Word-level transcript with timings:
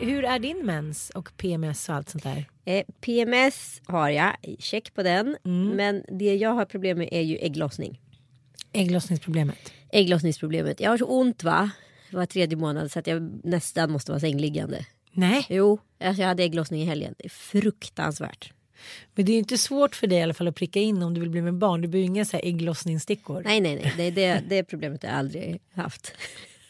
Hur, 0.00 0.24
är 0.24 0.38
din 0.38 0.66
mens 0.66 1.10
och 1.10 1.30
PMS 1.36 1.88
och 1.88 1.94
allt 1.94 2.08
sånt 2.08 2.24
där? 2.24 2.44
Eh, 2.64 2.84
PMS 3.00 3.80
har 3.86 4.08
jag, 4.08 4.36
check 4.58 4.94
på 4.94 5.02
den. 5.02 5.36
Mm. 5.44 5.68
Men 5.68 6.04
det 6.18 6.34
jag 6.36 6.50
har 6.50 6.64
problem 6.64 6.98
med 6.98 7.08
är 7.12 7.20
ju 7.20 7.36
ägglossning. 7.36 8.00
Ägglossningsproblemet. 8.72 9.72
Ägglossningsproblemet. 9.92 10.80
Jag 10.80 10.90
har 10.90 10.98
så 10.98 11.04
ont 11.04 11.44
va, 11.44 11.70
var 12.12 12.26
tredje 12.26 12.56
månad 12.56 12.92
så 12.92 12.98
att 12.98 13.06
jag 13.06 13.40
nästan 13.44 13.90
måste 13.90 14.12
vara 14.12 14.20
sängliggande. 14.20 14.86
Nej, 15.12 15.46
Jo, 15.48 15.78
alltså 16.00 16.22
jag 16.22 16.28
hade 16.28 16.42
ägglossning 16.42 16.82
i 16.82 16.84
helgen. 16.84 17.14
Det 17.18 17.24
är 17.24 17.28
fruktansvärt. 17.28 18.52
men 19.14 19.24
det 19.24 19.32
är 19.32 19.34
ju 19.34 19.38
inte 19.38 19.58
svårt 19.58 19.96
för 19.96 20.06
dig 20.06 20.18
i 20.18 20.22
alla 20.22 20.34
fall 20.34 20.48
att 20.48 20.54
pricka 20.54 20.80
in 20.80 21.02
om 21.02 21.14
du 21.14 21.20
vill 21.20 21.30
bli 21.30 21.42
med 21.42 21.54
barn. 21.54 21.80
Du 21.80 21.88
behöver 21.88 22.06
inga 22.06 22.24
så 22.24 22.36
här 22.36 22.44
ägglossningsstickor. 22.44 23.42
Nej, 23.44 23.60
nej, 23.60 23.80
nej. 23.82 23.92
Det, 23.96 24.10
det, 24.10 24.42
det 24.48 24.64
problemet 24.64 25.02
har 25.02 25.10
jag 25.10 25.18
aldrig 25.18 25.60
haft. 25.74 26.12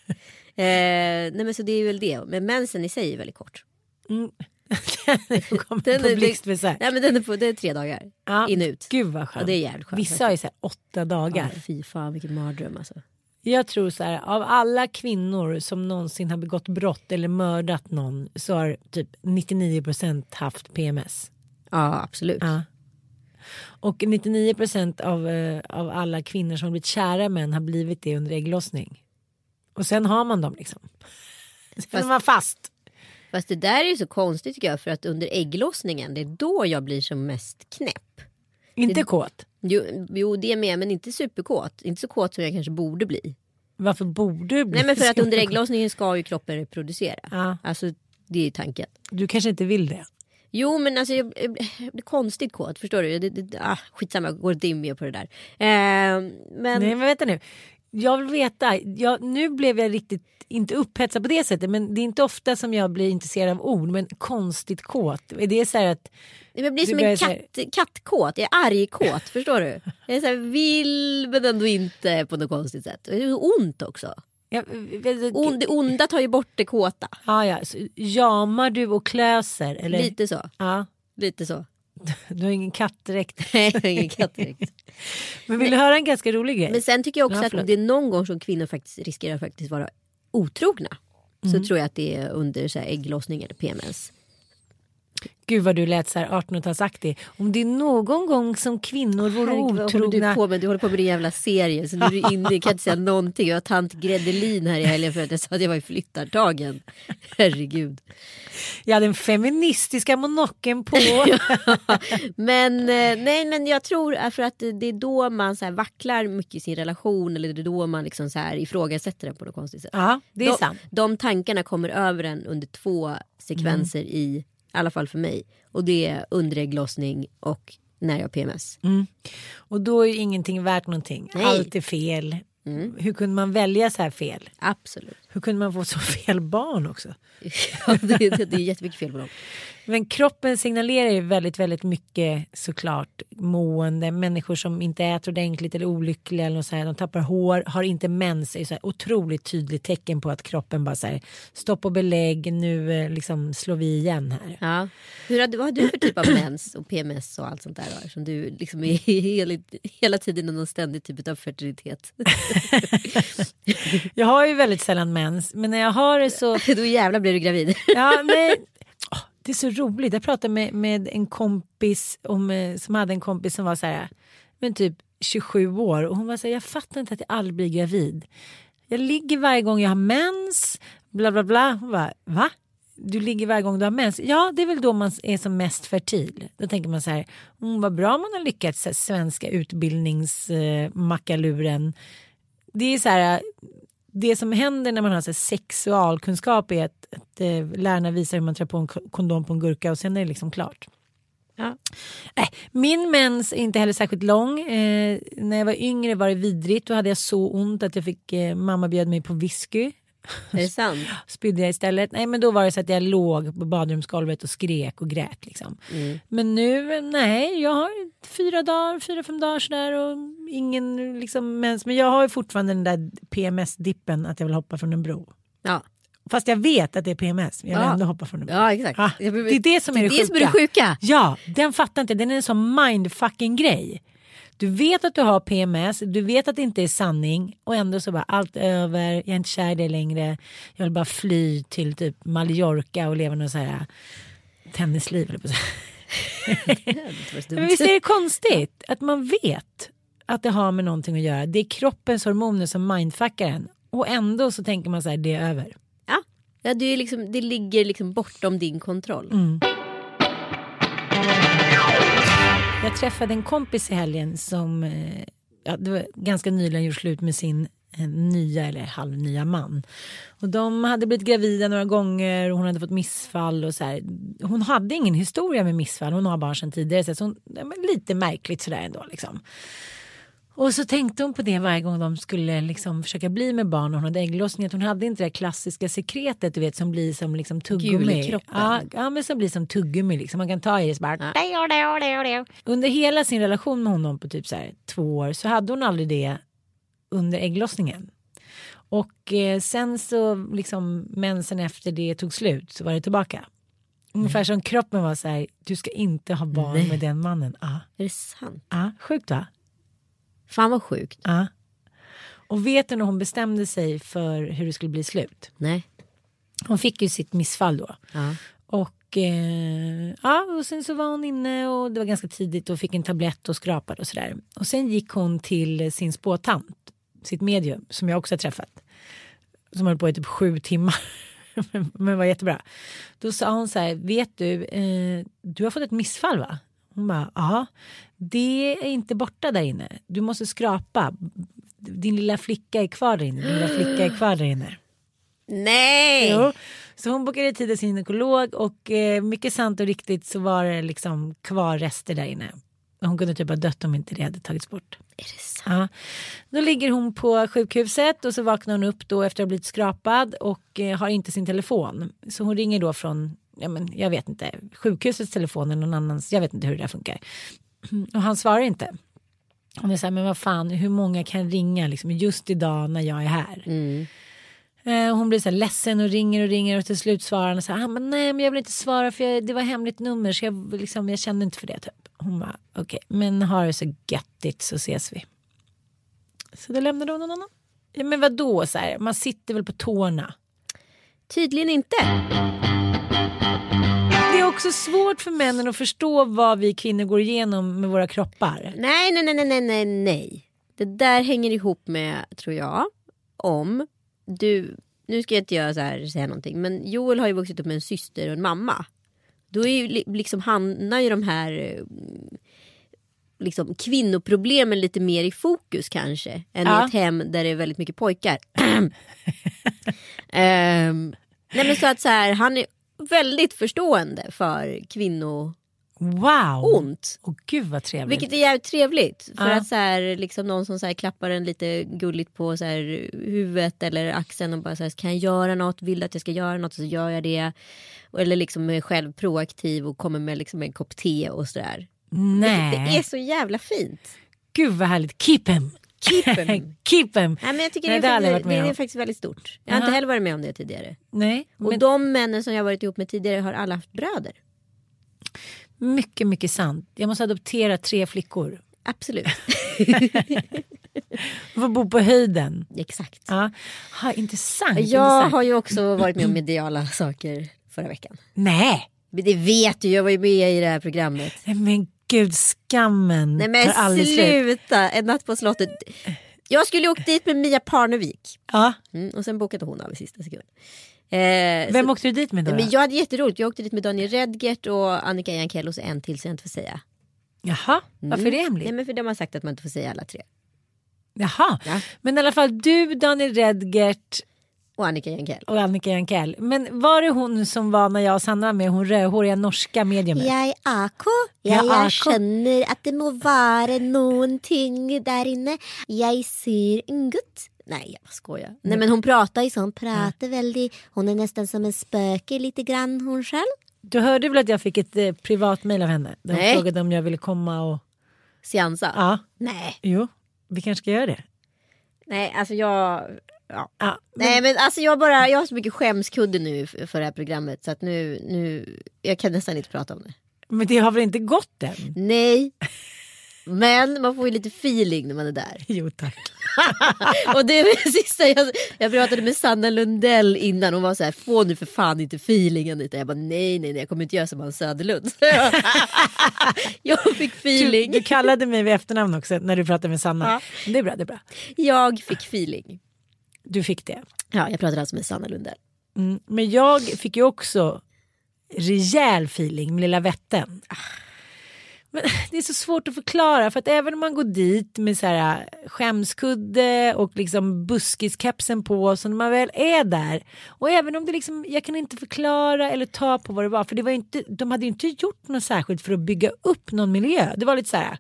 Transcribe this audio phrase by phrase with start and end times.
[0.59, 2.25] eh, nej men så det är väl det.
[2.27, 3.65] Men mensen i sig är väldigt kort.
[4.11, 4.31] Mm.
[5.85, 6.77] den är- blixtbesök.
[6.81, 8.03] Nej men den är, på, det är tre dagar.
[8.25, 8.87] Ja, in och ut.
[8.91, 9.41] Gud vad skönt.
[9.41, 10.01] Ja, det är jävligt skönt.
[10.01, 11.51] Vissa har ju så här åtta dagar.
[11.55, 12.95] Ja, fy fan vilken mardröm alltså.
[13.43, 18.29] Jag tror så här, av alla kvinnor som någonsin har begått brott eller mördat någon
[18.35, 21.31] så har typ 99% haft PMS.
[21.71, 22.39] Ja absolut.
[22.41, 22.63] Ja.
[23.81, 28.17] Och 99% av, eh, av alla kvinnor som har blivit kära män har blivit det
[28.17, 29.03] under ägglossning.
[29.79, 30.81] Och sen har man dem liksom.
[31.77, 32.73] Sen är Fast- man fast.
[33.31, 36.25] Fast det där är ju så konstigt tycker jag för att under ägglossningen det är
[36.25, 38.21] då jag blir som mest knäpp.
[38.75, 39.47] Inte kåt.
[39.61, 41.83] Jo, jo det är med men inte superkåt.
[41.83, 43.35] Inte så kåt som jag kanske borde bli.
[43.77, 47.29] Varför borde du bli Nej men för att under ägglossningen ska ju kroppen reproducera.
[47.31, 47.93] Ja, Alltså
[48.27, 48.87] det är ju tanken.
[49.11, 50.05] du kanske inte vill det.
[50.51, 51.53] Jo men alltså jag, jag
[51.93, 53.19] blir konstigt kåt förstår du.
[53.19, 55.29] Det, det, ah, skitsamma går mer på det där.
[55.59, 57.41] Eh, men Nej men vänta nu.
[57.91, 58.77] Jag vill veta.
[58.77, 61.71] Jag, nu blev jag riktigt, inte upphetsad på det sättet.
[61.71, 63.89] Men det är inte ofta som jag blir intresserad av ord.
[63.89, 65.33] Men konstigt kåt.
[65.33, 66.11] Är det så att.
[66.53, 68.39] jag blir som en så här- katt, kattkåt.
[68.39, 69.81] Jag är argkåt förstår du.
[70.07, 73.01] Jag är så här vill men ändå inte på något konstigt sätt.
[73.03, 74.15] Det är ont också.
[75.35, 77.09] On, det onda tar ju bort det kåta.
[77.27, 79.75] ja, ja, så jamar du och klöser?
[79.75, 79.99] Eller?
[79.99, 80.51] Lite så.
[80.59, 81.65] Ja, Lite så.
[82.29, 83.41] Du har ingen kattdräkt.
[83.55, 84.73] Nej, jag har ingen katt direkt.
[85.47, 86.71] Men vill du höra en ganska rolig grej?
[86.73, 87.67] Men sen tycker jag också Ja, att förlåt.
[87.67, 89.89] det är någon gång som kvinnor faktiskt riskerar att faktiskt vara
[90.31, 90.97] otrogna.
[91.45, 91.53] Mm.
[91.63, 94.13] Så tror jag att det är under så här ägglossning eller PMS.
[95.47, 97.17] Gud vad du lät så här 1800-talsaktig.
[97.27, 100.35] Om det är någon gång som kvinnor vore Herregud, vad håller du otrogna.
[100.35, 100.61] på med?
[100.61, 101.89] Du håller på med din jävla serie.
[101.89, 103.49] Så nu är du inne, jag kan inte säga någonting.
[103.49, 105.81] Jag har tant Gredelin här i helgen för att jag sa att jag var i
[105.81, 106.81] flyttartagen.
[107.39, 108.01] Herregud.
[108.85, 110.97] Jag hade den feministiska monocken på.
[112.37, 112.85] Men eh,
[113.25, 116.61] nej, men jag tror för att det är då man så här vacklar mycket i
[116.61, 117.37] sin relation.
[117.37, 119.91] Eller det är då man liksom så här ifrågasätter den på något konstigt sätt.
[119.93, 120.79] ja, det är de, sant.
[120.91, 124.13] de tankarna kommer över en under två sekvenser Mm.
[124.13, 124.45] i
[124.79, 125.43] alla fall för mig.
[125.73, 128.79] Och det är under ägglossning och när jag har PMS.
[129.55, 131.31] Och då är ingenting värt någonting.
[131.35, 131.45] Nej.
[131.45, 132.37] Allt är fel.
[132.99, 134.51] Hur kunde man välja så här fel?
[134.59, 135.28] Absolut.
[135.33, 137.15] Hur kunde man få så fel barn också?
[137.87, 139.29] Ja, det, det, det är jättemycket fel på dem.
[139.89, 144.11] Men kroppen signalerar ju väldigt, väldigt mycket såklart mående.
[144.11, 147.83] Människor som inte äter ordentligt eller olyckliga eller något så här, de tappar hår, har
[147.83, 148.57] inte mens.
[148.57, 151.21] är ju så här otroligt tydligt tecken på att kroppen bara så här
[151.53, 154.57] stopp och belägg, nu eh, liksom slår vi igen här.
[154.61, 154.89] Ja.
[155.29, 157.77] Hur har du, vad har du för typ av mens och PMS och allt sånt
[157.77, 157.85] där?
[157.91, 157.97] Då?
[157.97, 158.93] Eftersom du liksom är
[159.23, 162.13] hela, hela tiden i någon ständig typ av fertilitet.
[164.15, 167.33] Jag har ju väldigt sällan mens, men när jag har det så Då jävlar blir
[167.33, 167.77] du gravid.
[167.87, 168.57] Ja, nej.
[169.11, 170.13] Åh, det är så roligt.
[170.13, 173.87] Jag pratade med, med en kompis om, eh, som hade en kompis som var så
[173.87, 174.09] här,
[174.59, 177.55] men typ 27 år och hon var så här, jag fattar inte att jag aldrig
[177.55, 178.25] blir gravid.
[178.89, 180.81] jag ligger varje gång jag har mens.
[181.11, 181.79] Bla bla bla.
[181.81, 182.51] Hon bara, va?
[183.01, 184.21] Du ligger varje gång du har mens?
[184.21, 186.49] Ja, det är väl då man är som mest fertil.
[186.57, 187.27] Då tänker man så här,
[187.63, 191.93] mm, vad bra man har lyckats, här, svenska utbildningsmackaluren.
[192.73, 193.43] det är så här,
[194.21, 198.45] det som händer när man har så sexualkunskap är att, att eh, lärarna visar hur
[198.45, 200.89] man trär på en kondom på en gurka och sen är det liksom klart.
[201.57, 201.77] Ja.
[202.35, 204.61] Äh, min mens är inte heller särskilt lång.
[204.61, 206.87] Eh, när jag var yngre var det vidrigt.
[206.87, 209.93] Då hade jag så ont att jag fick, eh, mamma bjöd mig på whisky.
[210.51, 211.09] Är det sant?
[211.27, 212.13] Spydde jag istället.
[212.13, 215.47] Nej men då var det så att jag låg på badrumsgolvet och skrek och grät
[215.47, 215.77] liksom.
[215.93, 216.19] Mm.
[216.29, 217.91] Men nu, nej, jag har
[218.27, 220.17] fyra dagar, fyra, fem dagar sådär och
[220.51, 221.87] ingen liksom mens.
[221.87, 225.33] Men jag har ju fortfarande den där PMS-dippen att jag vill hoppa från en bro.
[225.63, 225.83] Ja.
[226.31, 227.63] Fast jag vet att det är PMS.
[227.63, 227.93] Men jag vill ja.
[227.93, 228.55] ändå hoppa från bro.
[228.55, 228.99] Ja exakt.
[228.99, 230.27] Ah, det är det som är det, det, sjuka.
[230.27, 230.97] Som är det sjuka.
[231.01, 232.15] Ja, den fattar inte.
[232.15, 234.03] Den är en sån mindfucking grej.
[234.59, 238.01] Du vet att du har PMS, du vet att det inte är sanning och ändå
[238.01, 240.39] så bara allt över, jag är inte kär i dig längre.
[240.75, 243.87] Jag vill bara fly till typ Mallorca och leva något så här
[244.73, 245.29] tennisliv.
[245.29, 245.55] Eller på så
[247.55, 249.91] Men visst är det konstigt att man vet
[250.27, 251.47] att det har med någonting att göra.
[251.47, 255.35] Det är kroppens hormoner som mindfuckar en och ändå så tänker man så här det
[255.35, 255.77] är över.
[256.07, 256.23] Ja,
[256.63, 259.29] ja det, är liksom, det ligger liksom bortom din kontroll.
[259.33, 259.61] Mm.
[262.85, 265.25] Jag träffade en kompis i helgen som eh,
[265.65, 269.83] ja, det var ganska nyligen gjort slut med sin eh, nya eller halvnya man.
[270.41, 274.03] Och de hade blivit gravida några gånger och hon hade fått missfall och så här.
[274.43, 277.37] Hon hade ingen historia med missfall, hon har barn sedan tidigare så hon,
[277.95, 279.41] lite märkligt sådär ändå liksom.
[280.59, 283.95] Och så tänkte hon på det varje gång de skulle liksom försöka bli med barn
[283.95, 284.67] och hon hade ägglossning.
[284.67, 288.39] Att hon hade inte det klassiska sekretet du vet som blir som liksom tuggummi.
[288.53, 290.39] Ja, ja men som blir som tuggummi liksom.
[290.39, 291.17] Man kan ta i det så bara.
[291.21, 291.33] Ja.
[292.65, 295.83] Under hela sin relation med honom på typ så här, två år så hade hon
[295.83, 296.39] aldrig det
[297.11, 298.11] under ägglossningen.
[298.71, 303.45] Och eh, sen så liksom mensen efter det tog slut så var det tillbaka.
[304.13, 304.45] Ungefär mm.
[304.45, 306.89] som kroppen var så här, du ska inte ha barn Nej.
[306.89, 307.57] med den mannen.
[307.61, 307.79] Ah.
[307.97, 308.65] Är det sant?
[308.69, 309.47] Ja, ah, sjukt va?
[310.49, 311.21] Fan vad sjukt.
[311.23, 311.47] Ja.
[312.49, 315.51] Och vet du när hon bestämde sig för hur det skulle bli slut?
[315.57, 315.85] Nej.
[316.67, 317.97] Hon fick ju sitt missfall då.
[318.13, 318.35] Ja.
[318.67, 322.79] Och, eh, ja, och sen så var hon inne och det var ganska tidigt och
[322.79, 324.37] fick en tablett och skrapade och sådär.
[324.57, 326.93] Och sen gick hon till sin spåtant,
[327.23, 328.83] sitt medium, som jag också har träffat.
[329.73, 330.97] Som höll på i typ sju timmar.
[331.93, 332.63] Men var jättebra.
[333.19, 336.59] Då sa hon så här, vet du, eh, du har fått ett missfall va?
[336.99, 337.67] Hon bara, ja.
[338.17, 339.89] Det är inte borta där inne.
[340.07, 341.13] Du måste skrapa.
[341.79, 343.41] Din lilla flicka är kvar där inne.
[343.41, 344.77] Din lilla flicka är kvar där inne.
[345.47, 346.31] Nej!
[346.31, 346.53] Jo.
[346.97, 350.83] Så hon bokade tid hos gynekolog och eh, mycket sant och riktigt så var det
[350.83, 352.53] liksom kvar rester där inne.
[353.01, 354.99] Hon kunde typ ha dött om inte det hade tagits bort.
[355.17, 355.65] Är det sant?
[355.67, 355.89] Ja.
[356.51, 359.67] Då ligger hon på sjukhuset och så vaknar hon upp då efter att ha blivit
[359.67, 362.13] skrapad och eh, har inte sin telefon.
[362.29, 366.33] Så hon ringer då från ja, men, jag vet inte, sjukhusets telefon eller någon annans,
[366.33, 367.19] jag vet inte hur det där funkar.
[368.15, 368.91] Och han svarar inte.
[369.83, 373.23] Är så här, men vad fan, hur många kan ringa liksom, just idag när jag
[373.23, 373.63] är här?
[373.67, 374.07] Mm.
[374.83, 377.63] Eh, hon blir så här ledsen och ringer och ringer och till slut svarar han
[377.63, 379.99] så här, ah, men nej men jag vill inte svara för jag, det var hemligt
[379.99, 381.79] nummer så jag, liksom, jag kände inte för det.
[381.79, 382.09] Typ.
[382.19, 385.25] Hon bara, okej, okay, men ha det så göttigt så ses vi.
[386.53, 387.49] Så då lämnade hon någon annan.
[387.93, 390.35] Ja, men vadå, så här, man sitter väl på tårna?
[391.29, 391.97] Tydligen inte
[394.45, 398.75] också svårt för männen att förstå vad vi kvinnor går igenom med våra kroppar.
[398.77, 400.45] Nej, nej, nej, nej, nej, nej.
[400.77, 402.87] Det där hänger ihop med, tror jag,
[403.37, 403.87] om
[404.27, 404.77] du,
[405.07, 407.67] nu ska jag inte göra så här, säga någonting, men Joel har ju vuxit upp
[407.67, 408.85] med en syster och en mamma.
[409.49, 411.85] Då är ju, liksom, hamnar ju de här eh,
[413.39, 416.43] liksom, kvinnoproblemen lite mer i fokus kanske.
[416.53, 416.83] Än ja.
[416.83, 418.39] i ett hem där det är väldigt mycket pojkar.
[418.59, 418.93] um,
[421.55, 422.67] nej men så att så här, han är
[422.99, 425.55] väldigt förstående för kvinno...
[426.01, 426.65] Wow!
[426.77, 427.19] Ont.
[427.23, 428.13] Oh, gud vad trevligt.
[428.13, 429.31] Vilket är jävligt trevligt.
[429.37, 432.65] För att så här, liksom någon som så här, klappar en lite gulligt på så
[432.65, 435.83] här, huvudet eller axeln och bara så här, kan jag göra något?
[435.83, 436.75] Vill du att jag ska göra något?
[436.75, 437.53] Så gör jag det.
[438.19, 441.87] Eller liksom är själv proaktiv och kommer med liksom en kopp te och sådär.
[442.11, 442.71] Nej.
[442.71, 444.01] Det, det är så jävla fint.
[444.53, 445.23] Gud vad härligt.
[445.23, 445.71] Keep him.
[446.01, 446.77] Keep him.
[446.85, 447.39] Keep him.
[447.43, 449.61] Nej, men jag tycker Nej, det, är, faktiskt, det, det är faktiskt väldigt stort.
[449.65, 450.97] Jag har inte heller varit med om det tidigare.
[451.11, 451.79] Nej, och men...
[451.79, 454.33] de männen som jag varit ihop med tidigare har alla haft bröder.
[455.79, 456.91] Mycket, mycket sant.
[456.95, 458.61] Jag måste adoptera tre flickor.
[458.83, 459.27] Absolut.
[461.55, 462.67] Få bo på höjden.
[462.77, 463.23] Exakt.
[463.29, 463.51] Ja.
[464.03, 464.71] Ha, intressant.
[464.71, 465.33] Jag intressant.
[465.33, 468.17] har ju också varit med om mediala saker förra veckan.
[468.35, 468.91] Nej.
[469.11, 471.33] Men det vet du, jag var ju med i det här programmet.
[471.45, 475.71] Men gud, skammen Nej men sluta, En natt på slottet.
[476.49, 478.39] Jag skulle åkt dit med Mia Parnevik.
[478.53, 478.73] Ja.
[478.95, 480.43] Mm, och sen bokade hon av i sista sekund.
[481.11, 481.19] Eh,
[481.73, 482.51] Vem så, åkte du dit med då?
[482.55, 483.39] Men jag hade jätteroligt.
[483.39, 486.33] Jag åkte dit med Daniel Redgert och Annika Jankell och så en till så jag
[486.33, 486.81] inte får säga.
[487.43, 488.65] Jaha, varför är det hemligt?
[488.65, 490.23] Nej men för de har sagt att man inte får säga alla tre.
[491.15, 491.81] Jaha, Ja.
[492.01, 494.21] men i alla fall du, Daniel Redgert
[494.79, 495.45] Och Annika Jankell.
[495.47, 496.37] och Annika Jankell.
[496.39, 499.85] Men var det hon som var när jag och Sanna var med, hon rödhåriga norska
[499.85, 500.27] mediumet?
[500.27, 501.03] Jag är AK.
[501.43, 501.93] Ja, Jag, jag AK.
[501.93, 505.59] känner att det må vara någonting där inne.
[505.87, 507.41] Jag ser en gutt.
[507.67, 508.55] Nej jag skojar.
[508.63, 509.61] Nej men hon pratar ju så.
[509.61, 510.75] Hon pratar väldigt.
[510.91, 513.43] Hon är nästan som en spöke lite grann hon själv.
[513.81, 516.17] Du hörde väl att jag fick ett eh, privat mejl av henne?
[516.23, 516.55] Där hon Nej.
[516.55, 517.79] frågade om jag ville komma och...
[518.43, 518.93] Seansa.
[518.97, 519.79] Ja, Nej.
[519.83, 520.07] jo,
[520.49, 521.23] vi kanske ska göra det.
[522.07, 523.03] Nej alltså jag.
[523.49, 523.71] Ja.
[523.79, 527.05] Ja, men, Nej men alltså jag bara, jag har så mycket skämskudde nu för det
[527.05, 530.13] här programmet så att nu, nu, jag kan nästan inte prata om det.
[530.49, 531.75] men det har väl inte gått än?
[531.97, 532.53] Nej.
[533.47, 535.65] Men man får ju lite feeling när man är där.
[535.69, 536.17] Jo tack.
[537.35, 540.75] Och det är det sista jag, jag pratade med Sanna Lundell innan.
[540.75, 542.97] Hon var så här, få nu för fan inte feeling Anita.
[542.97, 545.11] Jag bara nej nej nej jag kommer inte göra som Hans Söderlund.
[546.83, 547.91] jag fick Du, feeling.
[547.93, 550.41] du kallade mig vid efternamn också när du pratade med Sanna.
[550.67, 551.19] Det är bra, det är bra.
[551.57, 552.81] Jag fick feeling.
[553.49, 554.03] Du fick det.
[554.31, 555.59] Ja jag pratade alltså med Sanna Lundell.
[555.97, 556.21] Mm.
[556.27, 557.81] Men jag fick ju också
[558.55, 560.63] rejäl feeling med Lilla Vätten.
[561.91, 564.99] Men det är så svårt att förklara för att även om man går dit med
[564.99, 570.97] så här skämskudde och liksom buskiskepsen på så när man väl är där och även
[570.97, 573.83] om det liksom jag kan inte förklara eller ta på vad det var för det
[573.83, 577.35] var inte, de hade ju inte gjort något särskilt för att bygga upp någon miljö.
[577.37, 577.99] Det var lite så här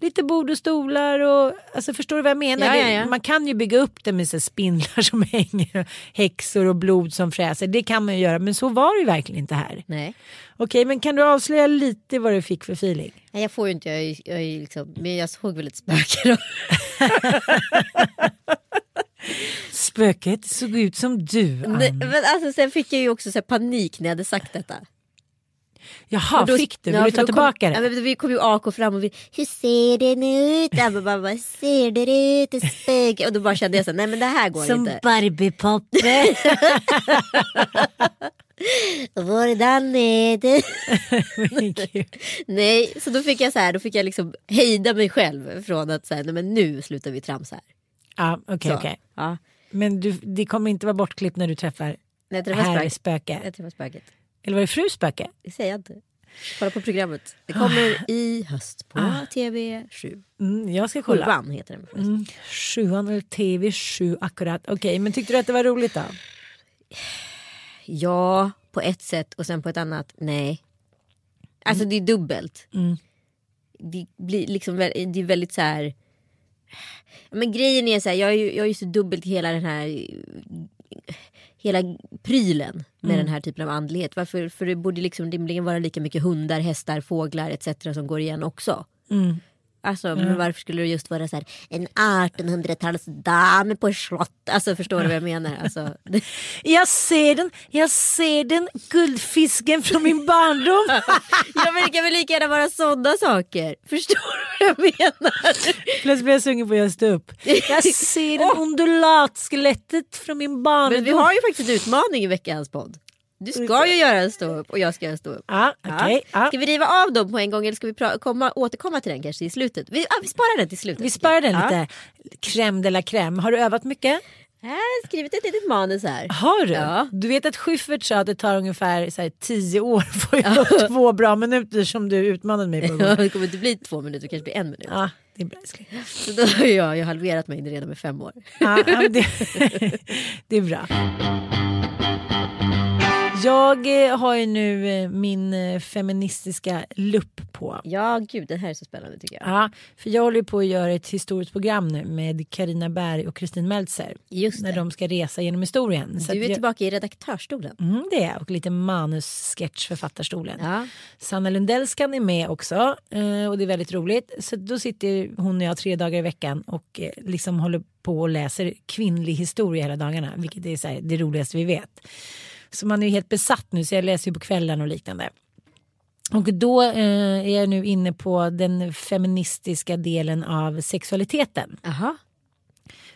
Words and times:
Lite 0.00 0.22
bord 0.22 0.50
och 0.50 0.58
stolar 0.58 1.20
och 1.20 1.52
alltså 1.74 1.94
förstår 1.94 2.16
du 2.16 2.22
vad 2.22 2.30
jag 2.30 2.38
menar? 2.38 2.66
Ja, 2.66 2.76
ja, 2.76 2.88
ja. 2.88 3.06
Man 3.06 3.20
kan 3.20 3.46
ju 3.46 3.54
bygga 3.54 3.78
upp 3.78 4.04
det 4.04 4.12
med 4.12 4.28
så 4.28 4.40
spindlar 4.40 5.02
som 5.10 5.22
hänger, 5.22 5.88
häxor 6.12 6.64
och 6.64 6.76
blod 6.76 7.12
som 7.12 7.32
fräser. 7.32 7.66
Det 7.66 7.82
kan 7.82 8.04
man 8.04 8.14
ju 8.14 8.20
göra 8.20 8.38
men 8.38 8.54
så 8.54 8.68
var 8.68 8.94
det 8.94 9.00
ju 9.00 9.06
verkligen 9.06 9.38
inte 9.38 9.54
här. 9.54 9.84
Nej. 9.86 10.14
Okej 10.56 10.84
men 10.84 11.00
kan 11.00 11.16
du 11.16 11.22
avslöja 11.22 11.66
lite 11.66 12.18
vad 12.18 12.32
du 12.32 12.42
fick 12.42 12.64
för 12.64 12.72
feeling? 12.72 13.12
Nej 13.30 13.42
jag 13.42 13.50
får 13.50 13.68
ju 13.68 13.74
inte, 13.74 13.88
jag 13.88 14.02
är, 14.02 14.16
jag 14.24 14.40
är 14.42 14.60
liksom, 14.60 14.94
men 14.96 15.16
jag 15.16 15.30
såg 15.30 15.56
väl 15.56 15.66
ett 15.66 15.76
spöke 15.76 16.28
då. 16.28 16.36
Spöket 19.70 20.44
såg 20.44 20.78
ut 20.78 20.96
som 20.96 21.24
du 21.24 21.64
Ann. 21.64 21.72
Nej, 21.72 21.92
Men 21.92 22.24
alltså 22.34 22.52
sen 22.52 22.70
fick 22.70 22.92
jag 22.92 23.00
ju 23.00 23.08
också 23.08 23.32
så 23.32 23.42
panik 23.42 24.00
när 24.00 24.06
jag 24.06 24.10
hade 24.10 24.24
sagt 24.24 24.52
detta. 24.52 24.74
Jaha 26.08 26.44
då- 26.44 26.56
fick 26.56 26.82
du? 26.82 26.90
Vill 26.90 27.00
Ja, 27.00 27.04
du 27.04 27.10
ta 27.10 27.24
tillbaka 27.24 27.72
kom, 27.74 27.82
det? 27.82 27.88
Ja, 27.96 28.00
vi 28.02 28.14
kom 28.14 28.30
ju 28.30 28.40
AK 28.40 28.74
fram 28.74 28.94
och 28.94 29.04
vi, 29.04 29.10
hur 29.36 29.44
ser 29.44 29.98
den 29.98 30.22
ut? 30.22 30.70
Jag 30.74 31.04
bara, 31.04 31.16
vad 31.18 31.38
ser 31.40 31.90
det 31.90 32.42
ut? 32.54 32.72
Spöke? 32.72 33.26
Och 33.26 33.32
då 33.32 33.40
bara 33.40 33.56
kände 33.56 33.76
jag 33.76 33.84
så 33.84 33.90
här, 33.90 33.96
nej 33.96 34.06
men 34.06 34.18
det 34.18 34.26
här 34.26 34.48
går 34.50 34.64
som 34.64 34.78
inte. 34.80 35.00
Barbie-Poppe. 35.02 36.34
Hvordan 39.14 39.96
är 39.96 40.36
det? 40.36 40.62
Nej, 42.46 42.92
så 43.00 43.10
då 43.10 43.22
fick 43.22 43.40
jag 43.40 43.52
så 43.52 43.58
här, 43.58 43.72
då 43.72 43.78
fick 43.78 43.94
jag 43.94 44.04
liksom 44.04 44.34
hejda 44.48 44.94
mig 44.94 45.10
själv 45.10 45.62
från 45.62 45.90
att 45.90 46.06
säga, 46.06 46.22
nej 46.22 46.32
men 46.34 46.54
nu 46.54 46.82
slutar 46.82 47.10
vi 47.10 47.20
tramsa 47.20 47.54
här. 47.54 47.64
ja 48.16 48.40
okej 48.54 48.70
Så, 48.70 48.76
okej. 48.76 49.00
Ja, 49.14 49.36
Men 49.70 50.00
du, 50.00 50.12
det 50.22 50.46
kommer 50.46 50.70
inte 50.70 50.86
vara 50.86 50.94
bortklippt 50.94 51.36
när 51.36 51.46
du 51.48 51.54
träffar 51.54 51.96
jag 52.28 52.44
träffar 52.44 52.62
herr 52.62 52.74
spöket. 52.88 52.92
spöke. 52.92 53.40
Jag 53.44 53.54
träffar 53.54 53.70
spöket. 53.70 54.02
Eller 54.44 54.54
var 54.54 54.60
det 54.60 54.66
fru 54.66 54.88
spöke? 54.90 55.30
Det 55.42 55.50
säger 55.50 55.70
jag 55.70 55.78
inte. 55.78 56.00
Kolla 56.58 56.70
på 56.70 56.80
programmet. 56.80 57.36
Det 57.46 57.52
kommer 57.52 58.04
i 58.10 58.42
höst 58.48 58.88
på 58.88 58.98
TV7. 58.98 60.22
Mm, 60.40 60.68
jag 60.74 60.90
ska 60.90 61.02
kolla. 61.02 61.24
Sjuan 61.26 61.50
heter 61.50 61.76
den. 61.76 62.04
Mm, 62.04 62.24
sjuan 62.50 63.08
eller 63.08 63.20
TV7 63.20 64.16
akkurat. 64.20 64.68
Okej 64.68 64.98
men 64.98 65.12
tyckte 65.12 65.32
du 65.32 65.38
att 65.38 65.46
det 65.46 65.52
var 65.52 65.64
roligt 65.64 65.94
då? 65.94 66.02
Ja, 67.84 68.50
på 68.72 68.80
ett 68.80 69.02
sätt 69.02 69.34
och 69.34 69.46
sen 69.46 69.62
på 69.62 69.68
ett 69.68 69.76
annat 69.76 70.14
nej. 70.18 70.62
Alltså 71.64 71.84
det 71.84 71.96
är 71.96 72.00
dubbelt. 72.00 72.68
Mm. 72.74 72.96
Det 73.78 74.06
blir 74.16 74.46
liksom 74.46 74.76
det 74.76 74.98
är 74.98 75.24
väldigt 75.24 75.52
så 75.52 75.60
här. 75.60 75.94
Men 77.30 77.52
grejen 77.52 77.88
är 77.88 78.00
så 78.00 78.08
här, 78.08 78.16
jag 78.16 78.30
är 78.30 78.34
ju, 78.34 78.54
jag 78.54 78.64
är 78.64 78.68
ju 78.68 78.74
så 78.74 78.84
dubbelt 78.84 79.24
hela 79.24 79.52
den 79.52 79.64
här 79.64 80.06
hela 81.64 81.96
prylen 82.22 82.84
med 83.00 83.18
den 83.18 83.28
här 83.28 83.40
typen 83.40 83.68
av 83.68 83.74
andlighet. 83.74 84.16
Varför? 84.16 84.48
För 84.48 84.66
det 84.66 84.74
borde 84.74 85.00
liksom 85.00 85.30
rimligen 85.30 85.64
vara 85.64 85.78
lika 85.78 86.00
mycket 86.00 86.22
hundar, 86.22 86.60
hästar, 86.60 87.00
fåglar 87.00 87.50
etc. 87.50 87.68
som 87.94 88.06
går 88.06 88.20
igen 88.20 88.42
också. 88.42 88.84
Mm. 89.10 89.36
Alltså, 89.84 90.16
men 90.16 90.38
varför 90.38 90.60
skulle 90.60 90.82
det 90.82 90.88
just 90.88 91.10
vara 91.10 91.28
så 91.28 91.36
här, 91.36 91.44
en 91.70 91.86
1800-talsdam 91.88 93.76
på 93.76 93.88
ett 93.88 93.96
slott? 93.96 94.30
Alltså 94.50 94.76
förstår 94.76 95.00
du 95.00 95.06
vad 95.06 95.16
jag 95.16 95.22
menar? 95.22 95.58
Alltså, 95.62 95.94
det, 96.04 96.24
Jag 96.62 96.88
ser 96.88 97.34
den, 97.34 97.50
jag 97.70 97.90
ser 97.90 98.44
den 98.44 98.68
guldfisken 98.90 99.82
från 99.82 100.02
min 100.02 100.26
barndom. 100.26 101.00
Ja 101.54 101.72
men 101.72 101.82
det 101.82 101.90
kan 101.90 102.04
väl 102.04 102.12
lika 102.12 102.32
gärna 102.32 102.46
vara 102.48 102.70
sådana 102.70 103.14
saker. 103.20 103.76
Förstår 103.88 104.58
du 104.58 104.66
vad 104.66 104.76
jag 104.76 104.78
menar? 104.98 105.32
Plötsligt 106.02 106.24
blir 106.24 106.32
jag 106.32 106.42
sugen 106.42 106.68
på 106.68 106.74
att 106.74 106.92
stå 106.92 107.06
upp. 107.06 107.32
Jag 107.68 107.84
ser 107.84 108.38
den 108.38 108.50
undulatskelettet 108.56 110.16
från 110.16 110.38
min 110.38 110.62
barndom. 110.62 110.92
Men 110.94 111.04
vi 111.04 111.10
har 111.10 111.32
ju 111.32 111.40
faktiskt 111.40 111.68
en 111.68 111.74
utmaning 111.74 112.24
i 112.24 112.26
veckans 112.26 112.70
podd. 112.70 112.96
Du 113.44 113.52
ska 113.52 113.86
ju 113.86 113.96
göra 113.96 114.18
en 114.20 114.30
ståupp 114.30 114.70
och 114.70 114.78
jag 114.78 114.94
ska 114.94 115.04
göra 115.04 115.12
en 115.12 115.18
ståupp. 115.18 115.44
Ja, 115.48 115.74
okej. 115.88 116.22
Ja. 116.32 116.46
Ska 116.46 116.58
vi 116.58 116.66
riva 116.66 116.86
av 116.86 117.12
dem 117.12 117.32
på 117.32 117.38
en 117.38 117.50
gång 117.50 117.66
eller 117.66 117.76
ska 117.76 117.86
vi 117.86 118.18
komma, 118.20 118.52
återkomma 118.56 119.00
till 119.00 119.12
den 119.12 119.22
kanske 119.22 119.44
i 119.44 119.50
slutet? 119.50 119.86
Vi, 119.90 120.00
ah, 120.02 120.20
vi 120.22 120.28
sparar 120.28 120.58
den 120.58 120.68
till 120.68 120.78
slutet. 120.78 121.04
Vi 121.04 121.10
sparar 121.10 121.40
den 121.40 121.54
lite. 121.54 121.88
Crème 122.40 122.82
de 122.82 122.90
la 122.90 123.00
crème. 123.00 123.40
Har 123.40 123.52
du 123.52 123.58
övat 123.58 123.84
mycket? 123.84 124.20
Jag 124.64 124.70
har 124.70 125.06
skrivit 125.06 125.34
ett 125.34 125.44
litet 125.44 125.68
manus 125.68 126.02
här. 126.02 126.28
Har 126.28 126.66
du? 126.66 126.72
Ja. 126.72 127.08
Du 127.12 127.28
vet 127.28 127.46
att 127.46 127.56
Schyffert 127.56 128.02
sa 128.02 128.16
att 128.16 128.26
det 128.26 128.34
tar 128.34 128.56
ungefär 128.56 129.10
så 129.10 129.22
här, 129.22 129.32
tio 129.40 129.80
år 129.80 130.00
för 130.00 130.36
att 130.36 130.56
ihop 130.56 130.88
två 130.88 131.12
bra 131.12 131.36
minuter 131.36 131.84
som 131.84 132.08
du 132.08 132.16
utmanade 132.16 132.68
mig 132.68 132.88
på. 132.88 133.04
Ja, 133.04 133.16
det 133.16 133.28
kommer 133.28 133.44
inte 133.44 133.58
bli 133.58 133.76
två 133.76 134.00
minuter, 134.00 134.28
kanske 134.28 134.44
blir 134.44 134.56
en 134.56 134.66
minut. 134.66 134.88
Ja, 134.90 135.10
det 135.36 135.42
är 135.42 135.46
bra. 135.46 135.58
Så 136.06 136.32
då 136.32 136.42
har 136.42 136.64
jag, 136.64 136.96
jag 136.96 137.04
har 137.04 137.04
halverat 137.04 137.48
mig 137.48 137.60
redan 137.62 137.88
med 137.88 137.98
fem 137.98 138.22
år. 138.22 138.32
Ja, 138.60 138.82
det, 138.86 139.08
det 140.48 140.56
är 140.56 140.60
bra. 140.60 140.86
Jag 143.44 144.06
eh, 144.06 144.18
har 144.18 144.34
ju 144.36 144.46
nu 144.46 144.88
eh, 144.88 145.08
min 145.10 145.54
eh, 145.54 145.80
feministiska 145.80 146.84
lupp 146.96 147.40
på. 147.52 147.80
Ja 147.84 148.20
gud, 148.28 148.48
det 148.48 148.56
här 148.56 148.70
är 148.70 148.74
så 148.74 148.84
spännande 148.84 149.18
tycker 149.18 149.34
jag. 149.40 149.48
Ja, 149.48 149.70
för 149.96 150.10
jag 150.10 150.22
håller 150.22 150.36
ju 150.36 150.44
på 150.44 150.58
att 150.58 150.66
göra 150.66 150.92
ett 150.92 151.08
historiskt 151.08 151.52
program 151.52 151.88
nu 151.88 152.04
med 152.04 152.50
Karina 152.50 152.88
Berg 152.90 153.28
och 153.28 153.36
Kristin 153.36 153.68
Meltzer. 153.68 154.16
Just 154.28 154.62
När 154.62 154.72
det. 154.72 154.76
de 154.78 154.90
ska 154.90 155.06
resa 155.06 155.42
genom 155.42 155.60
historien. 155.60 156.20
Så 156.20 156.32
Du 156.32 156.38
är 156.38 156.42
jag- 156.42 156.54
tillbaka 156.54 156.84
i 156.84 156.90
redaktörsstolen. 156.90 157.76
Mm, 157.80 158.04
det 158.10 158.24
är 158.24 158.40
och 158.40 158.50
lite 158.50 158.70
manussketchförfattarstolen. 158.70 160.58
Ja. 160.62 160.86
Sanna 161.18 161.50
Lundellskan 161.50 162.14
är 162.14 162.20
med 162.20 162.48
också 162.50 162.76
och 163.50 163.58
det 163.58 163.64
är 163.64 163.66
väldigt 163.66 163.92
roligt. 163.92 164.32
Så 164.38 164.56
då 164.56 164.78
sitter 164.78 165.30
hon 165.36 165.56
och 165.56 165.62
jag 165.62 165.76
tre 165.76 165.96
dagar 165.96 166.18
i 166.18 166.22
veckan 166.22 166.62
och 166.62 167.00
liksom 167.16 167.60
håller 167.60 167.82
på 168.02 168.20
och 168.20 168.28
läser 168.28 168.74
kvinnlig 168.86 169.34
historia 169.34 169.82
hela 169.82 169.96
dagarna. 169.96 170.32
Vilket 170.36 170.66
är 170.66 170.88
här, 170.88 171.00
det 171.02 171.16
roligaste 171.16 171.56
vi 171.56 171.64
vet. 171.64 172.00
Så 172.74 172.86
man 172.86 173.02
är 173.02 173.06
ju 173.06 173.12
helt 173.12 173.28
besatt 173.28 173.66
nu 173.70 173.84
så 173.84 173.94
jag 173.94 174.04
läser 174.04 174.30
ju 174.30 174.34
på 174.34 174.40
kvällen 174.40 174.80
och 174.80 174.88
liknande. 174.88 175.30
Och 176.32 176.54
då 176.54 176.82
eh, 176.82 177.48
är 177.48 177.60
jag 177.60 177.68
nu 177.68 177.84
inne 177.84 178.12
på 178.12 178.50
den 178.50 178.92
feministiska 178.92 179.96
delen 179.96 180.44
av 180.44 180.80
sexualiteten. 180.80 181.76
Aha. 181.86 182.16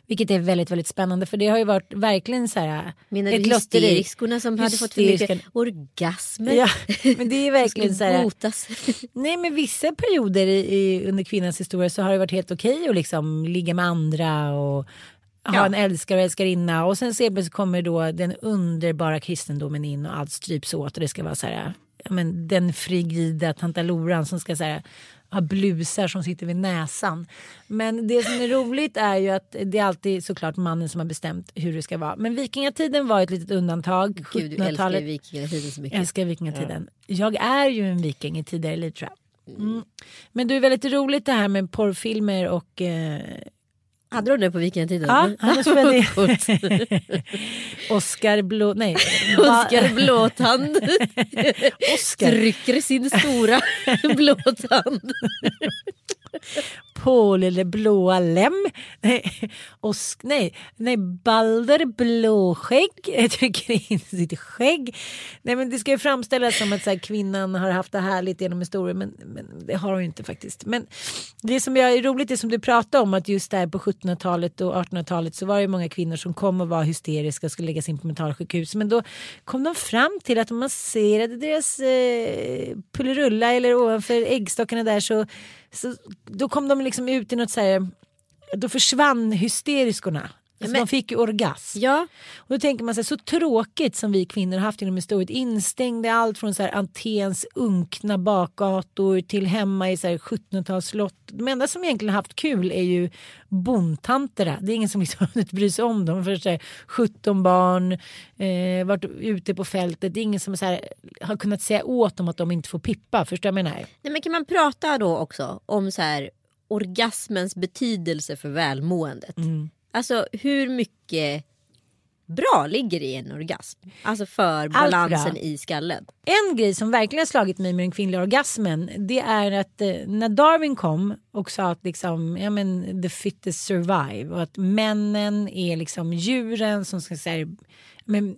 Vilket 0.09 0.31
är 0.31 0.39
väldigt, 0.39 0.71
väldigt 0.71 0.87
spännande 0.87 1.27
för 1.27 1.37
det 1.37 1.47
har 1.47 1.59
ju 1.59 1.65
varit 1.65 1.93
verkligen 1.95 2.49
så 2.49 2.61
här. 2.61 2.93
Menar 3.09 3.33
ett 3.33 3.45
du 3.45 3.51
hysteriskorna 3.55 4.41
som 4.41 4.59
hade 4.59 4.77
fått 4.77 4.95
för 4.95 5.01
mycket 5.01 5.41
orgasmer? 5.53 6.53
Ja, 6.53 6.69
men 7.19 7.29
det 7.29 7.37
är 7.37 7.51
verkligen 7.51 7.95
så 7.95 8.05
här. 8.05 8.23
botas. 8.23 8.69
Nej 9.13 9.37
men 9.37 9.55
vissa 9.55 9.93
perioder 9.93 10.47
i, 10.47 10.75
i, 10.75 11.07
under 11.09 11.25
kvinnans 11.25 11.61
historia 11.61 11.91
så 11.91 12.03
har 12.03 12.13
det 12.13 12.19
varit 12.19 12.31
helt 12.31 12.51
okej 12.51 12.89
att 12.89 12.95
liksom 12.95 13.45
ligga 13.45 13.75
med 13.75 13.85
andra 13.85 14.53
och 14.53 14.87
ha 15.49 15.55
Ja. 15.57 15.67
en 15.67 15.75
älskare 15.75 16.19
och 16.19 16.25
älskarinna 16.25 16.85
och 16.85 16.99
sen 16.99 17.15
så 17.15 17.31
kommer 17.51 17.83
då 17.83 18.13
den 18.13 18.33
underbara 18.33 19.21
kristendomen 19.21 19.85
in 19.85 20.07
och 20.07 20.19
allt 20.19 20.33
stryps 20.33 20.75
åt 20.75 20.95
och 20.97 21.01
det 21.01 21.09
ska 21.09 21.23
vara 21.23 21.35
så 21.35 21.47
här, 21.47 21.73
ja, 22.05 22.11
men 22.13 22.49
den 22.49 22.73
frigida 22.73 23.55
tantaloran 23.55 24.27
som 24.27 24.41
ska 24.41 24.57
så 24.57 24.65
här, 24.65 24.83
ha 25.31 25.41
blusar 25.41 26.09
som 26.09 26.23
sitter 26.23 26.47
vid 26.47 26.57
näsan. 26.57 27.27
Men 27.67 28.09
det 28.09 28.23
som 28.23 28.33
är 28.33 28.49
roligt 28.49 28.97
är 28.97 29.17
ju 29.17 29.31
att 29.31 29.57
det 29.65 29.79
är 29.79 29.85
alltid 29.85 30.25
såklart 30.25 30.57
mannen 30.57 30.89
som 30.89 30.99
har 30.99 31.07
bestämt 31.07 31.53
hur 31.55 31.73
det 31.73 31.83
ska 31.83 31.99
vara. 31.99 32.17
Men 32.17 32.35
vikingatiden 32.35 33.09
var 33.09 33.21
ett 33.21 33.31
litet 33.31 33.51
undantag. 33.51 34.15
Gud, 34.15 34.25
du 34.33 34.41
älskar 34.41 34.65
1700-talet. 34.65 35.03
ju 35.03 35.07
vikingatiden 35.07 35.71
så 35.71 35.81
mycket. 35.81 35.95
Jag 35.95 36.01
älskar 36.01 36.25
vikingatiden. 36.25 36.89
Jag 37.07 37.35
är 37.37 37.67
ju 37.67 37.91
en 37.91 38.03
viking 38.03 38.39
i 38.39 38.45
tidigare 38.45 38.77
liv 38.77 38.91
tror 38.91 39.11
jag. 39.11 39.19
Mm. 39.57 39.83
Men 40.33 40.49
det 40.49 40.55
är 40.57 40.61
väldigt 40.61 40.93
roligt 40.93 41.27
det 41.27 41.33
här 41.33 41.49
med 41.49 41.73
porrfilmer 41.73 42.49
och... 42.49 42.83
Eh, 42.83 43.21
Hade 44.11 44.31
de 44.31 44.41
det 44.41 44.51
på 44.51 44.59
vikingatiden? 44.59 45.09
ja, 45.09 45.31
annars 45.39 45.67
var 45.67 45.93
det... 45.93 47.01
Oscar 47.91 48.43
Blå... 48.43 48.75
Nej. 48.75 48.97
Oskar 49.39 49.95
Blåtand 49.95 50.77
Oscar. 51.95 52.31
trycker 52.31 52.81
sin 52.81 53.11
stora 53.11 53.61
blåtand 54.17 55.13
på 56.95 57.35
eller 57.35 57.65
blåa 57.65 58.21
lem. 58.21 58.67
Nej, 59.01 59.51
Osk, 59.81 60.21
nej, 60.23 60.55
nej, 60.77 60.97
Balder 60.97 61.85
blåskägg 61.85 63.31
trycker 63.31 63.93
in 63.93 63.99
sitt 63.99 64.39
skägg. 64.39 64.97
Nej 65.43 65.57
men 65.57 65.71
det 65.71 65.79
ska 65.79 65.91
ju 65.91 65.99
framställas 65.99 66.59
som 66.59 66.73
att 66.73 66.83
så 66.83 66.91
här, 66.91 66.99
kvinnan 66.99 67.55
har 67.55 67.71
haft 67.71 67.93
det 67.93 67.99
härligt 67.99 68.41
genom 68.41 68.59
historien 68.59 68.99
men, 68.99 69.15
men 69.27 69.67
det 69.67 69.75
har 69.75 69.91
hon 69.91 70.01
ju 70.01 70.05
inte 70.07 70.25
faktiskt. 70.25 70.67
Men 70.67 70.87
det 71.43 71.61
som 71.61 71.77
är 71.77 72.03
roligt 72.03 72.31
är 72.31 72.37
som 72.37 72.51
du 72.51 72.59
pratade 72.59 73.03
om 73.03 73.15
att 73.15 73.29
just 73.29 73.51
där 73.51 73.67
på 73.67 73.79
1700-talet 73.79 74.61
och 74.61 74.75
1800-talet 74.75 75.35
så 75.35 75.47
var 75.47 75.61
det 75.61 75.69
många 75.69 75.89
kvinnor 75.89 76.17
som 76.17 76.35
kom 76.35 76.61
och 76.61 76.69
var 76.69 76.83
hysteriska 76.83 77.47
och 77.47 77.53
skulle 77.53 77.67
läggas 77.67 77.89
in 77.89 77.99
på 77.99 78.07
mentalsjukhus. 78.07 78.75
Men 78.75 78.89
då 78.89 79.03
kom 79.45 79.65
de 79.65 79.75
fram 79.75 80.19
till 80.25 80.39
att 80.39 80.51
om 80.51 80.59
man 80.59 80.71
serade 80.71 81.37
deras 81.37 81.79
eh, 81.79 82.77
pullerulla 82.93 83.53
eller 83.53 83.75
ovanför 83.75 84.15
äggstockarna 84.27 84.85
där 84.85 85.01
så, 85.01 85.27
så 85.73 85.97
då 86.25 86.49
kom 86.49 86.69
de 86.69 86.81
liksom 86.81 87.09
ut 87.09 87.33
i 87.33 87.37
något 87.37 87.51
så 87.51 87.61
här, 87.61 87.89
då 88.57 88.69
försvann 88.69 89.33
hysteriskorna. 89.33 90.31
Alltså 90.61 90.73
men- 90.73 90.81
De 90.81 90.87
fick 90.87 91.11
ju 91.11 91.17
orgasm. 91.17 91.79
Ja, 91.79 92.07
Och 92.37 92.55
då 92.55 92.59
tänker 92.59 92.85
man 92.85 92.95
sig 92.95 93.05
så 93.05 93.17
tråkigt 93.17 93.97
som 93.97 94.13
vi 94.13 94.25
kvinnor 94.27 94.59
haft 94.59 94.83
inom 94.83 94.97
historien. 94.97 95.29
Instängda 95.31 96.13
allt 96.13 96.39
från 96.39 96.55
så 96.55 96.63
här 96.63 96.79
Atens 96.79 97.47
unkna 97.55 98.19
bakgator 98.19 99.21
till 99.21 99.47
hemma 99.47 99.91
i 99.91 99.97
så 99.97 100.09
här 100.09 100.19
1700-talsslott. 100.19 101.15
De 101.27 101.49
enda 101.49 101.67
som 101.67 101.85
egentligen 101.85 102.15
haft 102.15 102.35
kul 102.35 102.73
är 102.73 102.83
ju 102.83 103.11
bondtanterna. 103.49 104.59
Det 104.61 104.73
är 104.73 104.77
ingen 104.77 104.89
som 104.89 105.01
liksom 105.01 105.27
hunnit 105.35 105.53
bry 105.53 105.71
sig 105.71 105.85
om 105.85 106.05
dem. 106.07 106.25
För 106.25 106.37
så 106.37 106.49
här, 106.51 106.63
17 106.87 107.43
barn, 107.43 107.93
eh, 108.37 108.87
varit 108.87 109.05
ute 109.05 109.55
på 109.55 109.65
fältet. 109.65 110.15
Det 110.15 110.21
är 110.21 110.23
ingen 110.23 110.41
som 110.41 110.57
så 110.57 110.65
här, 110.65 110.81
har 111.21 111.37
kunnat 111.37 111.63
säga 111.63 111.85
åt 111.85 112.17
dem 112.17 112.29
att 112.29 112.37
de 112.37 112.51
inte 112.51 112.69
får 112.69 112.79
pippa. 112.79 113.25
Förstår 113.25 113.49
du 113.51 113.55
vad 113.55 113.59
jag 113.59 113.65
menar? 113.65 113.87
Nej, 114.03 114.13
men 114.13 114.23
kan 114.23 114.33
man 114.33 114.45
prata 114.45 114.99
då 114.99 115.17
också 115.17 115.61
om 115.67 115.91
så 115.93 116.03
här 116.03 116.31
orgasmens 116.69 117.57
betydelse 117.57 118.37
för 118.37 118.49
välmåendet? 118.49 119.37
Alltså 119.99 120.27
hur 120.33 120.69
mycket 120.69 121.45
bra 122.27 122.67
ligger 122.69 123.01
i 123.01 123.15
en 123.15 123.33
orgasm? 123.33 123.81
Alltså 124.03 124.27
för 124.27 124.69
balansen 124.69 125.37
i 125.37 125.59
skallen. 125.59 126.07
En 126.25 126.57
grej 126.57 126.75
som 126.75 126.91
verkligen 126.91 127.21
har 127.21 127.27
slagit 127.27 127.59
mig 127.59 127.73
med 127.73 127.83
den 127.83 127.91
kvinnliga 127.91 128.21
orgasmen 128.21 128.91
det 128.99 129.21
är 129.21 129.53
att 129.53 129.81
eh, 129.81 129.95
när 130.07 130.29
Darwin 130.29 130.77
kom 130.77 131.15
och 131.33 131.51
sa 131.51 131.71
att 131.71 131.85
liksom, 131.85 132.37
ja, 132.37 132.51
men, 132.51 133.03
the 133.03 133.09
fittest 133.09 133.65
survive 133.65 134.35
och 134.35 134.43
att 134.43 134.57
männen 134.57 135.49
är 135.49 135.77
liksom 135.77 136.13
djuren 136.13 136.85
som 136.85 137.01
ska 137.01 137.17
säga, 137.17 137.47
men, 138.05 138.37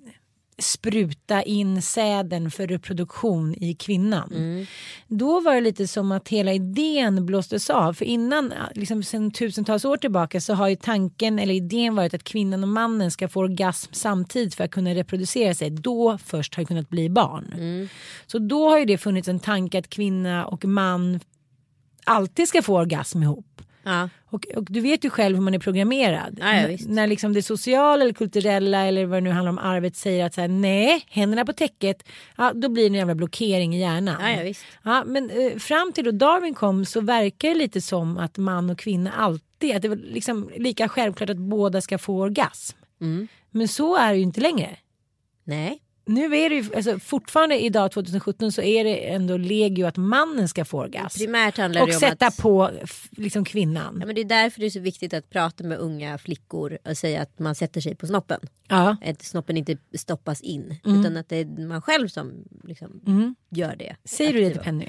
spruta 0.60 1.42
in 1.42 1.82
säden 1.82 2.50
för 2.50 2.66
reproduktion 2.66 3.54
i 3.54 3.74
kvinnan. 3.74 4.66
Då 5.06 5.40
var 5.40 5.54
det 5.54 5.60
lite 5.60 5.86
som 5.86 6.12
att 6.12 6.28
hela 6.28 6.52
idén 6.52 7.26
blåstes 7.26 7.70
av. 7.70 7.94
För 7.94 8.04
innan, 8.04 8.52
liksom 8.74 9.02
sedan 9.02 9.30
tusentals 9.30 9.84
år 9.84 9.96
tillbaka 9.96 10.40
så 10.40 10.54
har 10.54 10.68
ju 10.68 10.76
tanken 10.76 11.38
eller 11.38 11.54
idén 11.54 11.94
varit 11.94 12.14
att 12.14 12.24
kvinnan 12.24 12.62
och 12.62 12.68
mannen 12.68 13.10
ska 13.10 13.28
få 13.28 13.40
orgasm 13.40 13.92
samtidigt 13.92 14.54
för 14.54 14.64
att 14.64 14.70
kunna 14.70 14.94
reproducera 14.94 15.54
sig. 15.54 15.70
Då 15.70 16.18
först 16.24 16.54
har 16.54 16.62
det 16.62 16.66
kunnat 16.66 16.88
bli 16.88 17.08
barn. 17.10 17.54
Så 18.26 18.38
då 18.38 18.68
har 18.70 18.78
ju 18.78 18.84
det 18.84 18.98
funnits 18.98 19.28
en 19.28 19.40
tanke 19.40 19.78
att 19.78 19.88
kvinna 19.88 20.46
och 20.46 20.64
man 20.64 21.20
alltid 22.04 22.48
ska 22.48 22.62
få 22.62 22.78
orgasm 22.78 23.22
ihop. 23.22 23.46
Ja. 23.90 24.08
Och, 24.24 24.46
och 24.56 24.64
du 24.64 24.80
vet 24.80 25.04
ju 25.04 25.10
själv 25.10 25.36
hur 25.36 25.42
man 25.42 25.54
är 25.54 25.58
programmerad. 25.58 26.38
Ja, 26.40 26.60
ja, 26.60 26.78
när 26.86 27.06
liksom 27.06 27.32
det 27.32 27.42
sociala 27.42 28.02
eller 28.02 28.12
kulturella 28.12 28.86
eller 28.86 29.06
vad 29.06 29.16
det 29.16 29.20
nu 29.20 29.30
handlar 29.30 29.50
om 29.50 29.58
arvet 29.58 29.96
säger 29.96 30.26
att 30.26 30.34
så 30.34 30.40
här, 30.40 30.48
nej, 30.48 31.04
händerna 31.08 31.44
på 31.44 31.52
täcket, 31.52 32.08
ja, 32.36 32.52
då 32.54 32.68
blir 32.68 32.82
det 32.82 32.88
en 32.88 32.94
jävla 32.94 33.14
blockering 33.14 33.76
i 33.76 33.80
hjärnan. 33.80 34.16
Ja, 34.82 35.04
men 35.06 35.30
eh, 35.30 35.58
fram 35.58 35.92
till 35.92 36.04
då 36.04 36.10
Darwin 36.10 36.54
kom 36.54 36.84
så 36.84 37.00
verkar 37.00 37.48
det 37.48 37.54
lite 37.54 37.80
som 37.80 38.18
att 38.18 38.38
man 38.38 38.70
och 38.70 38.78
kvinna 38.78 39.12
alltid, 39.12 39.76
att 39.76 39.82
det 39.82 39.88
var 39.88 39.96
liksom 39.96 40.50
lika 40.56 40.88
självklart 40.88 41.30
att 41.30 41.36
båda 41.36 41.80
ska 41.80 41.98
få 41.98 42.20
orgasm. 42.20 42.78
Mm. 43.00 43.28
Men 43.50 43.68
så 43.68 43.96
är 43.96 44.12
det 44.12 44.16
ju 44.16 44.22
inte 44.22 44.40
längre. 44.40 44.76
Nej. 45.44 45.80
Nu 46.10 46.36
är 46.36 46.50
det 46.50 46.56
ju, 46.56 46.74
alltså, 46.76 46.98
fortfarande 46.98 47.64
idag 47.64 47.92
2017 47.92 48.52
så 48.52 48.62
är 48.62 48.84
det 48.84 49.08
ändå 49.08 49.36
legio 49.36 49.84
att 49.84 49.96
mannen 49.96 50.48
ska 50.48 50.64
få 50.64 50.78
orgasm. 50.78 51.18
Primärt 51.18 51.56
handlar 51.56 51.80
Och 51.80 51.88
det 51.88 51.94
om 51.94 52.00
sätta 52.00 52.26
att... 52.26 52.36
på 52.36 52.70
liksom 53.10 53.44
kvinnan. 53.44 53.96
Ja, 54.00 54.06
men 54.06 54.14
det 54.14 54.20
är 54.20 54.24
därför 54.24 54.60
det 54.60 54.66
är 54.66 54.70
så 54.70 54.80
viktigt 54.80 55.14
att 55.14 55.30
prata 55.30 55.64
med 55.64 55.78
unga 55.78 56.18
flickor 56.18 56.78
och 56.84 56.96
säga 56.96 57.22
att 57.22 57.38
man 57.38 57.54
sätter 57.54 57.80
sig 57.80 57.94
på 57.94 58.06
snoppen. 58.06 58.40
Ja. 58.68 58.96
Att 59.04 59.22
snoppen 59.22 59.56
inte 59.56 59.76
stoppas 59.94 60.40
in. 60.40 60.76
Mm. 60.84 61.00
Utan 61.00 61.16
att 61.16 61.28
det 61.28 61.36
är 61.36 61.66
man 61.66 61.82
själv 61.82 62.08
som 62.08 62.32
liksom 62.64 63.00
gör 63.50 63.76
det. 63.76 63.96
Säger 64.04 64.32
du 64.32 64.40
det 64.40 64.50
till. 64.50 64.60
Penny? 64.60 64.88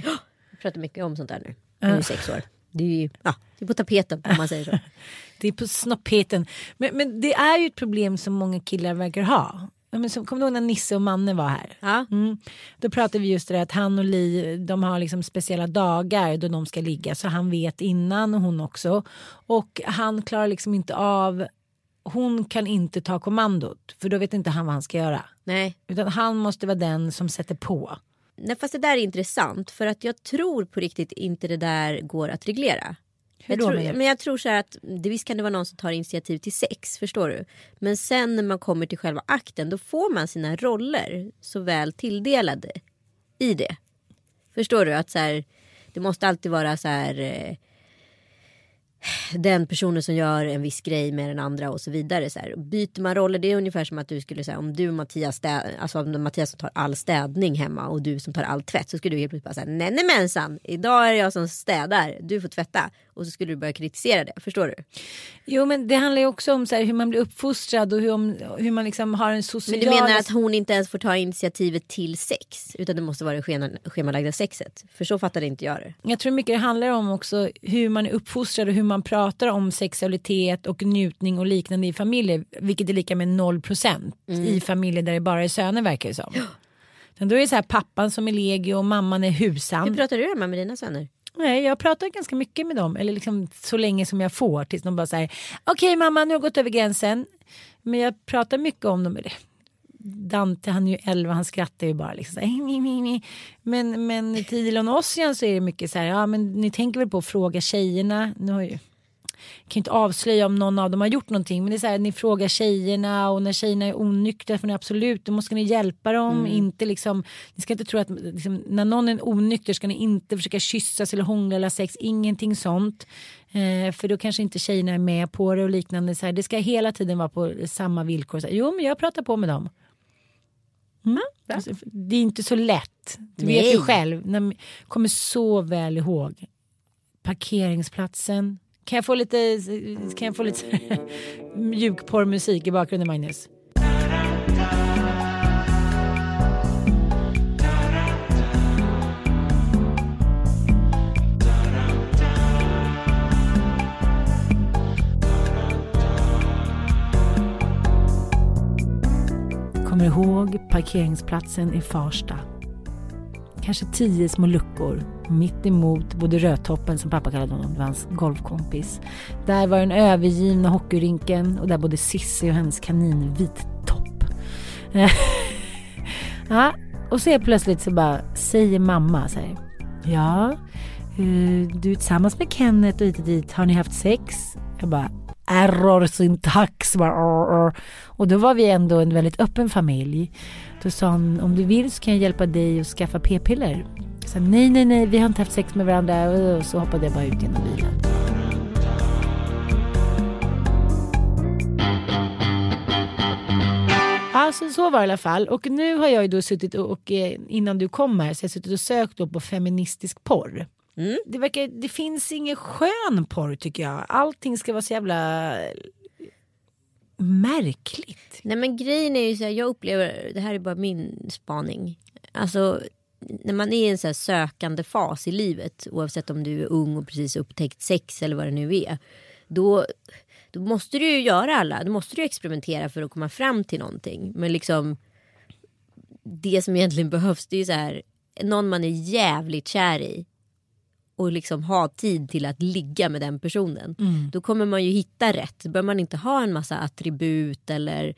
Jag 0.51 0.59
pratar 0.61 0.81
mycket 0.81 1.03
om 1.03 1.15
sånt 1.15 1.29
där 1.29 1.41
nu. 1.45 1.55
Jag 1.79 1.91
är 1.91 2.01
sex 2.01 2.29
år. 2.29 2.41
Det 2.71 2.83
är 2.83 2.87
ju 2.87 3.09
ja, 3.21 3.35
det 3.59 3.65
är 3.65 3.67
på 3.67 3.73
tapeten 3.73 4.23
om 4.29 4.37
man 4.37 4.47
säger 4.47 4.65
så. 4.65 4.79
Det 5.41 5.47
är 5.47 5.51
på 5.51 5.67
snoppheten. 5.67 6.45
Men, 6.77 6.97
men 6.97 7.21
det 7.21 7.33
är 7.33 7.57
ju 7.57 7.67
ett 7.67 7.75
problem 7.75 8.17
som 8.17 8.33
många 8.33 8.59
killar 8.59 8.93
verkar 8.93 9.21
ha. 9.21 9.69
Ja, 9.93 9.99
men 9.99 10.09
som, 10.09 10.25
kommer 10.25 10.39
du 10.39 10.45
ihåg 10.45 10.53
när 10.53 10.61
Nisse 10.61 10.95
och 10.95 11.01
Manne 11.01 11.33
var 11.33 11.47
här? 11.47 11.77
Ja. 11.79 12.05
Mm. 12.11 12.37
Då 12.77 12.89
pratade 12.89 13.19
vi 13.19 13.31
just 13.31 13.47
det 13.47 13.61
att 13.61 13.71
han 13.71 13.99
och 13.99 14.05
Li 14.05 14.57
de 14.57 14.83
har 14.83 14.99
liksom 14.99 15.23
speciella 15.23 15.67
dagar 15.67 16.37
då 16.37 16.47
de 16.47 16.65
ska 16.65 16.81
ligga 16.81 17.15
så 17.15 17.27
han 17.27 17.49
vet 17.49 17.81
innan 17.81 18.33
och 18.33 18.41
hon 18.41 18.61
också. 18.61 19.03
Och 19.47 19.81
han 19.85 20.21
klarar 20.21 20.47
liksom 20.47 20.73
inte 20.73 20.95
av, 20.95 21.47
hon 22.03 22.45
kan 22.45 22.67
inte 22.67 23.01
ta 23.01 23.19
kommandot 23.19 23.95
för 24.01 24.09
då 24.09 24.17
vet 24.17 24.33
inte 24.33 24.49
han 24.49 24.65
vad 24.65 24.73
han 24.73 24.81
ska 24.81 24.97
göra. 24.97 25.25
Nej. 25.43 25.77
Utan 25.87 26.07
han 26.07 26.37
måste 26.37 26.67
vara 26.67 26.75
den 26.75 27.11
som 27.11 27.29
sätter 27.29 27.55
på. 27.55 27.97
Nej, 28.37 28.55
fast 28.59 28.71
det 28.71 28.79
där 28.79 28.97
är 28.97 29.01
intressant 29.01 29.71
för 29.71 29.87
att 29.87 30.03
jag 30.03 30.23
tror 30.23 30.65
på 30.65 30.79
riktigt 30.79 31.11
inte 31.11 31.47
det 31.47 31.57
där 31.57 32.01
går 32.01 32.29
att 32.29 32.47
reglera. 32.47 32.95
Hur 33.45 33.55
jag 33.55 33.59
då 33.59 33.65
tror, 33.65 33.93
men 33.93 34.07
jag 34.07 34.19
tror 34.19 34.37
så 34.37 34.49
här 34.49 34.59
att 34.59 34.77
det, 34.81 35.09
visst 35.09 35.25
kan 35.25 35.37
det 35.37 35.43
vara 35.43 35.53
någon 35.53 35.65
som 35.65 35.77
tar 35.77 35.91
initiativ 35.91 36.37
till 36.37 36.53
sex, 36.53 36.97
förstår 36.97 37.29
du? 37.29 37.45
Men 37.79 37.97
sen 37.97 38.35
när 38.35 38.43
man 38.43 38.59
kommer 38.59 38.85
till 38.85 38.97
själva 38.97 39.21
akten 39.25 39.69
då 39.69 39.77
får 39.77 40.13
man 40.13 40.27
sina 40.27 40.55
roller 40.55 41.31
så 41.41 41.59
väl 41.59 41.93
tilldelade 41.93 42.71
i 43.39 43.53
det. 43.53 43.75
Förstår 44.55 44.85
du? 44.85 44.93
Att 44.93 45.09
så 45.09 45.19
här, 45.19 45.43
det 45.93 45.99
måste 45.99 46.27
alltid 46.27 46.51
vara 46.51 46.77
så 46.77 46.87
här 46.87 47.19
eh, 47.19 47.55
den 49.33 49.67
personen 49.67 50.03
som 50.03 50.15
gör 50.15 50.45
en 50.45 50.61
viss 50.61 50.81
grej 50.81 51.11
med 51.11 51.29
den 51.29 51.39
andra 51.39 51.71
och 51.71 51.81
så 51.81 51.91
vidare. 51.91 52.29
Så 52.29 52.39
här. 52.39 52.55
Byter 52.57 53.01
man 53.01 53.15
roller, 53.15 53.39
det 53.39 53.51
är 53.51 53.57
ungefär 53.57 53.83
som 53.83 53.97
att 53.97 54.07
du 54.07 54.21
skulle 54.21 54.43
säga 54.43 54.59
om 54.59 54.73
du 54.73 54.87
och 54.87 54.93
Mattias, 54.93 55.35
städ, 55.35 55.61
alltså 55.79 55.99
om 55.99 56.23
Mattias 56.23 56.49
som 56.49 56.57
tar 56.57 56.71
all 56.75 56.95
städning 56.95 57.55
hemma 57.55 57.87
och 57.87 58.01
du 58.01 58.19
som 58.19 58.33
tar 58.33 58.43
all 58.43 58.63
tvätt 58.63 58.89
så 58.89 58.97
skulle 58.97 59.15
du 59.15 59.19
helt 59.19 59.29
plötsligt 59.29 59.43
bara 59.43 59.53
säga 59.53 59.65
nej 59.65 59.91
nej 59.91 60.05
mensan, 60.17 60.59
idag 60.63 61.07
är 61.07 61.11
det 61.11 61.17
jag 61.17 61.33
som 61.33 61.47
städar, 61.47 62.17
du 62.21 62.41
får 62.41 62.47
tvätta. 62.47 62.91
Och 63.13 63.25
så 63.25 63.31
skulle 63.31 63.51
du 63.51 63.55
börja 63.55 63.73
kritisera 63.73 64.23
det, 64.23 64.33
förstår 64.37 64.67
du? 64.67 64.83
Jo 65.45 65.65
men 65.65 65.87
det 65.87 65.95
handlar 65.95 66.21
ju 66.21 66.27
också 66.27 66.53
om 66.53 66.67
så 66.67 66.75
här, 66.75 66.83
hur 66.83 66.93
man 66.93 67.09
blir 67.09 67.19
uppfostrad 67.19 67.93
och 67.93 68.01
hur, 68.01 68.11
om, 68.11 68.37
hur 68.57 68.71
man 68.71 68.85
liksom 68.85 69.13
har 69.13 69.31
en 69.31 69.43
social... 69.43 69.77
Men 69.77 69.85
du 69.85 69.95
menar 69.95 70.19
att 70.19 70.29
hon 70.29 70.53
inte 70.53 70.73
ens 70.73 70.89
får 70.89 70.97
ta 70.97 71.17
initiativet 71.17 71.87
till 71.87 72.17
sex 72.17 72.75
utan 72.79 72.95
det 72.95 73.01
måste 73.01 73.23
vara 73.23 73.35
det 73.35 73.41
schema, 73.41 73.69
schemalagda 73.85 74.31
sexet? 74.31 74.85
För 74.93 75.05
så 75.05 75.19
fattade 75.19 75.45
inte 75.45 75.65
jag 75.65 75.77
det. 75.77 75.93
Jag 76.03 76.19
tror 76.19 76.31
mycket 76.31 76.55
det 76.55 76.59
handlar 76.59 76.89
om 76.89 77.11
också 77.11 77.49
hur 77.61 77.89
man 77.89 78.05
är 78.05 78.11
uppfostrad 78.11 78.67
och 78.67 78.73
hur 78.73 78.83
man 78.83 79.01
pratar 79.01 79.47
om 79.47 79.71
sexualitet 79.71 80.67
och 80.67 80.83
njutning 80.83 81.39
och 81.39 81.45
liknande 81.45 81.87
i 81.87 81.93
familjer. 81.93 82.45
Vilket 82.59 82.89
är 82.89 82.93
lika 82.93 83.15
med 83.15 83.27
0% 83.27 84.11
i 84.27 84.61
familjer 84.61 85.03
där 85.03 85.13
det 85.13 85.19
bara 85.19 85.43
är 85.43 85.47
söner 85.47 85.81
verkar 85.81 86.09
det 86.09 86.15
som. 86.15 86.33
Men 87.17 87.27
då 87.27 87.35
är 87.35 87.39
det 87.39 87.47
så 87.47 87.55
här 87.55 87.61
pappan 87.61 88.11
som 88.11 88.27
är 88.27 88.31
legio 88.31 88.73
och 88.73 88.85
mamman 88.85 89.23
är 89.23 89.31
husan. 89.31 89.89
Hur 89.89 89.95
pratar 89.95 90.17
du 90.17 90.23
hemma 90.23 90.47
med 90.47 90.59
dina 90.59 90.77
söner? 90.77 91.07
Nej, 91.37 91.63
jag 91.63 91.79
pratar 91.79 92.07
ganska 92.07 92.35
mycket 92.35 92.67
med 92.67 92.75
dem, 92.75 92.95
eller 92.95 93.13
liksom 93.13 93.47
så 93.53 93.77
länge 93.77 94.05
som 94.05 94.21
jag 94.21 94.33
får 94.33 94.65
tills 94.65 94.83
de 94.83 94.95
bara 94.95 95.07
säger 95.07 95.31
okej 95.63 95.95
mamma 95.95 96.25
nu 96.25 96.29
har 96.29 96.35
jag 96.35 96.41
gått 96.41 96.57
över 96.57 96.69
gränsen. 96.69 97.25
Men 97.81 97.99
jag 97.99 98.25
pratar 98.25 98.57
mycket 98.57 98.85
om 98.85 99.03
dem. 99.03 99.17
Dante 100.03 100.71
han 100.71 100.87
är 100.87 100.91
ju 100.91 100.97
11, 101.03 101.33
han 101.33 101.45
skrattar 101.45 101.87
ju 101.87 101.93
bara 101.93 102.13
liksom 102.13 102.33
så 102.33 102.39
här, 102.39 103.21
Men, 103.61 104.07
men 104.07 104.43
till 104.43 104.67
Elon 104.67 104.89
Ossian 104.89 105.35
så 105.35 105.45
är 105.45 105.53
det 105.53 105.61
mycket 105.61 105.91
så 105.91 105.99
här, 105.99 106.05
ja 106.05 106.25
men 106.25 106.53
ni 106.53 106.71
tänker 106.71 106.99
väl 106.99 107.09
på 107.09 107.17
att 107.17 107.25
fråga 107.25 107.61
tjejerna. 107.61 108.33
Nu 108.37 108.51
har 108.51 108.61
ju, 108.61 108.79
kan 109.67 109.79
inte 109.79 109.91
avslöja 109.91 110.45
om 110.45 110.55
någon 110.55 110.79
av 110.79 110.91
dem 110.91 111.01
har 111.01 111.07
gjort 111.07 111.29
någonting 111.29 111.63
men 111.63 111.69
det 111.69 111.75
är 111.75 111.79
så 111.79 111.87
här, 111.87 111.99
ni 111.99 112.11
frågar 112.11 112.47
tjejerna 112.47 113.29
och 113.29 113.41
när 113.41 113.53
tjejerna 113.53 113.85
är 113.85 114.01
onyktra 114.01 114.57
får 114.57 114.67
ni 114.67 114.73
absolut, 114.73 115.25
då 115.25 115.31
måste 115.31 115.55
ni 115.55 115.63
hjälpa 115.63 116.11
dem. 116.11 116.37
Mm. 116.37 116.51
Inte 116.51 116.85
liksom, 116.85 117.23
ni 117.55 117.61
ska 117.61 117.73
inte 117.73 117.85
tro 117.85 117.99
att 117.99 118.09
liksom, 118.09 118.63
när 118.67 118.85
någon 118.85 119.09
är 119.09 119.27
onykter 119.27 119.73
ska 119.73 119.87
ni 119.87 119.93
inte 119.93 120.37
försöka 120.37 120.59
kyssas 120.59 121.13
eller 121.13 121.23
hångla 121.23 121.55
eller 121.55 121.69
sex, 121.69 121.95
ingenting 121.99 122.55
sånt. 122.55 123.07
Eh, 123.51 123.91
för 123.91 124.07
då 124.07 124.17
kanske 124.17 124.41
inte 124.41 124.59
tjejerna 124.59 124.91
är 124.91 124.97
med 124.97 125.31
på 125.31 125.55
det 125.55 125.63
och 125.63 125.69
liknande. 125.69 126.15
Så 126.15 126.25
här, 126.25 126.33
det 126.33 126.43
ska 126.43 126.57
hela 126.57 126.91
tiden 126.91 127.17
vara 127.17 127.29
på 127.29 127.53
samma 127.65 128.03
villkor. 128.03 128.39
Så 128.39 128.47
här, 128.47 128.53
jo 128.53 128.71
men 128.75 128.85
jag 128.85 128.97
pratar 128.97 129.21
på 129.21 129.37
med 129.37 129.49
dem. 129.49 129.69
Mm. 131.05 131.19
Alltså, 131.47 131.71
det 131.85 132.15
är 132.15 132.21
inte 132.21 132.43
så 132.43 132.55
lätt. 132.55 133.17
Du 133.35 133.45
Nej. 133.45 133.61
vet 133.61 133.73
ju 133.73 133.77
själv. 133.81 134.27
När, 134.27 134.53
kommer 134.87 135.07
så 135.07 135.61
väl 135.61 135.97
ihåg 135.97 136.45
parkeringsplatsen. 137.23 138.59
Kan 138.91 138.97
jag 138.97 139.05
få 139.05 139.15
lite, 139.15 139.59
kan 140.15 140.25
jag 140.25 140.35
få 140.35 140.43
lite 140.43 140.65
mjukporrmusik 141.55 142.67
i 142.67 142.71
bakgrunden 142.71 143.07
Magnus? 143.07 143.49
Kommer 159.89 160.05
ihåg 160.05 160.69
parkeringsplatsen 160.69 161.73
i 161.73 161.81
Farsta. 161.81 162.39
Kanske 163.61 163.85
tio 163.85 164.29
små 164.29 164.47
luckor 164.47 165.03
mitt 165.31 165.65
emot 165.65 166.13
både 166.15 166.37
Rödtoppen 166.37 166.97
som 166.97 167.11
pappa 167.11 167.31
kallade 167.31 167.51
honom, 167.51 167.73
det 167.73 167.77
var 167.77 167.85
hans 167.85 168.07
golfkompis. 168.11 169.01
Där 169.45 169.67
var 169.67 169.79
den 169.79 169.91
övergivna 169.91 170.69
hockeyrinken 170.69 171.59
och 171.59 171.67
där 171.67 171.77
bodde 171.77 171.97
Sissi 171.97 172.49
och 172.49 172.53
hennes 172.53 172.79
kanin 172.79 173.33
Vittopp. 173.33 174.23
ja, 176.49 176.73
och 177.09 177.21
så 177.21 177.29
är 177.29 177.39
plötsligt 177.39 177.81
så 177.81 177.91
bara 177.91 178.35
säger 178.35 178.79
mamma 178.79 179.27
så 179.27 179.39
här, 179.39 179.57
Ja, 180.03 180.51
eh, 181.17 181.67
du 181.73 181.91
är 181.91 181.95
tillsammans 181.95 182.39
med 182.39 182.53
Kenneth 182.53 183.01
och 183.01 183.07
hit 183.07 183.19
och 183.19 183.25
dit, 183.25 183.51
har 183.51 183.65
ni 183.65 183.73
haft 183.73 183.93
sex? 183.93 184.35
Jag 184.79 184.89
bara 184.89 185.09
error 185.51 186.05
syntax. 186.05 186.95
Och 188.05 188.27
då 188.27 188.37
var 188.37 188.53
vi 188.53 188.69
ändå 188.69 188.99
en 188.99 189.13
väldigt 189.13 189.41
öppen 189.41 189.69
familj. 189.69 190.31
Då 190.83 190.89
sa 190.89 191.09
hon, 191.09 191.39
om 191.39 191.55
du 191.55 191.63
vill 191.63 191.91
så 191.91 192.01
kan 192.01 192.13
jag 192.13 192.21
hjälpa 192.21 192.45
dig 192.45 192.79
att 192.79 192.87
skaffa 192.87 193.19
p-piller. 193.19 193.85
Så 194.25 194.39
nej, 194.39 194.69
nej, 194.69 194.85
nej, 194.85 195.05
vi 195.05 195.17
har 195.17 195.25
inte 195.25 195.41
haft 195.41 195.51
sex 195.51 195.75
med 195.75 195.85
varandra. 195.85 196.29
Och 196.29 196.65
så 196.65 196.79
hoppade 196.79 197.05
jag 197.05 197.13
bara 197.13 197.25
ut 197.25 197.41
genom 197.41 197.63
bilen. 197.75 198.01
Alltså 204.33 204.69
så 204.69 204.89
var 204.89 204.99
det 204.99 205.03
i 205.03 205.03
alla 205.03 205.17
fall. 205.17 205.47
Och 205.47 205.69
nu 205.69 205.95
har 205.95 206.07
jag 206.07 206.21
ju 206.21 206.27
då 206.27 206.41
suttit 206.41 206.75
och, 206.75 206.91
och 206.91 207.11
eh, 207.11 207.39
innan 207.47 207.77
du 207.77 207.89
kom 207.89 208.19
här 208.19 208.33
så 208.33 208.43
har 208.43 208.45
jag 208.45 208.51
suttit 208.51 208.71
och 208.71 208.79
sökt 208.79 209.17
på 209.33 209.39
feministisk 209.39 210.23
porr. 210.23 210.67
Mm. 211.01 211.19
Det, 211.25 211.37
verkar, 211.37 211.67
det 211.67 211.89
finns 211.89 212.31
ingen 212.31 212.55
skön 212.55 213.25
porr 213.29 213.55
tycker 213.55 213.83
jag. 213.83 214.05
Allting 214.09 214.57
ska 214.57 214.73
vara 214.73 214.81
så 214.81 214.93
jävla 214.93 215.53
märkligt. 217.17 218.39
Nej 218.43 218.57
men 218.57 218.77
grejen 218.77 219.15
är 219.15 219.29
ju 219.29 219.35
så 219.35 219.43
här, 219.43 219.51
jag 219.51 219.67
upplever, 219.67 220.31
det 220.33 220.39
här 220.39 220.53
är 220.53 220.59
bara 220.59 220.75
min 220.75 221.29
spaning. 221.29 221.99
Alltså 222.31 222.81
när 223.19 223.53
man 223.53 223.73
är 223.73 223.85
i 223.85 223.89
en 223.89 223.97
så 223.97 224.13
sökande 224.13 224.83
fas 224.83 225.27
i 225.27 225.31
livet, 225.31 225.87
oavsett 225.91 226.29
om 226.29 226.43
du 226.43 226.61
är 226.61 226.71
ung 226.71 226.97
och 226.97 227.07
precis 227.07 227.35
upptäckt 227.35 227.81
sex 227.81 228.21
eller 228.23 228.35
vad 228.35 228.45
det 228.45 228.51
nu 228.51 228.75
är. 228.75 228.97
Då, 229.47 229.85
då 230.51 230.59
måste 230.59 230.99
du 230.99 231.05
ju 231.11 231.21
göra 231.21 231.55
alla, 231.55 231.83
då 231.83 231.91
måste 231.91 232.15
du 232.15 232.23
experimentera 232.23 232.89
för 232.89 233.01
att 233.01 233.11
komma 233.11 233.29
fram 233.29 233.63
till 233.63 233.79
någonting. 233.79 234.31
Men 234.35 234.53
liksom 234.53 234.97
det 236.23 236.61
som 236.61 236.75
egentligen 236.75 237.09
behövs 237.09 237.47
det 237.47 237.55
är 237.55 237.59
ju 237.59 237.65
så 237.65 237.71
här, 237.71 238.01
någon 238.43 238.69
man 238.69 238.83
är 238.83 239.11
jävligt 239.13 239.67
kär 239.67 239.99
i 239.99 240.25
och 241.21 241.31
liksom 241.31 241.63
ha 241.63 241.87
tid 241.87 242.29
till 242.29 242.45
att 242.45 242.61
ligga 242.61 243.09
med 243.09 243.21
den 243.21 243.39
personen. 243.39 243.95
Mm. 243.99 244.29
Då 244.33 244.41
kommer 244.41 244.65
man 244.65 244.83
ju 244.83 244.91
hitta 244.91 245.31
rätt. 245.31 245.59
Då 245.63 245.69
behöver 245.69 245.85
man 245.85 245.99
inte 245.99 246.17
ha 246.17 246.43
en 246.43 246.53
massa 246.53 246.77
attribut 246.77 247.69
eller 247.69 248.15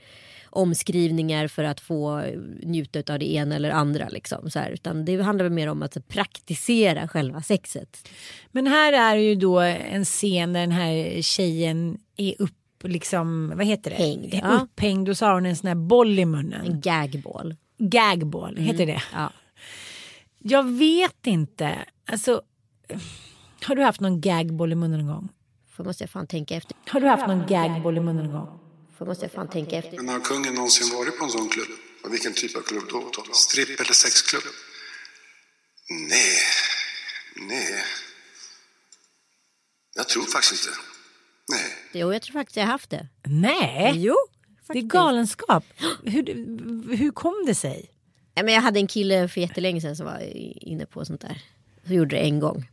omskrivningar 0.50 1.48
för 1.48 1.64
att 1.64 1.80
få 1.80 2.24
njuta 2.64 3.14
av 3.14 3.20
det 3.20 3.34
ena 3.34 3.56
eller 3.56 3.72
andra. 3.72 4.10
Liksom, 4.10 4.50
så 4.50 4.60
här. 4.60 4.72
Utan 4.72 5.06
det 5.06 5.22
handlar 5.22 5.50
mer 5.50 5.68
om 5.68 5.84
att 5.84 6.08
praktisera 6.08 7.08
själva 7.08 7.42
sexet. 7.42 8.10
Men 8.52 8.68
här 8.68 8.94
är 8.94 9.16
ju 9.16 9.36
då 9.36 9.60
en 9.60 10.06
scen 10.06 10.54
där 10.54 10.60
den 10.60 10.72
här 10.72 11.22
tjejen 11.22 11.98
är 12.18 12.36
upp 12.40 12.58
liksom, 12.84 13.54
vad 13.56 13.66
heter 13.66 13.90
det? 13.90 13.96
Hängd. 13.96 14.34
Ja. 14.34 14.60
Upphängd 14.64 15.10
och 15.10 15.18
så 15.18 15.26
har 15.26 15.34
hon 15.34 15.46
en 15.46 15.56
sån 15.56 15.68
här 15.68 15.76
boll 15.76 16.20
i 16.20 16.26
munnen. 16.26 16.66
En 16.66 16.82
gagball. 16.82 17.56
Gagball, 17.78 18.58
heter 18.58 18.84
mm. 18.84 18.96
det? 18.96 19.04
Ja. 19.14 19.32
Jag 20.40 20.72
vet 20.72 21.28
inte. 21.28 21.76
Alltså, 22.06 22.42
har 23.64 23.76
du 23.76 23.84
haft 23.84 24.00
någon 24.00 24.22
gagboll 24.22 24.72
i 24.72 24.76
munnen 24.76 25.00
någon 25.00 25.16
gång? 25.16 25.30
För 25.76 25.84
måste 25.84 26.04
jag 26.04 26.10
fan 26.10 26.28
tänka 26.28 26.56
efter. 26.56 26.76
Har 26.88 27.00
du 27.00 27.08
haft 27.08 27.28
någon 27.28 27.48
gagboll 27.48 27.98
i 27.98 28.00
munnen 28.00 28.26
någon 28.26 28.34
gång? 28.34 28.60
För 28.98 29.06
måste 29.06 29.26
jag 29.26 29.32
fan 29.32 29.48
tänka 29.48 29.78
efter. 29.78 29.98
Men 29.98 30.10
har 30.10 30.20
kungen 30.20 30.54
någonsin 30.54 30.98
varit 30.98 31.18
på 31.20 31.24
en 31.26 31.32
sån 31.32 31.50
klubb? 31.50 31.68
Och 32.04 32.14
vilken 32.14 32.34
typ 32.34 32.56
av 32.58 32.62
klubb 32.62 32.84
då? 32.90 33.12
Stripp 33.34 33.80
eller 33.80 33.94
sexklubb? 33.94 34.44
Nej, 36.10 36.38
nej. 37.48 37.84
Jag 39.96 40.10
tror 40.10 40.24
faktiskt 40.24 40.68
inte. 40.68 40.78
Nej. 41.50 41.76
Jo, 41.94 42.14
jag 42.14 42.22
tror 42.22 42.34
faktiskt 42.34 42.58
jag 42.58 42.64
har 42.64 42.72
haft 42.72 42.90
det. 42.90 43.08
Nej. 43.24 43.92
Jo. 43.96 44.16
Faktiskt. 44.68 44.74
Det 44.74 44.80
är 44.80 45.02
galenskap. 45.04 45.64
Hur, 46.04 46.26
hur 46.96 47.12
kom 47.12 47.44
det 47.48 47.56
sig? 47.56 47.90
Ja, 48.34 48.44
men 48.44 48.54
jag 48.54 48.62
hade 48.62 48.80
en 48.80 48.88
kille 48.88 49.28
för 49.28 49.42
jättelänge 49.42 49.82
sedan 49.82 49.96
som 49.96 50.06
var 50.06 50.20
inne 50.64 50.86
på 50.86 51.06
sånt 51.06 51.22
där. 51.22 51.42
Så 51.88 51.94
gjorde 51.94 52.16
det 52.16 52.22
en 52.22 52.40
gång. 52.40 52.70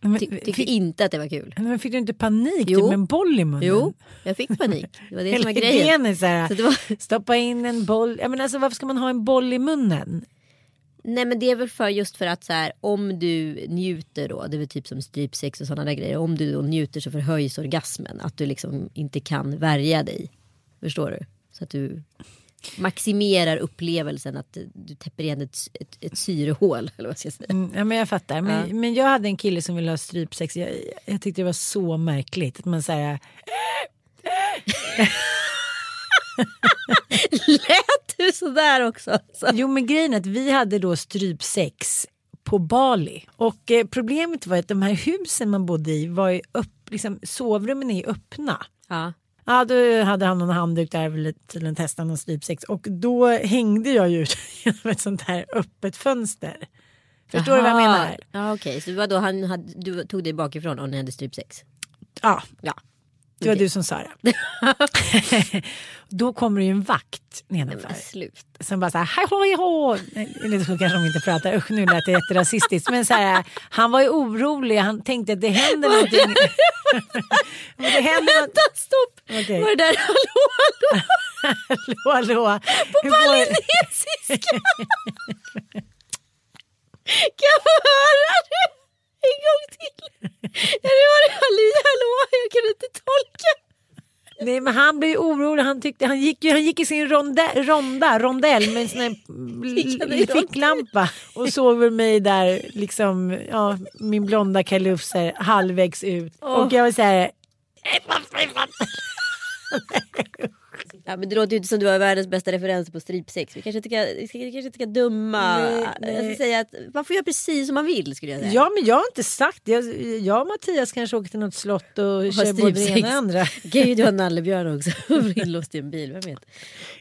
Men, 0.00 0.18
Ty 0.18 0.26
tyckte 0.26 0.52
fick, 0.52 0.68
inte 0.68 1.04
att 1.04 1.10
det 1.10 1.18
var 1.18 1.28
kul. 1.28 1.54
Men 1.56 1.78
fick 1.78 1.92
du 1.92 1.98
inte 1.98 2.14
panik 2.14 2.64
jo. 2.66 2.80
typ 2.80 2.86
med 2.86 2.94
en 2.94 3.06
boll 3.06 3.40
i 3.40 3.44
munnen? 3.44 3.68
Jo, 3.68 3.94
jag 4.24 4.36
fick 4.36 4.58
panik. 4.58 4.86
Det 5.08 5.16
var 5.16 5.24
det 5.24 5.36
som 5.36 5.44
var 5.44 5.52
grejen. 5.52 6.06
Är 6.06 6.14
så 6.14 6.26
här, 6.26 6.56
så 6.56 6.62
var... 6.62 7.00
Stoppa 7.00 7.36
in 7.36 7.64
en 7.64 7.84
boll. 7.84 8.18
Jag 8.20 8.30
menar, 8.30 8.42
alltså, 8.42 8.58
varför 8.58 8.74
ska 8.74 8.86
man 8.86 8.96
ha 8.96 9.10
en 9.10 9.24
boll 9.24 9.52
i 9.52 9.58
munnen? 9.58 10.24
Nej 11.04 11.24
men 11.24 11.38
det 11.38 11.50
är 11.50 11.56
väl 11.56 11.68
för 11.68 11.88
just 11.88 12.16
för 12.16 12.26
att 12.26 12.44
så 12.44 12.52
här, 12.52 12.72
om 12.80 13.18
du 13.18 13.66
njuter 13.68 14.28
då, 14.28 14.46
det 14.46 14.56
är 14.56 14.58
väl 14.58 14.68
typ 14.68 14.86
som 14.86 15.02
strypsex 15.02 15.60
och 15.60 15.66
sådana 15.66 15.84
där 15.84 15.92
grejer. 15.92 16.16
Om 16.16 16.36
du 16.36 16.52
då 16.52 16.62
njuter 16.62 17.00
så 17.00 17.10
förhöjs 17.10 17.58
orgasmen. 17.58 18.20
Att 18.20 18.36
du 18.36 18.46
liksom 18.46 18.90
inte 18.94 19.20
kan 19.20 19.58
värja 19.58 20.02
dig. 20.02 20.30
Förstår 20.80 21.10
du? 21.10 21.26
Så 21.52 21.64
att 21.64 21.70
du 21.70 22.02
maximerar 22.78 23.56
upplevelsen 23.56 24.36
att 24.36 24.56
du 24.74 24.94
täpper 24.94 25.22
igen 25.22 25.40
ett, 25.40 25.56
ett, 25.74 25.98
ett 26.00 26.18
syrehål. 26.18 26.90
Eller 26.96 27.08
vad 27.08 27.18
ska 27.18 27.26
jag, 27.26 27.32
säga. 27.32 27.46
Mm, 27.50 27.70
ja, 27.74 27.84
men 27.84 27.98
jag 27.98 28.08
fattar. 28.08 28.40
Men, 28.40 28.68
ja. 28.68 28.74
men 28.74 28.94
jag 28.94 29.04
hade 29.04 29.28
en 29.28 29.36
kille 29.36 29.62
som 29.62 29.76
ville 29.76 29.90
ha 29.90 29.96
strypsex. 29.96 30.56
Jag, 30.56 30.70
jag 31.06 31.22
tyckte 31.22 31.40
det 31.40 31.46
var 31.46 31.52
så 31.52 31.96
märkligt. 31.96 32.58
Att 32.58 32.64
man 32.64 32.82
säger 32.82 33.18
Lät 37.46 38.16
du 38.16 38.32
sådär 38.32 38.88
också? 38.88 39.18
Så. 39.34 39.46
Jo 39.52 39.68
men 39.68 39.86
grejen 39.86 40.14
är 40.14 40.18
att 40.18 40.26
vi 40.26 40.50
hade 40.50 40.78
då 40.78 40.96
strypsex 40.96 42.06
på 42.44 42.58
Bali. 42.58 43.26
Och 43.36 43.70
eh, 43.70 43.86
problemet 43.86 44.46
var 44.46 44.56
att 44.56 44.68
de 44.68 44.82
här 44.82 44.92
husen 44.92 45.50
man 45.50 45.66
bodde 45.66 45.90
i 45.90 46.06
var 46.06 46.28
ju 46.28 46.40
upp, 46.52 46.90
liksom, 46.90 47.18
sovrummen 47.22 47.90
är 47.90 48.08
öppna. 48.08 48.66
Ja. 48.88 49.12
Ja, 49.50 49.64
då 49.64 50.02
hade 50.02 50.26
han 50.26 50.38
någon 50.38 50.50
handduk 50.50 50.90
där 50.90 51.08
ville 51.08 51.32
tydligen 51.32 51.74
testa 51.74 52.04
någon 52.04 52.18
strypsex 52.18 52.64
och 52.64 52.86
då 52.90 53.26
hängde 53.26 53.90
jag 53.90 54.10
ju 54.10 54.26
genom 54.64 54.90
ett 54.90 55.00
sånt 55.00 55.22
här 55.22 55.46
öppet 55.52 55.96
fönster. 55.96 56.56
Förstår 57.30 57.52
Aha. 57.52 57.56
du 57.56 57.62
vad 57.62 57.70
jag 57.70 57.76
menar? 57.76 58.16
Ja, 58.32 58.52
okej, 58.52 58.70
okay. 58.70 58.80
så 58.80 58.90
det 58.90 58.96
var 58.96 59.06
då 59.06 59.18
han 59.18 59.44
hade, 59.44 59.72
du 59.76 60.04
tog 60.04 60.24
dig 60.24 60.32
bakifrån 60.32 60.78
och 60.78 60.88
ni 60.88 60.96
hade 60.96 61.12
strypsex? 61.12 61.62
Ja. 62.22 62.42
ja. 62.60 62.74
Det 63.38 63.48
var 63.48 63.56
du 63.56 63.68
som 63.68 63.84
sa 63.84 64.00
det. 64.22 64.34
Då 66.08 66.32
kommer 66.32 66.60
det 66.60 66.64
ju 66.64 66.70
en 66.70 66.82
vakt 66.82 67.44
nedanför. 67.48 67.94
Slut. 67.94 68.44
Som 68.60 68.80
bara 68.80 68.90
så 68.90 68.98
här, 68.98 69.04
hej 69.04 69.54
hå, 69.56 69.94
Eller 70.44 70.58
så 70.58 70.78
kanske 70.78 70.98
de 70.98 71.06
inte 71.06 71.20
pratar, 71.20 71.56
usch 71.56 71.70
nu 71.70 71.86
lät 71.86 72.04
det 72.06 72.12
jätterasistiskt. 72.12 72.90
Men 72.90 73.06
så 73.06 73.14
här, 73.14 73.44
han 73.70 73.90
var 73.90 74.00
ju 74.00 74.08
orolig, 74.08 74.76
han 74.76 75.02
tänkte 75.02 75.32
att 75.32 75.40
det 75.40 75.48
händer 75.48 75.88
någonting. 75.94 76.34
det 77.76 77.84
händer 77.84 78.40
Vänta, 78.40 78.60
stopp! 78.74 79.19
Okay. 79.38 79.60
Var 79.60 79.68
det 79.68 79.76
där 79.84 79.96
hallå 80.06 80.42
hallå? 80.60 80.90
hallå 82.12 82.44
hallå? 82.44 82.60
På 82.92 83.08
balinesiska? 83.10 84.56
kan 87.38 87.48
jag 87.52 87.60
få 87.66 87.74
höra 87.90 88.32
det 88.50 88.66
en 89.28 89.38
gång 89.46 89.64
till? 89.76 89.96
Ali, 91.46 91.68
hallå, 91.86 92.12
jag 92.42 92.50
kan 92.52 92.64
inte 92.68 92.86
tolka. 92.86 93.50
Nej 94.42 94.60
men 94.60 94.74
han 94.74 94.98
blev 94.98 95.16
orolig, 95.16 95.62
han, 95.62 95.80
tyckte, 95.80 96.06
han, 96.06 96.20
gick, 96.20 96.44
han 96.44 96.64
gick 96.64 96.80
i 96.80 96.86
sin 96.86 97.08
ronda, 97.08 97.42
ronda, 97.54 98.18
rondell 98.18 98.70
med 98.70 98.82
en 98.82 98.88
sån 98.88 99.00
här 99.00 99.16
ficklampa 100.40 101.10
och 101.34 101.52
såg 101.52 101.78
väl 101.78 101.90
mig 101.90 102.20
där, 102.20 102.60
liksom, 102.68 103.38
ja, 103.50 103.78
min 103.94 104.26
blonda 104.26 104.62
kalufs 104.62 105.12
här, 105.14 105.32
halvvägs 105.36 106.04
ut. 106.04 106.32
Och 106.40 106.72
jag 106.72 106.84
var 106.84 106.92
så 106.92 107.02
här, 107.02 107.30
Ja, 111.04 111.16
men 111.16 111.28
det 111.28 111.36
låter 111.36 111.50
ju 111.50 111.56
inte 111.56 111.68
som 111.68 111.78
du 111.78 111.86
har 111.86 111.98
världens 111.98 112.28
bästa 112.28 112.52
referenser 112.52 112.92
på 112.92 113.00
strypsex. 113.00 113.56
Vi 113.56 113.62
kanske 113.62 113.76
inte 113.76 113.88
ska, 113.88 114.20
vi 114.20 114.28
ska, 114.28 114.38
kanske 114.38 114.58
inte 114.58 114.78
ska 114.78 114.86
döma. 114.86 115.58
Nej, 115.58 115.86
nej. 116.00 116.14
Jag 116.14 116.24
ska 116.24 116.44
säga 116.44 116.60
att 116.60 116.74
man 116.94 117.04
får 117.04 117.14
göra 117.14 117.24
precis 117.24 117.66
som 117.66 117.74
man 117.74 117.86
vill 117.86 118.16
skulle 118.16 118.32
jag 118.32 118.40
säga. 118.40 118.52
ja 118.52 118.70
men 118.74 118.84
jag 118.84 118.94
har 118.94 119.04
inte 119.10 119.22
sagt 119.22 119.60
det. 119.64 119.72
Jag, 119.72 119.84
jag 120.20 120.40
och 120.40 120.46
Mattias 120.46 120.92
kanske 120.92 121.16
åker 121.16 121.30
till 121.30 121.38
något 121.38 121.54
slott 121.54 121.98
och 121.98 122.04
Har 122.04 122.30
kör 122.30 122.52
både 122.52 122.70
det 122.70 122.88
ena 122.88 123.08
och 123.08 123.14
andra. 123.14 123.46
Gud, 123.62 123.96
du 123.96 124.04
har 124.04 124.12
nallebjörn 124.22 124.76
också. 124.76 124.90
Inlåst 125.40 125.74
i 125.74 125.78
en 125.78 125.90
bil, 125.90 126.12
vem 126.12 126.20
vet. 126.20 126.46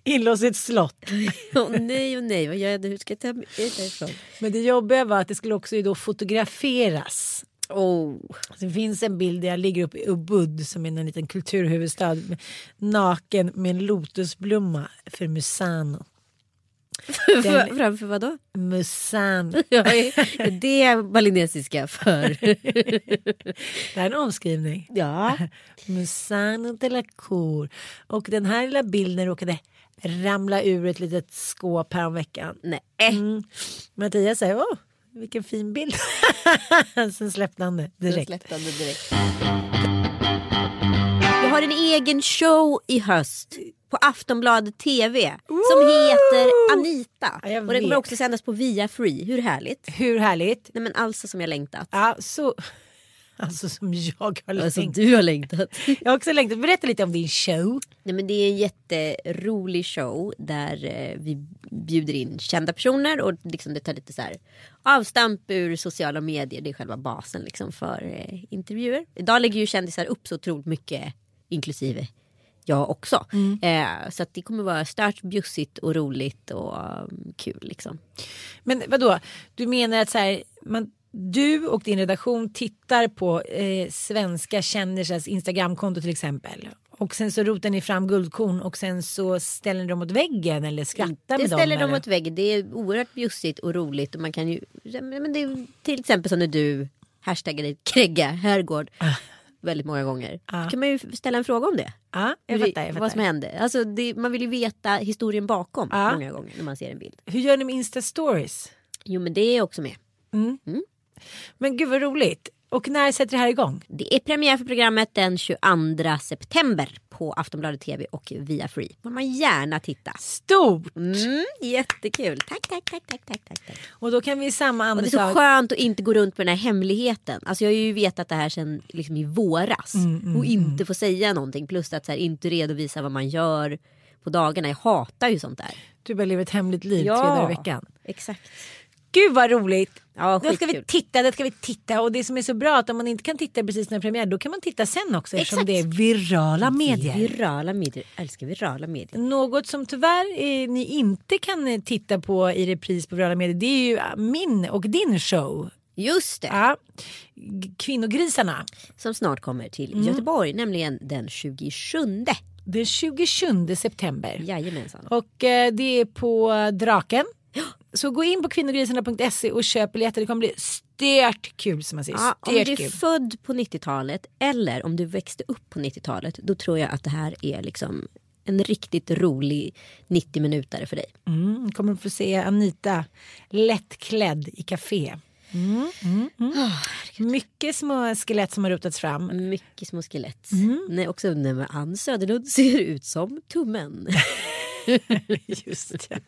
Inlåst 0.03 0.43
i 0.43 0.47
ett 0.47 0.55
slott. 0.55 1.05
Åh 1.55 1.69
nej, 1.79 2.17
och 2.17 2.23
nej, 2.23 2.47
vad 2.47 2.57
gör 2.57 2.69
jag? 2.69 2.85
Hur 2.85 2.97
ska 2.97 3.11
jag 3.11 3.19
ta 3.19 3.33
mig 3.33 3.45
därifrån? 3.57 4.09
Men 4.39 4.51
det 4.51 4.59
jobbiga 4.59 5.05
var 5.05 5.19
att 5.19 5.27
det 5.27 5.35
skulle 5.35 5.53
också 5.53 5.81
då 5.81 5.95
fotograferas. 5.95 7.45
Oh. 7.69 8.15
Det 8.59 8.69
finns 8.69 9.03
en 9.03 9.17
bild 9.17 9.41
där 9.41 9.47
jag 9.49 9.59
ligger 9.59 9.83
uppe 9.83 9.97
i 9.97 10.07
Ubud 10.09 10.67
som 10.67 10.85
är 10.85 10.89
en 10.89 11.05
liten 11.05 11.27
kulturhuvudstad 11.27 12.15
naken 12.77 13.51
med 13.55 13.69
en 13.69 13.85
lotusblomma 13.85 14.89
för 15.05 15.27
Musano. 15.27 16.05
Den- 17.43 17.77
Framför 17.77 18.05
vad 18.05 18.21
då? 18.21 18.37
Musano. 18.53 19.63
Ja, 19.69 19.79
är 19.85 20.51
det 20.51 21.03
balinesiska 21.03 21.87
för? 21.87 22.37
Det 23.93 23.95
här 23.95 24.01
är 24.01 24.05
en 24.05 24.13
omskrivning. 24.13 24.87
Ja. 24.95 25.37
Musano 25.85 26.73
de 26.73 26.89
la 26.89 27.03
Cour. 27.17 27.69
Och 28.07 28.27
den 28.29 28.45
här 28.45 28.65
lilla 28.67 28.83
bilden 28.83 29.25
råkade 29.25 29.59
ramla 30.03 30.63
ur 30.63 30.85
ett 30.85 30.99
litet 30.99 31.31
skåp 31.33 31.93
häromveckan. 31.93 32.57
Nej. 32.63 32.79
Mm. 32.97 33.43
Mattias 33.93 34.39
säger 34.39 34.55
åh 34.57 34.77
vilken 35.19 35.43
fin 35.43 35.73
bild. 35.73 35.93
Sen 37.17 37.31
släppte 37.31 37.63
han 37.63 37.77
det 37.77 37.91
Direkt. 37.97 38.15
direkt. 38.15 38.27
Släppte 38.27 38.53
han 38.55 38.63
det 38.63 38.79
direkt. 38.79 39.11
Jag 41.43 41.49
har 41.49 41.61
en 41.61 41.71
egen 41.71 42.21
show 42.21 42.79
i 42.87 42.99
höst 42.99 43.57
på 43.89 43.97
Aftonbladet 44.01 44.77
TV 44.77 45.35
som 45.47 45.87
heter 45.87 46.51
Anita. 46.73 47.41
Ja, 47.43 47.61
och 47.61 47.67
den 47.73 47.81
kommer 47.81 47.95
också 47.95 48.15
sändas 48.15 48.41
på 48.41 48.51
Via 48.51 48.87
Free. 48.87 49.23
Hur 49.23 49.41
härligt? 49.41 49.89
Hur 49.99 50.19
härligt. 50.19 50.69
Nej 50.73 50.83
men 50.83 50.95
alltså 50.95 51.27
som 51.27 51.41
jag 51.41 51.47
längtat. 51.47 51.87
Ja, 51.91 52.15
så... 52.19 52.53
Alltså 53.43 53.69
som 53.69 53.93
jag 53.93 54.13
har 54.17 54.33
Alltså 54.45 54.79
längtat. 54.79 54.95
du 54.95 55.15
har 55.15 55.21
längtat. 55.21 55.69
Jag 56.01 56.11
har 56.11 56.17
också 56.17 56.33
längtat. 56.33 56.61
Berätta 56.61 56.87
lite 56.87 57.03
om 57.03 57.11
din 57.11 57.27
show. 57.27 57.79
Nej, 58.03 58.15
men 58.15 58.27
det 58.27 58.33
är 58.33 58.49
en 58.51 58.57
jätterolig 58.57 59.85
show 59.85 60.33
där 60.37 60.85
eh, 60.85 61.17
vi 61.19 61.35
bjuder 61.71 62.13
in 62.13 62.39
kända 62.39 62.73
personer 62.73 63.21
och 63.21 63.33
liksom 63.43 63.73
det 63.73 63.79
tar 63.79 63.93
lite 63.93 64.13
så 64.13 64.21
här 64.21 64.35
avstamp 64.83 65.41
ur 65.47 65.75
sociala 65.75 66.21
medier. 66.21 66.61
Det 66.61 66.69
är 66.69 66.73
själva 66.73 66.97
basen 66.97 67.41
liksom 67.41 67.71
för 67.71 68.03
eh, 68.03 68.43
intervjuer. 68.49 69.05
Idag 69.15 69.41
lägger 69.41 69.59
ju 69.59 69.65
kändisar 69.65 70.05
upp 70.05 70.27
så 70.27 70.35
otroligt 70.35 70.65
mycket 70.65 71.13
inklusive 71.49 72.07
jag 72.65 72.89
också. 72.89 73.25
Eh, 73.61 74.09
så 74.09 74.23
att 74.23 74.33
det 74.33 74.41
kommer 74.41 74.63
vara 74.63 74.85
stört 74.85 75.21
bjussigt 75.21 75.77
och 75.77 75.95
roligt 75.95 76.51
och 76.51 76.77
um, 77.03 77.33
kul 77.35 77.59
liksom. 77.61 77.99
Men 78.63 78.83
vadå, 78.87 79.19
du 79.55 79.67
menar 79.67 79.97
att 80.01 80.09
så 80.09 80.17
här, 80.17 80.43
man, 80.61 80.91
du 81.11 81.67
och 81.67 81.81
din 81.83 81.99
redaktion 81.99 82.53
tittar 82.53 83.07
på 83.07 83.41
eh, 83.41 83.89
svenska 83.89 84.61
kändisars 84.61 85.27
Instagramkonto 85.27 86.01
till 86.01 86.09
exempel. 86.09 86.69
Och 86.89 87.15
sen 87.15 87.31
så 87.31 87.43
rotar 87.43 87.69
ni 87.69 87.81
fram 87.81 88.07
guldkorn 88.07 88.61
och 88.61 88.77
sen 88.77 89.03
så 89.03 89.39
ställer 89.39 89.81
ni 89.81 89.87
dem 89.87 89.99
mot 89.99 90.11
väggen 90.11 90.63
eller 90.63 90.83
skrattar 90.83 91.15
Det 91.27 91.37
med 91.37 91.49
dem. 91.49 91.59
ställer 91.59 91.77
dem 91.79 91.91
mot 91.91 92.07
väggen. 92.07 92.35
Det 92.35 92.41
är 92.41 92.73
oerhört 92.73 93.13
bjussigt 93.13 93.59
och 93.59 93.73
roligt. 93.75 94.15
Och 94.15 94.21
man 94.21 94.31
kan 94.31 94.47
ju, 94.49 94.59
men 95.01 95.33
det 95.33 95.41
är 95.41 95.65
till 95.83 95.99
exempel 95.99 96.29
som 96.29 96.39
när 96.39 96.47
du 96.47 96.87
hashtaggar 97.21 97.75
Kregga 97.83 98.27
herrgård 98.27 98.91
väldigt 99.61 99.85
många 99.87 100.03
gånger. 100.03 100.39
Ah. 100.45 100.63
Då 100.63 100.69
kan 100.69 100.79
man 100.79 100.89
ju 100.89 100.99
ställa 101.13 101.37
en 101.37 101.43
fråga 101.43 101.67
om 101.67 101.77
det. 101.77 101.93
Ja, 102.11 102.35
jag 102.47 102.59
det- 102.59 102.65
fattar. 102.65 102.85
Jag 102.85 102.93
Vad 102.93 103.11
som 103.11 103.21
hände. 103.21 103.59
Alltså 103.59 103.83
det, 103.83 104.13
man 104.15 104.31
vill 104.31 104.41
ju 104.41 104.47
veta 104.47 104.89
historien 104.95 105.47
bakom 105.47 105.89
Ah. 105.91 106.11
många 106.13 106.31
gånger 106.31 106.51
när 106.57 106.63
man 106.63 106.77
ser 106.77 106.91
en 106.91 106.99
bild. 106.99 107.15
Hur 107.25 107.39
gör 107.39 107.57
ni 107.57 107.63
med 107.63 107.75
Insta-stories? 107.75 108.69
Jo 109.05 109.21
men 109.21 109.33
det 109.33 109.41
är 109.57 109.61
också 109.61 109.81
med. 109.81 109.95
Men 111.57 111.77
gud 111.77 111.89
vad 111.89 112.01
roligt. 112.01 112.49
Och 112.69 112.89
när 112.89 113.11
sätter 113.11 113.31
det 113.31 113.37
här 113.37 113.47
igång? 113.47 113.83
Det 113.87 114.15
är 114.15 114.19
premiär 114.19 114.57
för 114.57 114.65
programmet 114.65 115.09
den 115.13 115.37
22 115.37 115.59
september 116.21 116.89
på 117.09 117.33
Aftonbladet 117.33 117.81
TV 117.81 118.05
och 118.11 118.33
via 118.35 118.67
Free. 118.67 118.95
får 119.03 119.09
man 119.09 119.31
gärna 119.31 119.79
titta. 119.79 120.11
Stort! 120.19 120.95
Mm, 120.95 121.45
jättekul. 121.61 122.39
Tack, 122.47 122.67
tack, 122.69 122.83
tack, 122.91 123.03
tack, 123.07 123.21
tack, 123.25 123.41
tack. 123.45 123.77
Och 123.89 124.11
då 124.11 124.21
kan 124.21 124.39
vi 124.39 124.45
i 124.45 124.51
samma 124.51 124.91
Och 124.91 125.01
det 125.01 125.07
är 125.07 125.09
så 125.09 125.19
andetag... 125.19 125.43
skönt 125.43 125.71
att 125.71 125.77
inte 125.77 126.03
gå 126.03 126.13
runt 126.13 126.37
med 126.37 126.47
den 126.47 126.57
här 126.57 126.63
hemligheten. 126.63 127.41
Alltså 127.45 127.63
jag 127.63 127.71
har 127.71 127.75
ju 127.75 127.93
vetat 127.93 128.29
det 128.29 128.35
här 128.35 128.49
sedan 128.49 128.81
liksom 128.87 129.17
i 129.17 129.23
våras. 129.23 129.95
Mm, 129.95 130.35
och 130.35 130.45
inte 130.45 130.85
få 130.85 130.93
säga 130.93 131.33
någonting. 131.33 131.67
Plus 131.67 131.93
att 131.93 132.07
här, 132.07 132.15
inte 132.15 132.49
redovisa 132.49 133.01
vad 133.01 133.11
man 133.11 133.29
gör 133.29 133.77
på 134.23 134.29
dagarna. 134.29 134.67
Jag 134.67 134.75
hatar 134.75 135.29
ju 135.29 135.39
sånt 135.39 135.57
där. 135.57 135.71
Du 136.03 136.15
bara 136.15 136.25
lever 136.25 136.43
ett 136.43 136.49
hemligt 136.49 136.83
liv 136.83 137.03
tre 137.03 137.09
dagar 137.09 137.51
i 137.51 137.55
veckan. 137.55 137.85
Exakt. 138.03 138.41
Gud 139.11 139.33
vad 139.33 139.51
roligt! 139.51 139.91
Ja, 140.15 140.41
Då 140.43 140.53
ska 140.53 140.65
vi 140.65 140.83
titta, 140.87 141.23
då 141.23 141.31
ska 141.31 141.43
vi 141.43 141.51
titta 141.51 142.01
och 142.01 142.11
det 142.11 142.23
som 142.23 142.37
är 142.37 142.41
så 142.41 142.53
bra 142.53 142.77
att 142.77 142.89
om 142.89 142.97
man 142.97 143.07
inte 143.07 143.23
kan 143.23 143.37
titta 143.37 143.63
precis 143.63 143.89
när 143.89 143.99
premiär 143.99 144.25
då 144.25 144.37
kan 144.37 144.51
man 144.51 144.61
titta 144.61 144.85
sen 144.85 145.15
också 145.15 145.37
eftersom 145.37 145.59
Exakt. 145.59 145.67
det 145.67 145.79
är 145.79 146.13
virala 146.13 146.71
medier. 146.71 147.17
Virala 147.17 147.73
medier. 147.73 148.05
Jag 148.15 148.23
älskar 148.23 148.47
virala 148.47 148.87
medier. 148.87 149.21
Något 149.21 149.67
som 149.67 149.85
tyvärr 149.85 150.25
eh, 150.37 150.69
ni 150.69 150.85
inte 150.85 151.37
kan 151.37 151.67
eh, 151.67 151.81
titta 151.81 152.19
på 152.19 152.51
i 152.51 152.65
repris 152.65 153.07
på 153.07 153.15
virala 153.15 153.35
medier 153.35 153.55
det 153.59 153.65
är 153.65 153.89
ju 153.89 153.99
ah, 153.99 154.15
min 154.15 154.69
och 154.69 154.81
din 154.89 155.19
show. 155.19 155.69
Just 155.95 156.41
det. 156.41 156.47
Ja. 156.47 156.77
Kvinnogrisarna. 157.77 158.65
Som 158.97 159.13
snart 159.13 159.39
kommer 159.39 159.69
till 159.69 159.93
Mm. 159.93 160.07
Göteborg. 160.07 160.53
Nämligen 160.53 160.99
den 161.01 161.29
27. 161.29 162.25
Den 162.65 162.85
27 162.85 163.75
september. 163.75 164.41
Jajamensan. 164.43 165.07
Och 165.07 165.43
eh, 165.43 165.71
det 165.73 165.83
är 166.01 166.05
på 166.05 166.53
Draken. 166.73 167.25
Så 167.93 168.11
gå 168.11 168.23
in 168.23 168.41
på 168.41 168.49
kvinnogrisarna.se 168.49 169.51
och 169.51 169.63
köp 169.63 169.91
biljetter. 169.91 170.21
Det 170.21 170.27
kommer 170.27 170.39
bli 170.39 170.53
stört 170.57 171.57
kul 171.57 171.83
som 171.83 171.95
man 171.95 172.05
säger. 172.05 172.19
Ja, 172.19 172.35
om 172.39 172.53
du 172.53 172.59
är 172.59 172.75
kul. 172.75 172.91
född 172.91 173.35
på 173.43 173.53
90-talet 173.53 174.25
eller 174.39 174.85
om 174.85 174.95
du 174.95 175.05
växte 175.05 175.43
upp 175.47 175.69
på 175.69 175.79
90-talet. 175.79 176.39
Då 176.43 176.55
tror 176.55 176.79
jag 176.79 176.89
att 176.91 177.03
det 177.03 177.09
här 177.09 177.35
är 177.41 177.61
liksom 177.61 178.07
en 178.45 178.63
riktigt 178.63 179.11
rolig 179.11 179.75
90 180.07 180.41
minuter 180.41 180.85
för 180.85 180.95
dig. 180.95 181.05
Mm, 181.27 181.71
kommer 181.71 181.95
få 181.95 182.09
se 182.09 182.35
Anita 182.35 183.05
lättklädd 183.49 184.49
i 184.53 184.63
café. 184.63 185.15
Mm, 185.51 185.91
mm, 186.03 186.29
mm. 186.39 186.69
Mycket 187.17 187.75
små 187.75 188.15
skelett 188.15 188.51
som 188.51 188.63
har 188.63 188.71
rotats 188.71 188.99
fram. 188.99 189.49
Mycket 189.49 189.87
små 189.87 190.01
skelett. 190.01 190.51
Mm. 190.51 190.87
Nej, 190.89 191.07
också 191.07 191.33
när 191.33 191.67
Ann 191.69 191.97
Söderlund 191.97 192.47
ser 192.51 192.79
ut 192.79 193.03
som 193.03 193.41
tummen. 193.47 194.07
Just 195.47 196.09
det. 196.09 196.19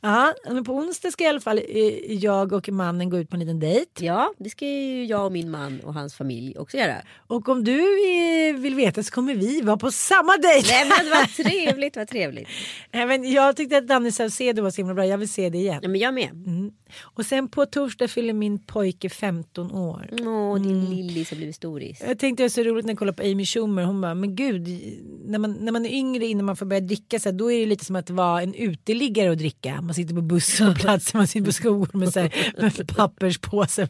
Ja, 0.00 0.34
men 0.44 0.64
på 0.64 0.72
onsdag 0.72 1.10
ska 1.10 1.24
i 1.24 1.26
alla 1.26 1.40
fall 1.40 1.58
eh, 1.68 2.14
jag 2.14 2.52
och 2.52 2.68
mannen 2.68 3.10
gå 3.10 3.18
ut 3.18 3.30
på 3.30 3.36
en 3.36 3.40
liten 3.40 3.60
dejt. 3.60 4.06
ja, 4.06 4.32
det 4.38 4.50
ska 4.50 4.66
ju 4.66 5.04
jag 5.04 5.26
och 5.26 5.32
min 5.32 5.50
man 5.50 5.80
och 5.80 5.94
hans 5.94 6.14
familj 6.14 6.58
också 6.58 6.76
göra. 6.76 6.94
Och 7.26 7.48
om 7.48 7.64
du 7.64 7.80
eh, 7.80 8.56
vill 8.56 8.74
veta 8.74 9.02
så 9.02 9.12
kommer 9.12 9.34
vi 9.34 9.60
vara 9.60 9.76
på 9.76 9.90
samma 9.90 10.36
dejt. 10.36 10.68
Nej 10.68 10.88
men 10.88 11.10
vad 11.10 11.30
trevligt, 11.46 11.96
vad 11.96 12.08
trevligt. 12.08 12.48
Även 12.92 13.32
jag 13.32 13.56
tyckte 13.56 13.76
att 13.76 13.88
Danny 13.88 14.12
Saucedo 14.12 14.62
var 14.62 14.70
så 14.70 14.76
himla 14.76 14.94
bra. 14.94 15.06
Jag 15.06 15.18
vill 15.18 15.32
se 15.32 15.50
det 15.50 15.58
igen. 15.58 15.80
Ja, 15.82 15.88
men 15.88 16.00
jag 16.00 16.14
med. 16.14 16.30
Mm. 16.30 16.70
Och 17.00 17.26
sen 17.26 17.48
på 17.48 17.66
torsdag 17.66 18.08
fyller 18.08 18.32
min 18.32 18.58
pojke 18.58 19.08
15 19.08 19.72
år. 19.72 20.08
Åh, 20.12 20.54
din 20.62 20.76
Mm. 20.80 20.90
lillis 20.92 21.30
har 21.30 21.36
blivit 21.36 21.54
storis. 21.56 22.02
Jag 22.06 22.18
tänkte 22.18 22.42
det 22.42 22.44
var 22.44 22.48
så 22.48 22.62
roligt 22.62 22.84
när 22.84 22.92
jag 22.92 22.98
kollade 22.98 23.16
på 23.16 23.22
Amy 23.22 23.44
Schumer. 23.46 23.82
Hon 23.82 24.00
bara, 24.00 24.14
men 24.14 24.36
gud, 24.36 24.68
när 25.24 25.38
man, 25.38 25.52
när 25.52 25.72
man 25.72 25.86
är 25.86 25.90
yngre 25.90 26.26
innan 26.26 26.46
man 26.46 26.56
får 26.56 26.66
börja 26.66 26.80
dricka 26.80 27.18
så 27.20 27.28
här, 27.28 27.36
då 27.36 27.52
är 27.52 27.60
det 27.60 27.66
lite 27.66 27.84
som 27.84 27.96
att 27.96 28.10
vara 28.10 28.42
en 28.42 28.54
uteliggare 28.54 29.30
och 29.30 29.36
dricka. 29.36 29.80
Man 29.82 29.94
sitter 29.94 30.14
på 30.14 30.20
busshållplatser, 30.22 31.18
man 31.18 31.26
sitter 31.26 31.46
på 31.46 31.52
skor 31.52 31.88
med, 31.92 32.12
så 32.12 32.20
här, 32.20 32.32
med 32.62 32.88
papperspåse. 32.96 33.88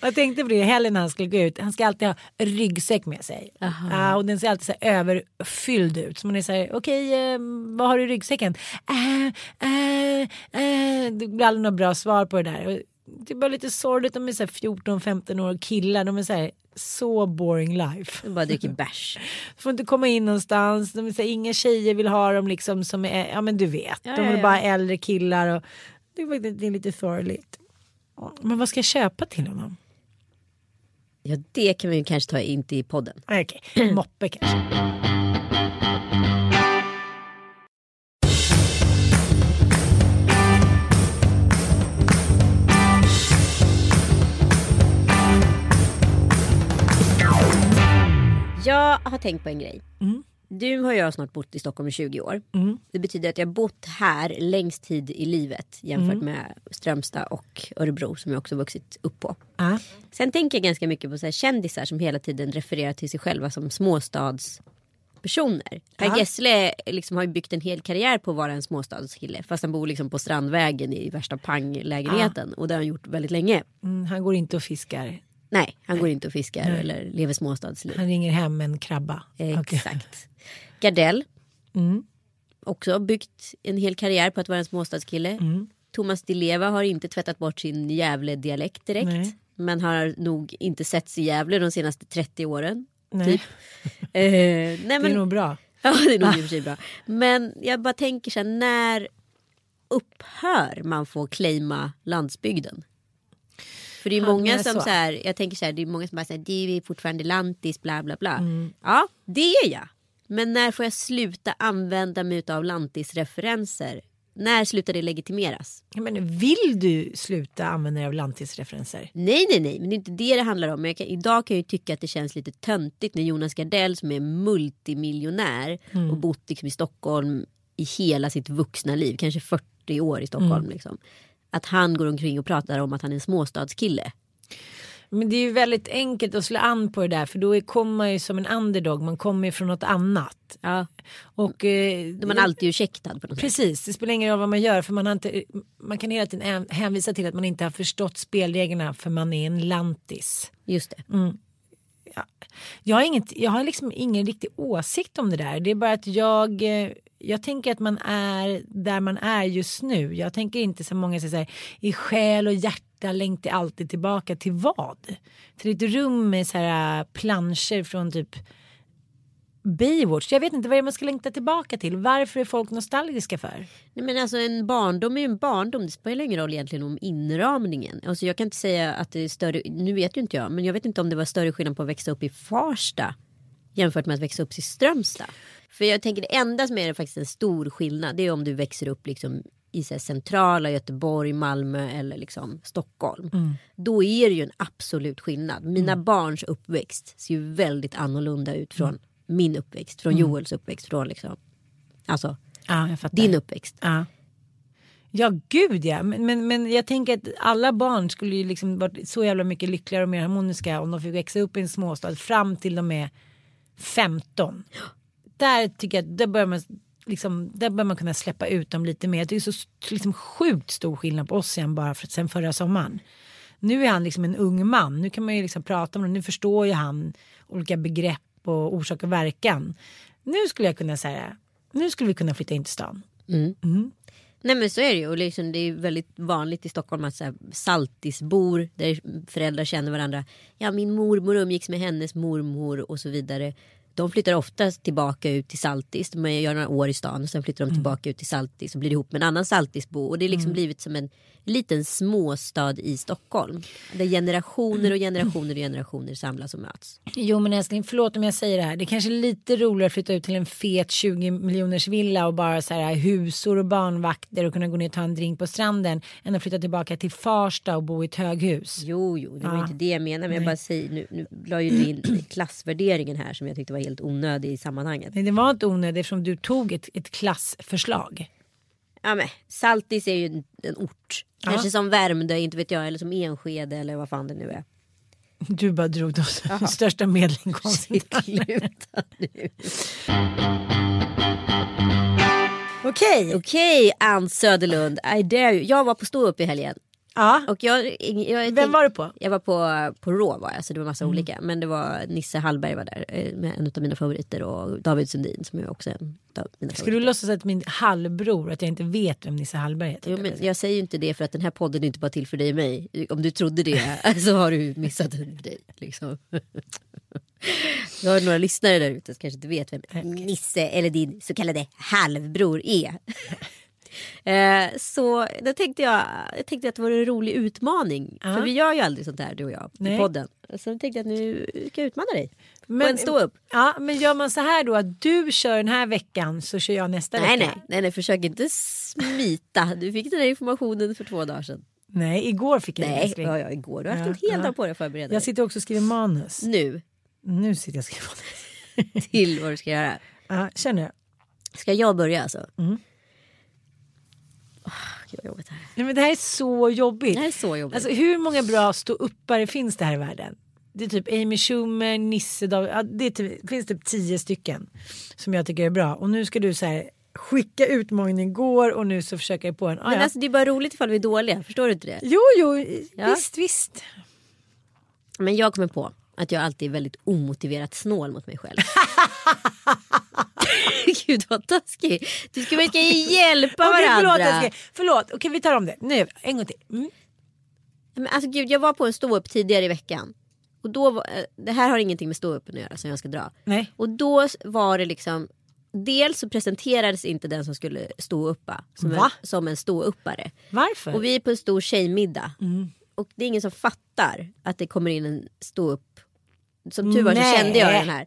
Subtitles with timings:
[0.00, 1.58] Och jag tänkte på det helgen när han skulle gå ut.
[1.58, 3.50] Han ska alltid ha ryggsäck med sig.
[3.90, 6.18] Ja, och den ser alltid så här överfylld ut.
[6.18, 7.38] Så man är så här, okej, eh,
[7.78, 8.54] vad har du i ryggsäcken?
[8.90, 9.26] Äh,
[9.68, 11.10] äh, äh.
[11.12, 12.82] Det blir aldrig några bra svar på det där.
[13.04, 16.32] Det är bara lite sorgligt, de är så här 14-15 år killar, de är så
[16.32, 18.20] här så boring life.
[18.26, 19.18] Jag bara dricker bärs.
[19.56, 22.84] Får inte komma in någonstans, de är så här, inga tjejer vill ha dem liksom
[22.84, 24.42] som är, ja men du vet, Ja, de ja, vill ja.
[24.42, 25.62] bara äldre killar och
[26.14, 27.58] det är, är lite sorgligt.
[28.40, 29.76] Men vad ska jag köpa till honom?
[31.22, 33.20] Ja det kan vi kanske ta in i podden.
[33.26, 33.60] Okej,
[33.92, 34.56] moppe kanske.
[49.04, 49.80] Har tänkt på en grej.
[50.00, 50.22] Mm.
[50.52, 52.42] Du har jag snart bott i Stockholm i 20 år.
[52.92, 56.24] Det betyder att jag har bott här längst tid i livet jämfört Mm.
[56.24, 59.36] med Strömstad och Örebro som jag också vuxit upp på.
[59.56, 59.78] Ja.
[60.10, 63.50] Sen tänker jag ganska mycket på så kändisar som hela tiden refererar till sig själva
[63.50, 65.80] som småstadspersoner.
[65.96, 66.18] Per Ja.
[66.18, 69.42] Gessle liksom har ju byggt en hel karriär på att vara en småstadskille.
[69.42, 72.52] Fast han bor liksom på Strandvägen i värsta panglägenheten.
[72.54, 73.62] Och det har han gjort väldigt länge.
[73.82, 75.20] Mm, han går inte och fiskar.
[75.50, 77.96] Nej, han går inte och fiskar eller lever småstadsliv.
[77.96, 79.22] Han ringer hem en krabba.
[79.38, 80.28] Exakt.
[80.80, 81.24] Gardell.
[81.74, 82.02] Mm.
[82.66, 85.30] Också byggt en hel karriär på att vara en småstadskille.
[85.30, 85.68] Mm.
[85.92, 89.06] Thomas Di Leva har inte tvättat bort sin Gävle-dialekt direkt.
[89.06, 89.36] Nej.
[89.54, 92.86] Men har nog inte setts i Gävle de senaste 30 åren.
[93.10, 93.26] Nej.
[93.26, 93.40] Typ.
[94.12, 95.56] Eh, nej, Det men, är nog bra.
[95.82, 96.76] Ja det är nog i och för sig bra.
[97.06, 99.08] Men jag bara tänker så här, när
[99.88, 102.84] upphör man få claima landsbygden?
[104.00, 104.80] För det är många som så.
[104.80, 107.24] så här, jag tänker så här, det är många som bara säger du är fortfarande
[107.24, 108.36] lantis bla bla bla.
[108.36, 108.72] Mm.
[108.82, 109.88] Ja det är jag.
[110.26, 114.00] Men när får jag sluta använda mig av lantisreferenser?
[114.34, 115.84] När slutar det legitimeras?
[115.94, 119.10] Men vill du sluta använda dig av lantisreferenser?
[119.12, 120.82] Nej, nej, nej, men det är inte det det handlar om.
[120.82, 123.96] Men kan, idag kan jag ju tycka att det känns lite töntigt när Jonas Gardell
[123.96, 125.78] som är multimiljonär
[126.10, 130.68] och bott liksom i Stockholm i hela sitt vuxna liv, kanske 40 år i Stockholm.
[130.70, 130.98] Liksom,
[131.50, 134.12] att han går omkring och pratar om att han är en småstadskille.
[135.12, 137.60] Men det är ju väldigt enkelt att slå an på det där för då är-
[137.60, 140.36] kommer man ju som en underdog, man kommer ju från något annat.
[140.60, 140.86] Ja,
[141.22, 143.38] Och, eh, då är man alltid ursäktad på något sätt.
[143.40, 145.44] Precis, det spelar ingen roll vad man gör för man, har inte,
[145.82, 149.32] man kan hela tiden hän- hänvisa till att man inte har förstått spelreglerna för man
[149.32, 150.52] är en lantis.
[150.64, 151.02] Just det.
[152.82, 155.60] Jag har, inget, jag har liksom ingen riktig åsikt om det där.
[155.60, 159.82] Det är bara att jag, eh, jag tänker att man är där man är just
[159.82, 160.14] nu.
[160.14, 163.90] Jag tänker inte som många säger så här, i själ och hjärta längtar jag alltid
[163.90, 165.16] tillbaka till vad?
[165.56, 168.36] Till ett rum med så här eh, planscher från typ
[169.62, 170.32] Baywatch.
[170.32, 171.96] Jag vet inte vad det är man ska längta tillbaka till.
[171.96, 173.66] Varför är folk nostalgiska för?
[173.94, 175.82] Nej, men alltså en barndom är ju en barndom.
[175.82, 178.00] Det spelar ingen roll egentligen om inramningen.
[178.06, 179.62] Alltså jag kan inte säga att det är större.
[179.64, 180.52] Nu vet ju inte jag.
[180.52, 183.14] Men jag vet inte om det var större skillnad på att växa upp i Farsta.
[183.72, 185.26] Jämfört med att växa upp i Strömstad.
[185.70, 188.16] För jag tänker det enda som är faktiskt en stor skillnad.
[188.16, 189.42] Det är om du växer upp liksom
[189.72, 193.30] i så centrala Göteborg, Malmö eller liksom Stockholm.
[193.76, 195.64] Då är det ju en absolut skillnad.
[195.64, 198.98] Mina barns uppväxt ser ju väldigt annorlunda ut från
[199.30, 200.00] min uppväxt.
[200.00, 200.86] Från Joels uppväxt.
[200.86, 201.36] Från liksom,
[202.06, 202.36] alltså
[202.70, 203.76] Ja, din uppväxt.
[203.80, 204.04] Ja.
[205.10, 209.08] Ja gud ja, men, men, men jag tänker att alla barn skulle ju liksom varit
[209.08, 212.16] så jävla mycket lyckligare och mer harmoniska om de fick växa upp i en småstad
[212.16, 213.10] fram till de är
[213.76, 214.64] 15.
[215.36, 216.60] Där tycker jag att där börjar man
[217.06, 219.24] liksom, där bör man kunna släppa ut dem lite mer.
[219.24, 219.52] Det är så
[219.90, 223.00] liksom, sjukt stor skillnad på oss igen bara för, sen förra sommaren.
[223.58, 225.00] Nu är han liksom en ung man.
[225.00, 226.10] Nu kan man ju liksom prata om det.
[226.10, 227.12] Nu förstår ju han
[227.46, 229.74] olika begrepp och orsak och verkan.
[230.22, 231.36] Nu skulle jag kunna säga.
[231.72, 233.02] Nu skulle vi kunna flytta in till stan.
[234.42, 235.08] Nej men så är det ju.
[235.08, 239.00] Och liksom, det är väldigt vanligt i Stockholm att så här, saltisbor där
[239.30, 240.24] föräldrar känner varandra.
[240.58, 243.54] Ja min mormor umgicks med hennes mormor och så vidare.
[244.00, 246.10] De flyttar oftast tillbaka ut till Saltis.
[246.10, 248.80] De gör några år i stan och sen flyttar de tillbaka ut till Saltis och
[248.80, 250.00] blir ihop med en annan Saltisbo.
[250.06, 251.10] Och det är liksom blivit som en
[251.44, 253.62] liten småstad i Stockholm.
[253.92, 257.00] Där generationer och generationer och generationer samlas och möts.
[257.16, 258.76] Jo men älskling, förlåt om jag säger det här.
[258.76, 262.26] Det är kanske är lite roligare att flytta ut till en fet 20 miljoners villa
[262.26, 265.38] och bara så här husor och barnvakter och kunna gå ner och ta en drink
[265.38, 268.82] på stranden än att flytta tillbaka till Farsta och bo i ett höghus.
[268.84, 269.62] Jo, jo, det var Ja.
[269.62, 270.28] inte det jag menade.
[270.28, 273.72] Men jag bara säger, nu, nu la ju du in klassvärderingen här som jag tyckte
[273.72, 275.14] var helt onödig i sammanhanget.
[275.14, 278.30] Nej, det var inte onödigt eftersom du tog ett, ett klassförslag.
[279.02, 281.24] Ja, men, Saltis är ju en, en ort.
[281.42, 284.64] Kanske som Värmdö, inte vet jag, eller som Enskede eller vad fan det nu är.
[285.38, 286.24] Du bara drog de
[286.68, 288.00] största medelinkomsten.
[288.24, 289.50] Sluta nu.
[292.84, 293.34] Okej.
[293.34, 295.64] Okej, Ann Söderlund, I dare you.
[295.64, 296.74] Jag var på stå upp i helgen.
[297.14, 297.42] Ja.
[297.48, 297.96] Och jag,
[298.28, 299.12] jag, Vem var du på?
[299.20, 301.38] Jag var på, på Rå var jag, så det var massa olika.
[301.42, 305.10] Men det var Nisse Hallberg var där, eh, med en av mina favoriter och David
[305.10, 307.00] Sundin som är också en av mina Ska favoriter.
[307.00, 310.10] du låtsas att min halvbror att jag inte vet vem Nisse Hallberg heter?
[310.10, 312.10] Jo, men jag säger ju inte det för att den här podden är inte bara
[312.10, 312.88] till för dig och mig.
[313.10, 313.80] Om du trodde det
[314.24, 315.58] så har du missat en grej.
[315.76, 316.18] Liksom.
[318.02, 321.34] Jag har några lyssnare där ute som kanske inte vet vem Nisse eller din så
[321.34, 322.98] kallade halvbror är.
[324.24, 326.04] Eh, så då tänkte jag,
[326.36, 328.18] jag tänkte att det var en rolig utmaning.
[328.22, 328.34] Ja.
[328.34, 329.94] För vi gör ju aldrig sånt här du och jag Nej.
[329.94, 330.28] i podden.
[330.58, 332.30] Så jag tänkte jag att nu ska jag utmana dig.
[332.66, 333.34] Men, en stå upp.
[333.52, 336.74] Ja, men gör man så här då att du kör den här veckan så kör
[336.74, 337.50] jag nästa Nej, vecka?
[337.56, 339.64] nej, nej, nej, försök inte smita.
[339.80, 341.64] Du fick den här informationen för två dagar sedan.
[341.92, 343.26] Nej, igår fick jag Nej, älskling.
[343.26, 343.82] ja, ja, igår.
[343.82, 344.48] Du har haft Ja, ett helt ja.
[344.48, 345.20] dag på dig att förbereda Jag dig.
[345.20, 346.42] sitter också och skriver manus.
[346.42, 346.82] Nu
[347.22, 349.10] Nu sitter jag och skriver manus.
[349.10, 349.98] till vad du ska göra.
[350.28, 350.92] Ja, känner jag.
[351.58, 352.46] Ska jag börja alltså?
[352.58, 352.78] Mm.
[355.10, 355.66] Gud vad jobbigt det här är.
[355.76, 357.14] Nej, men det här är så jobbigt.
[357.14, 357.74] Det här är så jobbigt.
[357.74, 360.36] Alltså, hur många bra ståuppare finns det här i världen?
[360.72, 364.70] Det är typ Amy Schumer, Nisse, David, ja, det typ, finns typ tio stycken
[365.16, 365.94] som jag tycker är bra.
[365.94, 369.68] Och nu ska du så här, skicka utmaningen igår och nu så försöker jag på
[369.68, 369.78] en.
[369.78, 370.02] Ah, Men ja.
[370.02, 371.42] alltså, det är bara roligt ifall vi är dåliga.
[371.42, 371.98] Förstår du inte det?
[372.02, 372.58] Jo, jo,
[372.96, 373.06] Ja.
[373.14, 373.82] visst, visst.
[375.18, 378.56] Men jag kommer på att jag alltid är väldigt omotiverat snål mot mig själv.
[381.06, 382.06] Gud vad taskig.
[382.32, 384.10] Du ska, vi ska hjälpa Okej, varandra.
[384.12, 384.52] förlåt, älskling.
[384.72, 385.10] förlåt.
[385.12, 385.76] Okej, vi tar om det.
[385.80, 386.56] Nu, en gång till.
[386.70, 386.90] Mm.
[387.94, 390.14] Men alltså gud, jag var på en stå-upp tidigare i veckan.
[390.62, 393.08] Och då var, eh, det här har ingenting med stå-uppen att göra som jag ska
[393.08, 393.32] dra.
[393.44, 393.72] Nej.
[393.76, 395.28] Och då var det liksom
[395.72, 399.12] Dels så presenterades inte den som skulle stå uppa som, en, Va?
[399.22, 400.30] som en ståuppare.
[400.50, 400.94] Varför?
[400.94, 402.32] Och vi är på en stor tjejmiddag.
[402.40, 402.68] Mm.
[402.94, 406.00] Och det är ingen som fattar att det kommer in en ståupp.
[406.70, 407.36] Som tur var så Nej.
[407.36, 408.06] kände jag den här.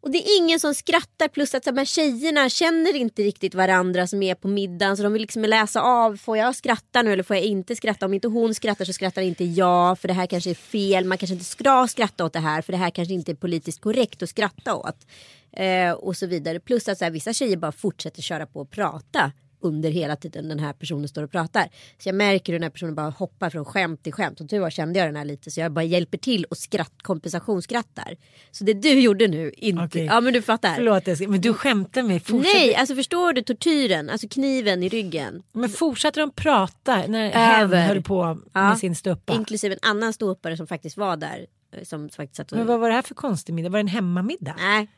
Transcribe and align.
Och 0.00 0.10
det 0.10 0.18
är 0.18 0.38
ingen 0.38 0.60
som 0.60 0.74
skrattar 0.74 1.28
plus 1.28 1.54
att 1.54 1.66
här 1.66 1.84
tjejerna 1.84 2.48
känner 2.48 2.96
inte 2.96 3.22
riktigt 3.22 3.54
varandra 3.54 4.06
som 4.06 4.22
är 4.22 4.34
på 4.34 4.48
middagen. 4.48 4.96
Så 4.96 5.02
de 5.02 5.12
vill 5.12 5.22
liksom 5.22 5.42
läsa 5.42 5.80
av, 5.80 6.16
får 6.16 6.36
jag 6.36 6.56
skratta 6.56 7.02
nu 7.02 7.12
eller 7.12 7.22
får 7.22 7.36
jag 7.36 7.44
inte 7.44 7.76
skratta? 7.76 8.06
Om 8.06 8.14
inte 8.14 8.28
hon 8.28 8.54
skrattar 8.54 8.84
så 8.84 8.92
skrattar 8.92 9.22
inte 9.22 9.44
jag. 9.44 9.98
För 9.98 10.08
det 10.08 10.14
här 10.14 10.26
kanske 10.26 10.50
är 10.50 10.54
fel, 10.54 11.04
man 11.04 11.18
kanske 11.18 11.34
inte 11.34 11.44
ska 11.44 11.86
skratta 11.88 12.24
åt 12.24 12.32
det 12.32 12.38
här. 12.38 12.62
För 12.62 12.72
det 12.72 12.78
här 12.78 12.90
kanske 12.90 13.14
inte 13.14 13.32
är 13.32 13.34
politiskt 13.34 13.80
korrekt 13.80 14.22
att 14.22 14.28
skratta 14.30 14.74
åt. 14.74 15.06
Eh, 15.52 15.92
och 15.92 16.16
så 16.16 16.26
vidare. 16.26 16.60
Plus 16.60 16.88
att 16.88 16.98
så 16.98 17.04
här, 17.04 17.12
vissa 17.12 17.32
tjejer 17.32 17.56
bara 17.56 17.72
fortsätter 17.72 18.22
köra 18.22 18.46
på 18.46 18.60
och 18.60 18.70
prata 18.70 19.32
under 19.60 19.90
hela 19.90 20.16
tiden 20.16 20.48
den 20.48 20.58
här 20.58 20.72
personen 20.72 21.08
står 21.08 21.22
och 21.22 21.30
pratar. 21.30 21.68
Så 21.98 22.08
jag 22.08 22.14
märker 22.16 22.52
hur 22.52 22.58
den 22.58 22.62
här 22.62 22.70
personen 22.70 22.94
bara 22.94 23.10
hoppar 23.10 23.50
från 23.50 23.64
skämt 23.64 24.02
till 24.02 24.12
skämt. 24.12 24.40
Och 24.40 24.48
tur 24.50 24.60
var 24.60 24.70
kände 24.70 24.98
jag 24.98 25.08
den 25.08 25.16
här 25.16 25.24
lite 25.24 25.50
så 25.50 25.60
jag 25.60 25.72
bara 25.72 25.84
hjälper 25.84 26.18
till 26.18 26.44
och 26.44 26.56
skratt, 26.58 26.92
kompensationsskrattar. 27.02 28.16
Så 28.50 28.64
det 28.64 28.72
du 28.74 29.00
gjorde 29.00 29.28
nu, 29.28 29.52
inte... 29.56 29.84
Okej. 29.84 30.04
Ja 30.04 30.20
men 30.20 30.32
du 30.32 30.42
fattar. 30.42 30.74
Förlåt, 30.74 31.06
men 31.28 31.40
du 31.40 31.54
skämtar 31.54 32.02
med 32.02 32.22
fortsätt. 32.26 32.54
Nej, 32.54 32.74
alltså 32.74 32.94
förstår 32.94 33.32
du 33.32 33.42
tortyren? 33.42 34.10
Alltså 34.10 34.28
kniven 34.28 34.82
i 34.82 34.88
ryggen. 34.88 35.42
Men 35.52 35.68
fortsatte 35.70 36.20
de 36.20 36.30
prata 36.30 37.06
när 37.06 37.30
hen 37.30 37.72
höll 37.72 38.02
på 38.02 38.38
Ja. 38.52 38.68
med 38.68 38.78
sin 38.78 38.94
ståuppa? 38.96 39.34
Inklusive 39.34 39.74
en 39.82 39.90
annan 39.90 40.12
ståuppare 40.12 40.56
som 40.56 40.66
faktiskt 40.66 40.96
var 40.96 41.16
där. 41.16 41.46
eh, 41.72 41.84
Som 41.84 42.08
faktiskt 42.08 42.36
satt 42.36 42.52
och... 42.52 42.58
Men 42.58 42.66
vad 42.66 42.80
var 42.80 42.88
det 42.88 42.94
här 42.94 43.02
för 43.02 43.14
konstig 43.14 43.52
middag? 43.54 43.68
Var 43.68 43.78
det 43.78 43.82
en 43.82 43.86
hemmamiddag? 43.88 44.54
Nej, 44.58 44.88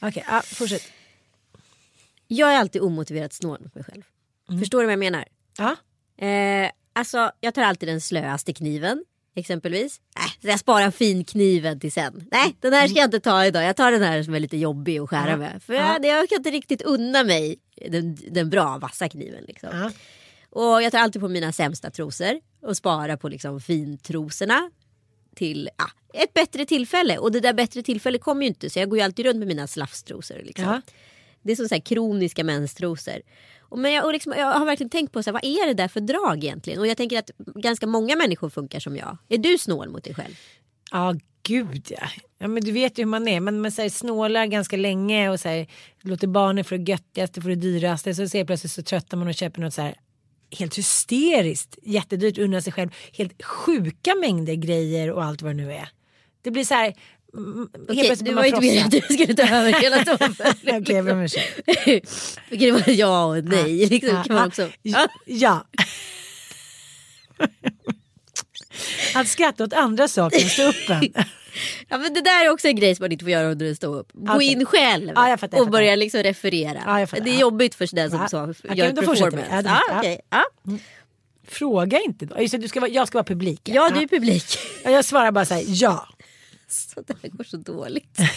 Okej, 0.00 0.24
ja, 0.28 0.42
fortsätt. 0.44 0.82
Jag 2.36 2.52
är 2.54 2.58
alltid 2.58 2.82
omotiverat 2.82 3.32
snål 3.32 3.58
mot 3.60 3.74
mig 3.74 3.84
själv. 3.84 4.02
Mm. 4.48 4.60
Förstår 4.60 4.80
du 4.80 4.86
vad 4.86 4.92
jag 4.92 4.98
menar? 4.98 5.24
Ja. 5.58 5.76
Eh, 6.26 6.70
alltså 6.92 7.30
jag 7.40 7.54
tar 7.54 7.62
alltid 7.62 7.88
den 7.88 8.00
slöaste 8.00 8.52
kniven. 8.52 9.04
Exempelvis. 9.34 10.00
Äh, 10.42 10.48
jag 10.50 10.60
sparar 10.60 10.90
finkniven 10.90 11.80
till 11.80 11.92
sen. 11.92 12.28
Nej 12.32 12.56
den 12.60 12.72
här 12.72 12.88
ska 12.88 12.98
jag 12.98 13.06
inte 13.06 13.20
ta 13.20 13.46
idag. 13.46 13.64
Jag 13.64 13.76
tar 13.76 13.92
den 13.92 14.02
här 14.02 14.22
som 14.22 14.34
är 14.34 14.40
lite 14.40 14.56
jobbig 14.56 14.98
att 14.98 15.10
skära 15.10 15.30
Ja. 15.30 15.36
med. 15.36 15.62
För 15.62 15.74
Ja. 15.74 15.98
jag, 16.02 16.04
jag 16.06 16.28
kan 16.28 16.36
inte 16.38 16.50
riktigt 16.50 16.82
unna 16.82 17.24
mig 17.24 17.56
den, 17.88 18.18
den 18.30 18.50
bra 18.50 18.78
vassa 18.78 19.08
kniven. 19.08 19.44
Liksom. 19.48 19.68
Ja. 19.72 19.90
Och 20.50 20.82
jag 20.82 20.92
tar 20.92 20.98
alltid 20.98 21.22
på 21.22 21.28
mina 21.28 21.52
sämsta 21.52 21.90
trosor. 21.90 22.40
Och 22.62 22.76
sparar 22.76 23.16
på 23.16 23.28
liksom 23.28 23.60
fintrosorna. 23.60 24.70
Till 25.36 25.68
ja, 25.78 25.90
ett 26.22 26.34
bättre 26.34 26.66
tillfälle. 26.66 27.18
Och 27.18 27.32
det 27.32 27.40
där 27.40 27.52
bättre 27.52 27.82
tillfället 27.82 28.20
kommer 28.22 28.42
ju 28.42 28.48
inte. 28.48 28.70
Så 28.70 28.78
jag 28.78 28.88
går 28.90 28.98
ju 28.98 29.04
alltid 29.04 29.26
runt 29.26 29.38
med 29.38 29.48
mina 29.48 29.66
slafstrosor. 29.66 30.40
Liksom. 30.44 30.64
Ja. 30.64 30.80
Det 31.42 31.52
är 31.52 31.56
som 31.56 31.68
så 31.68 31.74
här 31.74 31.82
kroniska 31.82 32.44
menstrosor. 32.44 33.22
Och 33.60 33.78
men 33.78 33.92
jag, 33.92 34.04
och 34.04 34.12
liksom, 34.12 34.32
jag 34.36 34.52
har 34.52 34.66
verkligen 34.66 34.90
tänkt 34.90 35.12
på 35.12 35.22
så 35.22 35.30
här, 35.30 35.32
vad 35.32 35.44
är 35.44 35.66
det 35.66 35.74
där 35.74 35.88
för 35.88 36.00
drag 36.00 36.44
egentligen? 36.44 36.80
Och 36.80 36.86
jag 36.86 36.96
tänker 36.96 37.18
att 37.18 37.30
ganska 37.36 37.86
många 37.86 38.16
människor 38.16 38.50
funkar 38.50 38.80
som 38.80 38.96
jag. 38.96 39.16
Är 39.28 39.38
du 39.38 39.58
snål 39.58 39.88
mot 39.88 40.04
dig 40.04 40.14
själv? 40.14 40.34
Ja, 40.90 41.14
gud 41.42 41.86
ja. 41.90 42.08
ja. 42.38 42.48
Men 42.48 42.64
du 42.64 42.72
vet 42.72 42.98
ju 42.98 43.02
hur 43.02 43.10
man 43.10 43.28
är. 43.28 43.40
Man, 43.40 43.60
man 43.60 43.72
så 43.72 43.82
här, 43.82 43.88
snålar 43.88 44.46
ganska 44.46 44.76
länge 44.76 45.30
och 45.30 45.40
så 45.40 45.48
här, 45.48 45.66
låter 46.00 46.26
barnen 46.26 46.64
få 46.64 46.76
det 46.76 46.90
göttigaste, 46.90 47.42
få 47.42 47.48
det 47.48 47.54
dyraste. 47.54 48.14
Så 48.14 48.28
ser 48.28 48.44
plötsligt 48.44 48.72
så 48.72 48.82
tröttar 48.82 49.16
man 49.16 49.28
och 49.28 49.34
köper 49.34 49.60
något 49.60 49.74
så 49.74 49.82
här 49.82 49.94
helt 50.58 50.78
hysteriskt 50.78 51.78
jättedyrt, 51.82 52.38
unnar 52.38 52.60
sig 52.60 52.72
själv 52.72 52.90
helt 53.12 53.42
sjuka 53.42 54.14
mängder 54.14 54.54
grejer 54.54 55.10
och 55.10 55.24
allt 55.24 55.42
vad 55.42 55.50
det 55.50 55.56
nu 55.62 55.72
är. 55.72 55.88
Det 56.42 56.50
blir 56.50 56.64
så 56.64 56.74
här 56.74 56.94
mm, 57.36 57.68
Okej, 57.88 58.04
plötsligt 58.06 58.24
du 58.28 58.34
var 58.34 58.44
inte 58.44 58.60
meningen 58.60 58.84
att 58.86 58.90
du 58.90 59.00
skulle 59.00 59.34
ta 59.34 59.42
över 59.56 59.72
hela 59.72 60.04
toppen. 60.04 60.34
Okej, 60.62 60.96
jag 60.96 61.04
ber 61.04 61.12
om 61.12 61.20
ursäkt. 61.20 61.60
Okej, 61.66 62.02
det 62.50 62.72
var 62.72 62.82
ja 62.88 63.24
och 63.24 63.44
nej. 63.44 63.86
Liksom, 63.86 64.16
Ja, 64.16 64.22
kan 64.24 64.36
man 64.36 64.48
också. 64.48 64.68
ja. 64.82 65.08
Ja. 65.24 65.66
Att 69.14 69.28
skratta 69.28 69.64
åt 69.64 69.72
andra 69.72 70.08
saker 70.08 70.42
än 70.42 70.48
stå 70.48 70.62
upp 70.68 70.90
en. 70.90 71.02
ja, 71.88 71.98
men 71.98 72.14
det 72.14 72.20
där 72.20 72.44
är 72.44 72.50
också 72.50 72.68
en 72.68 72.76
grej 72.76 72.94
som 72.94 73.02
man 73.04 73.12
inte 73.12 73.24
får 73.24 73.30
göra 73.32 73.50
under 73.50 73.66
en 73.66 73.76
ståupp. 73.76 74.08
Gå 74.12 74.34
Okej. 74.34 74.46
in 74.52 74.64
själv 74.66 75.12
Ja, 75.14 75.28
jag 75.28 75.40
fattar, 75.40 75.58
jag 75.58 75.64
och 75.66 75.70
börja 75.72 75.96
liksom 75.96 76.22
referera. 76.22 77.00
Ja, 77.00 77.06
fattar, 77.06 77.24
det 77.24 77.30
är 77.30 77.34
ja. 77.34 77.40
jobbigt 77.40 77.74
för 77.74 77.88
den 77.96 78.10
som 78.10 78.20
Ja. 78.20 78.28
så, 78.28 78.42
Okej, 78.68 78.78
gör 78.78 78.92
performance. 78.92 79.62
Ja, 79.64 80.02
ja. 80.30 80.44
Fråga 81.48 82.00
inte 82.00 82.26
då. 82.26 82.40
Just 82.40 82.60
du 82.60 82.68
ska 82.68 82.80
vara, 82.80 82.90
jag 82.90 83.08
ska 83.08 83.18
vara 83.18 83.24
publik. 83.24 83.60
ja, 83.64 83.90
du 83.94 84.00
är 84.02 84.06
publik. 84.06 84.44
Ja, 84.84 84.90
Jag 84.90 85.04
svarar 85.04 85.32
bara 85.32 85.44
så 85.44 85.54
här, 85.54 85.64
ja. 85.66 86.08
Så 86.72 87.00
det 87.06 87.16
här 87.22 87.28
går 87.28 87.44
så 87.44 87.56
dåligt. 87.56 88.18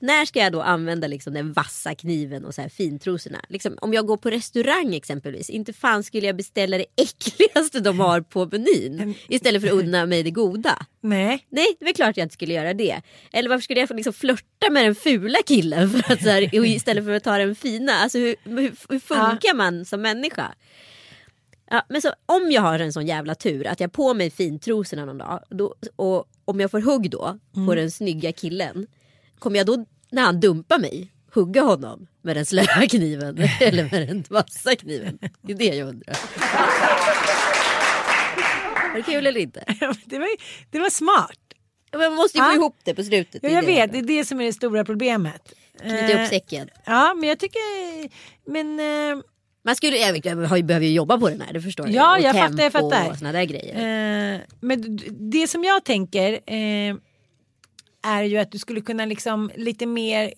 När 0.00 0.24
ska 0.24 0.38
jag 0.38 0.52
då 0.52 0.62
använda 0.62 1.06
liksom 1.06 1.34
den 1.34 1.52
vassa 1.52 1.94
kniven 1.94 2.44
och 2.44 2.54
så 2.54 2.62
här 2.62 2.68
fintrosorna? 2.68 3.40
Liksom, 3.48 3.78
om 3.80 3.94
jag 3.94 4.06
går 4.06 4.16
på 4.16 4.30
restaurang 4.30 4.94
exempelvis, 4.94 5.50
inte 5.50 5.72
fan 5.72 6.02
skulle 6.04 6.26
jag 6.26 6.36
beställa 6.36 6.78
det 6.78 6.86
äckligaste 6.96 7.80
de 7.80 8.00
har 8.00 8.20
på 8.20 8.46
menyn 8.46 9.14
istället 9.28 9.62
för 9.62 9.68
att 9.68 9.74
unna 9.74 10.06
mig 10.06 10.22
det 10.22 10.30
goda. 10.30 10.86
Nej. 11.00 11.46
Nej, 11.48 11.76
det 11.80 11.88
är 11.88 11.92
klart 11.92 12.16
jag 12.16 12.24
inte 12.24 12.32
skulle 12.32 12.54
göra 12.54 12.74
det. 12.74 13.02
Eller 13.32 13.48
varför 13.48 13.62
skulle 13.62 13.80
jag 13.80 13.88
få 13.88 13.94
liksom 13.94 14.12
flörta 14.12 14.70
med 14.70 14.84
den 14.84 14.94
fula 14.94 15.38
killen 15.46 15.90
för 15.90 16.12
att, 16.12 16.22
så 16.22 16.28
här, 16.28 16.64
istället 16.66 17.04
för 17.04 17.12
att 17.12 17.24
ta 17.24 17.38
den 17.38 17.54
fina? 17.54 17.92
Alltså 17.92 18.18
hur, 18.18 18.36
hur, 18.44 18.72
hur 18.88 18.98
funkar 19.00 19.54
man 19.54 19.84
som 19.84 20.02
människa? 20.02 20.54
Ja, 21.70 21.82
men 21.88 22.02
så, 22.02 22.12
om 22.26 22.50
jag 22.50 22.62
har 22.62 22.78
en 22.78 22.92
sån 22.92 23.06
jävla 23.06 23.34
tur 23.34 23.66
att 23.66 23.80
jag 23.80 23.88
har 23.88 23.90
på 23.92 24.14
mig 24.14 24.30
fintrosorna 24.30 25.04
någon 25.04 25.18
dag 25.18 25.40
då, 25.50 25.74
och 25.96 26.28
om 26.44 26.60
jag 26.60 26.70
får 26.70 26.80
hugg 26.80 27.10
då 27.10 27.38
på 27.66 27.74
den 27.74 27.90
snygga 27.90 28.32
killen 28.32 28.86
kommer 29.38 29.56
jag 29.58 29.66
då 29.66 29.84
när 30.10 30.22
han 30.22 30.40
dumpar 30.40 30.78
mig 30.78 31.12
hugga 31.34 31.62
honom 31.62 32.06
med 32.22 32.36
den 32.36 32.46
slöa 32.46 32.86
kniven 32.90 33.38
eller 33.60 33.82
med 33.92 34.08
den 34.08 34.24
vassa 34.30 34.76
kniven? 34.76 35.18
Det 35.42 35.52
är 35.52 35.56
det 35.56 35.64
jag 35.76 35.88
undrar. 35.88 36.16
Var 38.88 38.94
det 38.96 39.02
kul 39.02 39.26
eller 39.26 39.40
inte? 39.40 39.64
Det 40.04 40.18
var, 40.18 40.28
det 40.70 40.78
var 40.78 40.90
smart. 40.90 41.38
Man 41.96 42.14
måste 42.14 42.38
ju 42.38 42.44
få 42.44 42.50
Ja. 42.50 42.54
ihop 42.54 42.76
det 42.84 42.94
på 42.94 43.02
slutet. 43.02 43.42
Ja, 43.42 43.48
jag 43.50 43.62
det. 43.62 43.66
vet, 43.66 43.92
det 43.92 43.98
är 43.98 44.02
det 44.02 44.24
som 44.24 44.40
är 44.40 44.44
det 44.44 44.52
stora 44.52 44.84
problemet. 44.84 45.52
Knyta 45.80 45.96
Eh, 46.12 46.22
upp 46.22 46.28
säcken. 46.28 46.68
Ja, 46.84 47.14
men 47.14 47.28
jag 47.28 47.38
tycker... 47.38 47.60
Men... 48.50 48.80
Man 49.64 49.76
skulle, 49.76 49.96
jag, 49.96 50.26
jag 50.26 50.64
behöver 50.64 50.86
ju 50.86 50.92
jobba 50.92 51.18
på 51.18 51.28
den 51.28 51.40
här, 51.40 51.52
det 51.52 51.60
förstår 51.60 51.86
jag. 51.86 51.94
Ja, 51.94 52.16
Och 52.16 52.22
jag 52.22 52.34
fattar, 52.34 52.62
jag 52.62 52.72
fattar. 52.72 53.10
Och 53.10 53.18
såna 53.18 53.32
där 53.32 53.44
grejer. 53.44 54.34
Eh, 54.34 54.40
men 54.60 54.98
det 55.10 55.48
som 55.48 55.64
jag 55.64 55.84
tänker 55.84 56.32
eh, 56.32 56.96
är 58.02 58.22
ju 58.22 58.38
att 58.38 58.52
du 58.52 58.58
skulle 58.58 58.80
kunna 58.80 59.04
liksom 59.04 59.50
lite 59.56 59.86
mer 59.86 60.32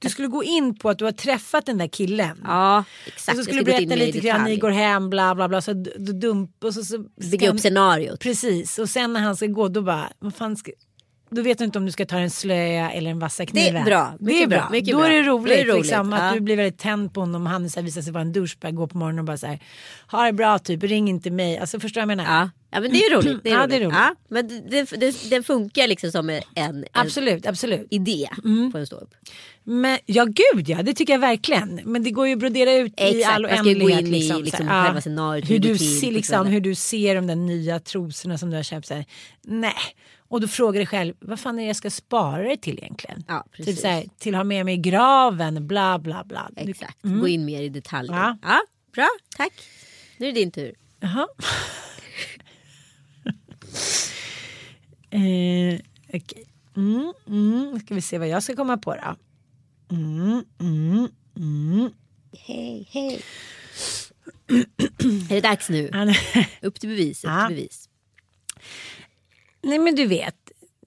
du 0.00 0.08
skulle 0.08 0.28
gå 0.28 0.44
in 0.44 0.74
på 0.74 0.90
att 0.90 0.98
du 0.98 1.04
har 1.04 1.12
träffat 1.12 1.66
den 1.66 1.78
där 1.78 1.86
killen. 1.86 2.40
ja, 2.44 2.78
och 2.78 3.08
exakt. 3.08 3.36
så 3.36 3.38
Jag 3.38 3.44
skulle 3.44 3.60
du 3.60 3.64
berätta 3.64 3.94
lite 3.94 4.18
grann, 4.20 4.44
ni 4.44 4.56
går 4.56 4.70
hem, 4.70 5.10
bla 5.10 5.34
bla 5.34 5.48
bla. 5.48 5.60
Så 5.60 5.72
du 5.72 6.12
dump 6.12 6.64
och 6.64 6.74
så, 6.74 6.84
så 6.84 6.98
Bygga 7.30 7.50
upp 7.50 7.60
scenariot. 7.60 8.20
Precis, 8.20 8.78
och 8.78 8.88
sen 8.88 9.12
när 9.12 9.20
han 9.20 9.36
ska 9.36 9.46
gå 9.46 9.68
då 9.68 9.82
bara, 9.82 10.12
vad 10.18 10.34
fan 10.34 10.56
ska... 10.56 10.72
då 11.30 11.42
vet 11.42 11.58
du 11.58 11.64
inte 11.64 11.78
om 11.78 11.86
du 11.86 11.92
ska 11.92 12.06
ta 12.06 12.18
en 12.18 12.30
slöja 12.30 12.90
eller 12.90 13.10
en 13.10 13.18
vassa 13.18 13.44
Det 13.44 13.60
är 13.60 13.64
kniven. 13.66 13.84
bra, 13.84 14.14
Det 14.20 14.42
är 14.42 14.46
bra. 14.46 14.58
bra, 14.70 14.80
då 14.92 15.02
är 15.04 15.10
det 15.10 15.16
är 15.16 15.22
roligt, 15.22 15.56
det 15.56 15.64
roligt, 15.64 15.86
liksom, 15.86 16.12
att 16.12 16.22
ja. 16.22 16.32
du 16.34 16.40
blir 16.40 16.56
väldigt 16.56 16.78
tänd 16.78 17.14
på 17.14 17.20
honom. 17.20 17.46
Han 17.46 17.62
här, 17.76 17.82
visar 17.82 18.02
sig 18.02 18.12
vara 18.12 18.22
en 18.22 18.32
douchebag, 18.32 18.74
går 18.74 18.86
på 18.86 18.98
morgonen 18.98 19.18
och 19.18 19.24
bara 19.24 19.36
så 19.36 19.46
här. 19.46 19.58
Ha 20.10 20.24
det 20.26 20.32
bra 20.32 20.58
typ, 20.58 20.82
ring 20.82 21.08
inte 21.08 21.30
mig. 21.30 21.58
Alltså 21.58 21.80
förstår 21.80 22.00
du 22.00 22.06
vad 22.06 22.12
jag 22.12 22.16
menar? 22.16 22.40
Ja. 22.40 22.50
ja 22.70 22.80
men 22.80 22.90
det 22.92 22.98
är 22.98 23.14
roligt. 23.16 23.40
Det 23.44 23.50
är 23.50 23.54
Ja, 23.54 23.58
roligt. 23.60 23.70
det 23.70 23.76
är 23.76 23.80
roligt. 23.80 23.96
Ja, 23.98 24.14
men 24.28 24.48
det, 24.70 24.90
det, 25.00 25.30
det, 25.30 25.42
funkar 25.42 25.86
liksom 25.88 26.12
som 26.12 26.30
en, 26.30 26.42
en 26.54 26.84
Absolut, 26.92 27.46
absolut. 27.46 27.86
idé 27.90 28.28
Mm. 28.44 28.72
på 28.72 28.78
en 28.78 28.86
ståupp. 28.86 29.14
Men, 29.64 29.98
ja 30.06 30.24
gud 30.24 30.68
ja, 30.68 30.82
det 30.82 30.94
tycker 30.94 31.12
jag 31.12 31.20
verkligen. 31.20 31.80
Men 31.84 32.02
det 32.02 32.10
går 32.10 32.26
ju 32.26 32.32
att 32.32 32.38
brodera 32.38 32.72
ut 32.74 33.00
i 33.00 33.18
Exakt, 33.18 33.34
all 33.34 33.42
ju 33.42 33.48
gå 33.78 33.86
oändlighet. 33.86 34.02
i 34.02 34.10
liksom, 34.10 34.42
liksom 34.44 35.00
scenariot, 35.00 35.50
hur, 35.50 35.54
hur 35.54 35.58
du 35.60 35.78
ser, 35.78 36.06
på 36.06 36.12
liksom, 36.12 36.34
kvällen. 36.34 36.52
hur 36.52 36.60
du 36.60 36.74
ser 36.74 37.14
de 37.14 37.26
där 37.26 37.36
nya 37.36 37.80
trosorna 37.80 38.38
som 38.38 38.50
du 38.50 38.56
har 38.56 38.62
köpt. 38.62 38.86
Så 38.86 38.94
här, 38.94 39.04
nej. 39.42 39.74
Och 40.30 40.40
då 40.40 40.48
frågar 40.48 40.78
dig 40.78 40.86
själv, 40.86 41.14
vad 41.20 41.40
fan 41.40 41.58
är 41.58 41.62
det 41.62 41.66
jag 41.66 41.76
ska 41.76 41.90
spara 41.90 42.42
det 42.42 42.56
till 42.56 42.78
egentligen? 42.78 43.24
Ja, 43.28 43.42
typ 43.42 43.66
precis. 43.66 43.80
så 43.80 43.88
här, 43.88 44.04
till 44.18 44.34
att 44.34 44.38
ha 44.38 44.44
med 44.44 44.64
mig 44.64 44.74
i 44.74 44.76
graven, 44.76 45.66
bla 45.66 45.98
bla 45.98 46.24
bla. 46.24 46.50
Exakt, 46.56 46.98
gå 47.02 47.28
in 47.28 47.44
mer 47.44 47.62
i 47.62 47.68
detaljer. 47.68 48.14
Ja. 48.14 48.38
Ja. 48.42 48.60
bra, 48.94 49.08
tack. 49.36 49.52
Nu 50.16 50.26
är 50.26 50.32
det 50.32 50.40
din 50.40 50.50
tur. 50.50 50.74
Jaha. 51.00 51.28
eh, 55.10 55.80
okej. 56.14 56.46
mm, 56.76 57.12
mm. 57.26 57.80
Ska 57.80 57.94
vi 57.94 58.00
se 58.00 58.18
vad 58.18 58.28
jag 58.28 58.42
ska 58.42 58.56
komma 58.56 58.76
på 58.76 58.94
då. 58.94 59.16
Mm, 59.96 60.44
mm, 60.60 61.08
mm. 61.36 61.90
Hej, 62.32 62.88
hej. 62.90 63.22
är 65.30 65.34
det 65.34 65.40
dags 65.40 65.68
nu? 65.68 65.90
Upp 66.62 66.80
till 66.80 66.88
bevis, 66.88 67.24
upp 67.24 67.30
till 67.46 67.56
bevis. 67.56 67.89
Nej 69.62 69.78
men 69.78 69.94
du 69.94 70.06
vet. 70.06 70.36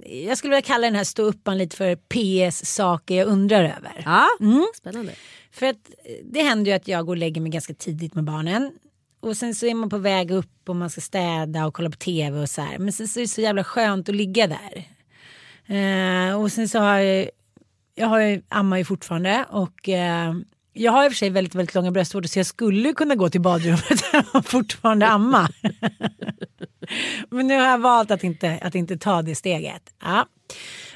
Jag 0.06 0.38
skulle 0.38 0.52
vilja 0.52 0.62
kalla 0.68 0.88
den 0.88 0.96
här 0.96 1.04
ståuppan 1.04 1.58
lite 1.58 1.76
för 1.78 1.96
PS 1.96 2.66
saker 2.76 3.16
jag 3.16 3.28
undrar 3.28 3.64
över. 3.64 4.02
Ja, 4.06 4.28
Mm. 4.40 4.66
spännande. 4.76 5.12
För 5.52 5.66
att 5.66 5.90
eh, 6.06 6.16
det 6.24 6.42
händer 6.42 6.72
ju 6.72 6.76
att 6.76 6.88
jag 6.88 7.06
går 7.06 7.14
och 7.14 7.18
lägger 7.18 7.42
mig 7.42 7.52
ganska 7.52 7.74
tidigt 7.74 8.16
med 8.16 8.24
barnen. 8.24 8.72
Och 9.20 9.38
sen 9.38 9.56
så 9.56 9.66
är 9.66 9.74
man 9.74 9.90
på 9.90 9.98
väg 9.98 10.32
upp 10.32 10.70
och 10.70 10.76
man 10.76 10.90
ska 10.90 11.02
städa 11.02 11.66
och 11.66 11.74
kolla 11.74 11.90
på 11.90 11.98
tv 11.98 12.40
och 12.40 12.50
så 12.50 12.62
här. 12.62 12.78
Men 12.78 12.92
sen 12.94 13.08
så 13.08 13.20
är 13.20 13.22
det 13.22 13.28
så 13.28 13.42
jävla 13.42 13.64
skönt 13.64 14.10
att 14.10 14.16
ligga 14.16 14.48
där. 14.48 14.88
Eh, 15.66 16.42
och 16.42 16.52
sen 16.52 16.70
så 16.70 16.80
har 16.80 16.98
jag, 17.00 17.30
jag 17.96 18.08
har 18.08 18.20
ju, 18.20 18.42
ammar 18.50 18.78
ju 18.78 18.86
fortfarande 18.86 19.46
och 19.50 19.90
eh, 19.90 20.34
jag 20.74 20.92
har 20.92 21.06
i 21.06 21.08
och 21.08 21.12
för 21.12 21.18
sig 21.18 21.30
väldigt, 21.30 21.56
väldigt 21.56 21.76
långa 21.76 21.92
bröstvårtor 21.92 22.28
så 22.28 22.40
jag 22.40 22.46
skulle 22.46 22.94
kunna 22.94 23.16
gå 23.16 23.30
till 23.30 23.42
badrummet 23.42 24.04
och 24.34 24.46
fortfarande 24.46 25.08
amma. 25.08 25.50
Men 27.30 27.48
nu 27.48 27.58
har 27.58 27.66
jag 27.66 27.78
valt 27.78 28.12
att 28.12 28.24
inte, 28.24 28.60
att 28.62 28.76
inte 28.76 28.98
ta 28.98 29.22
det 29.22 29.36
steget. 29.36 29.94
Ja. 30.02 30.28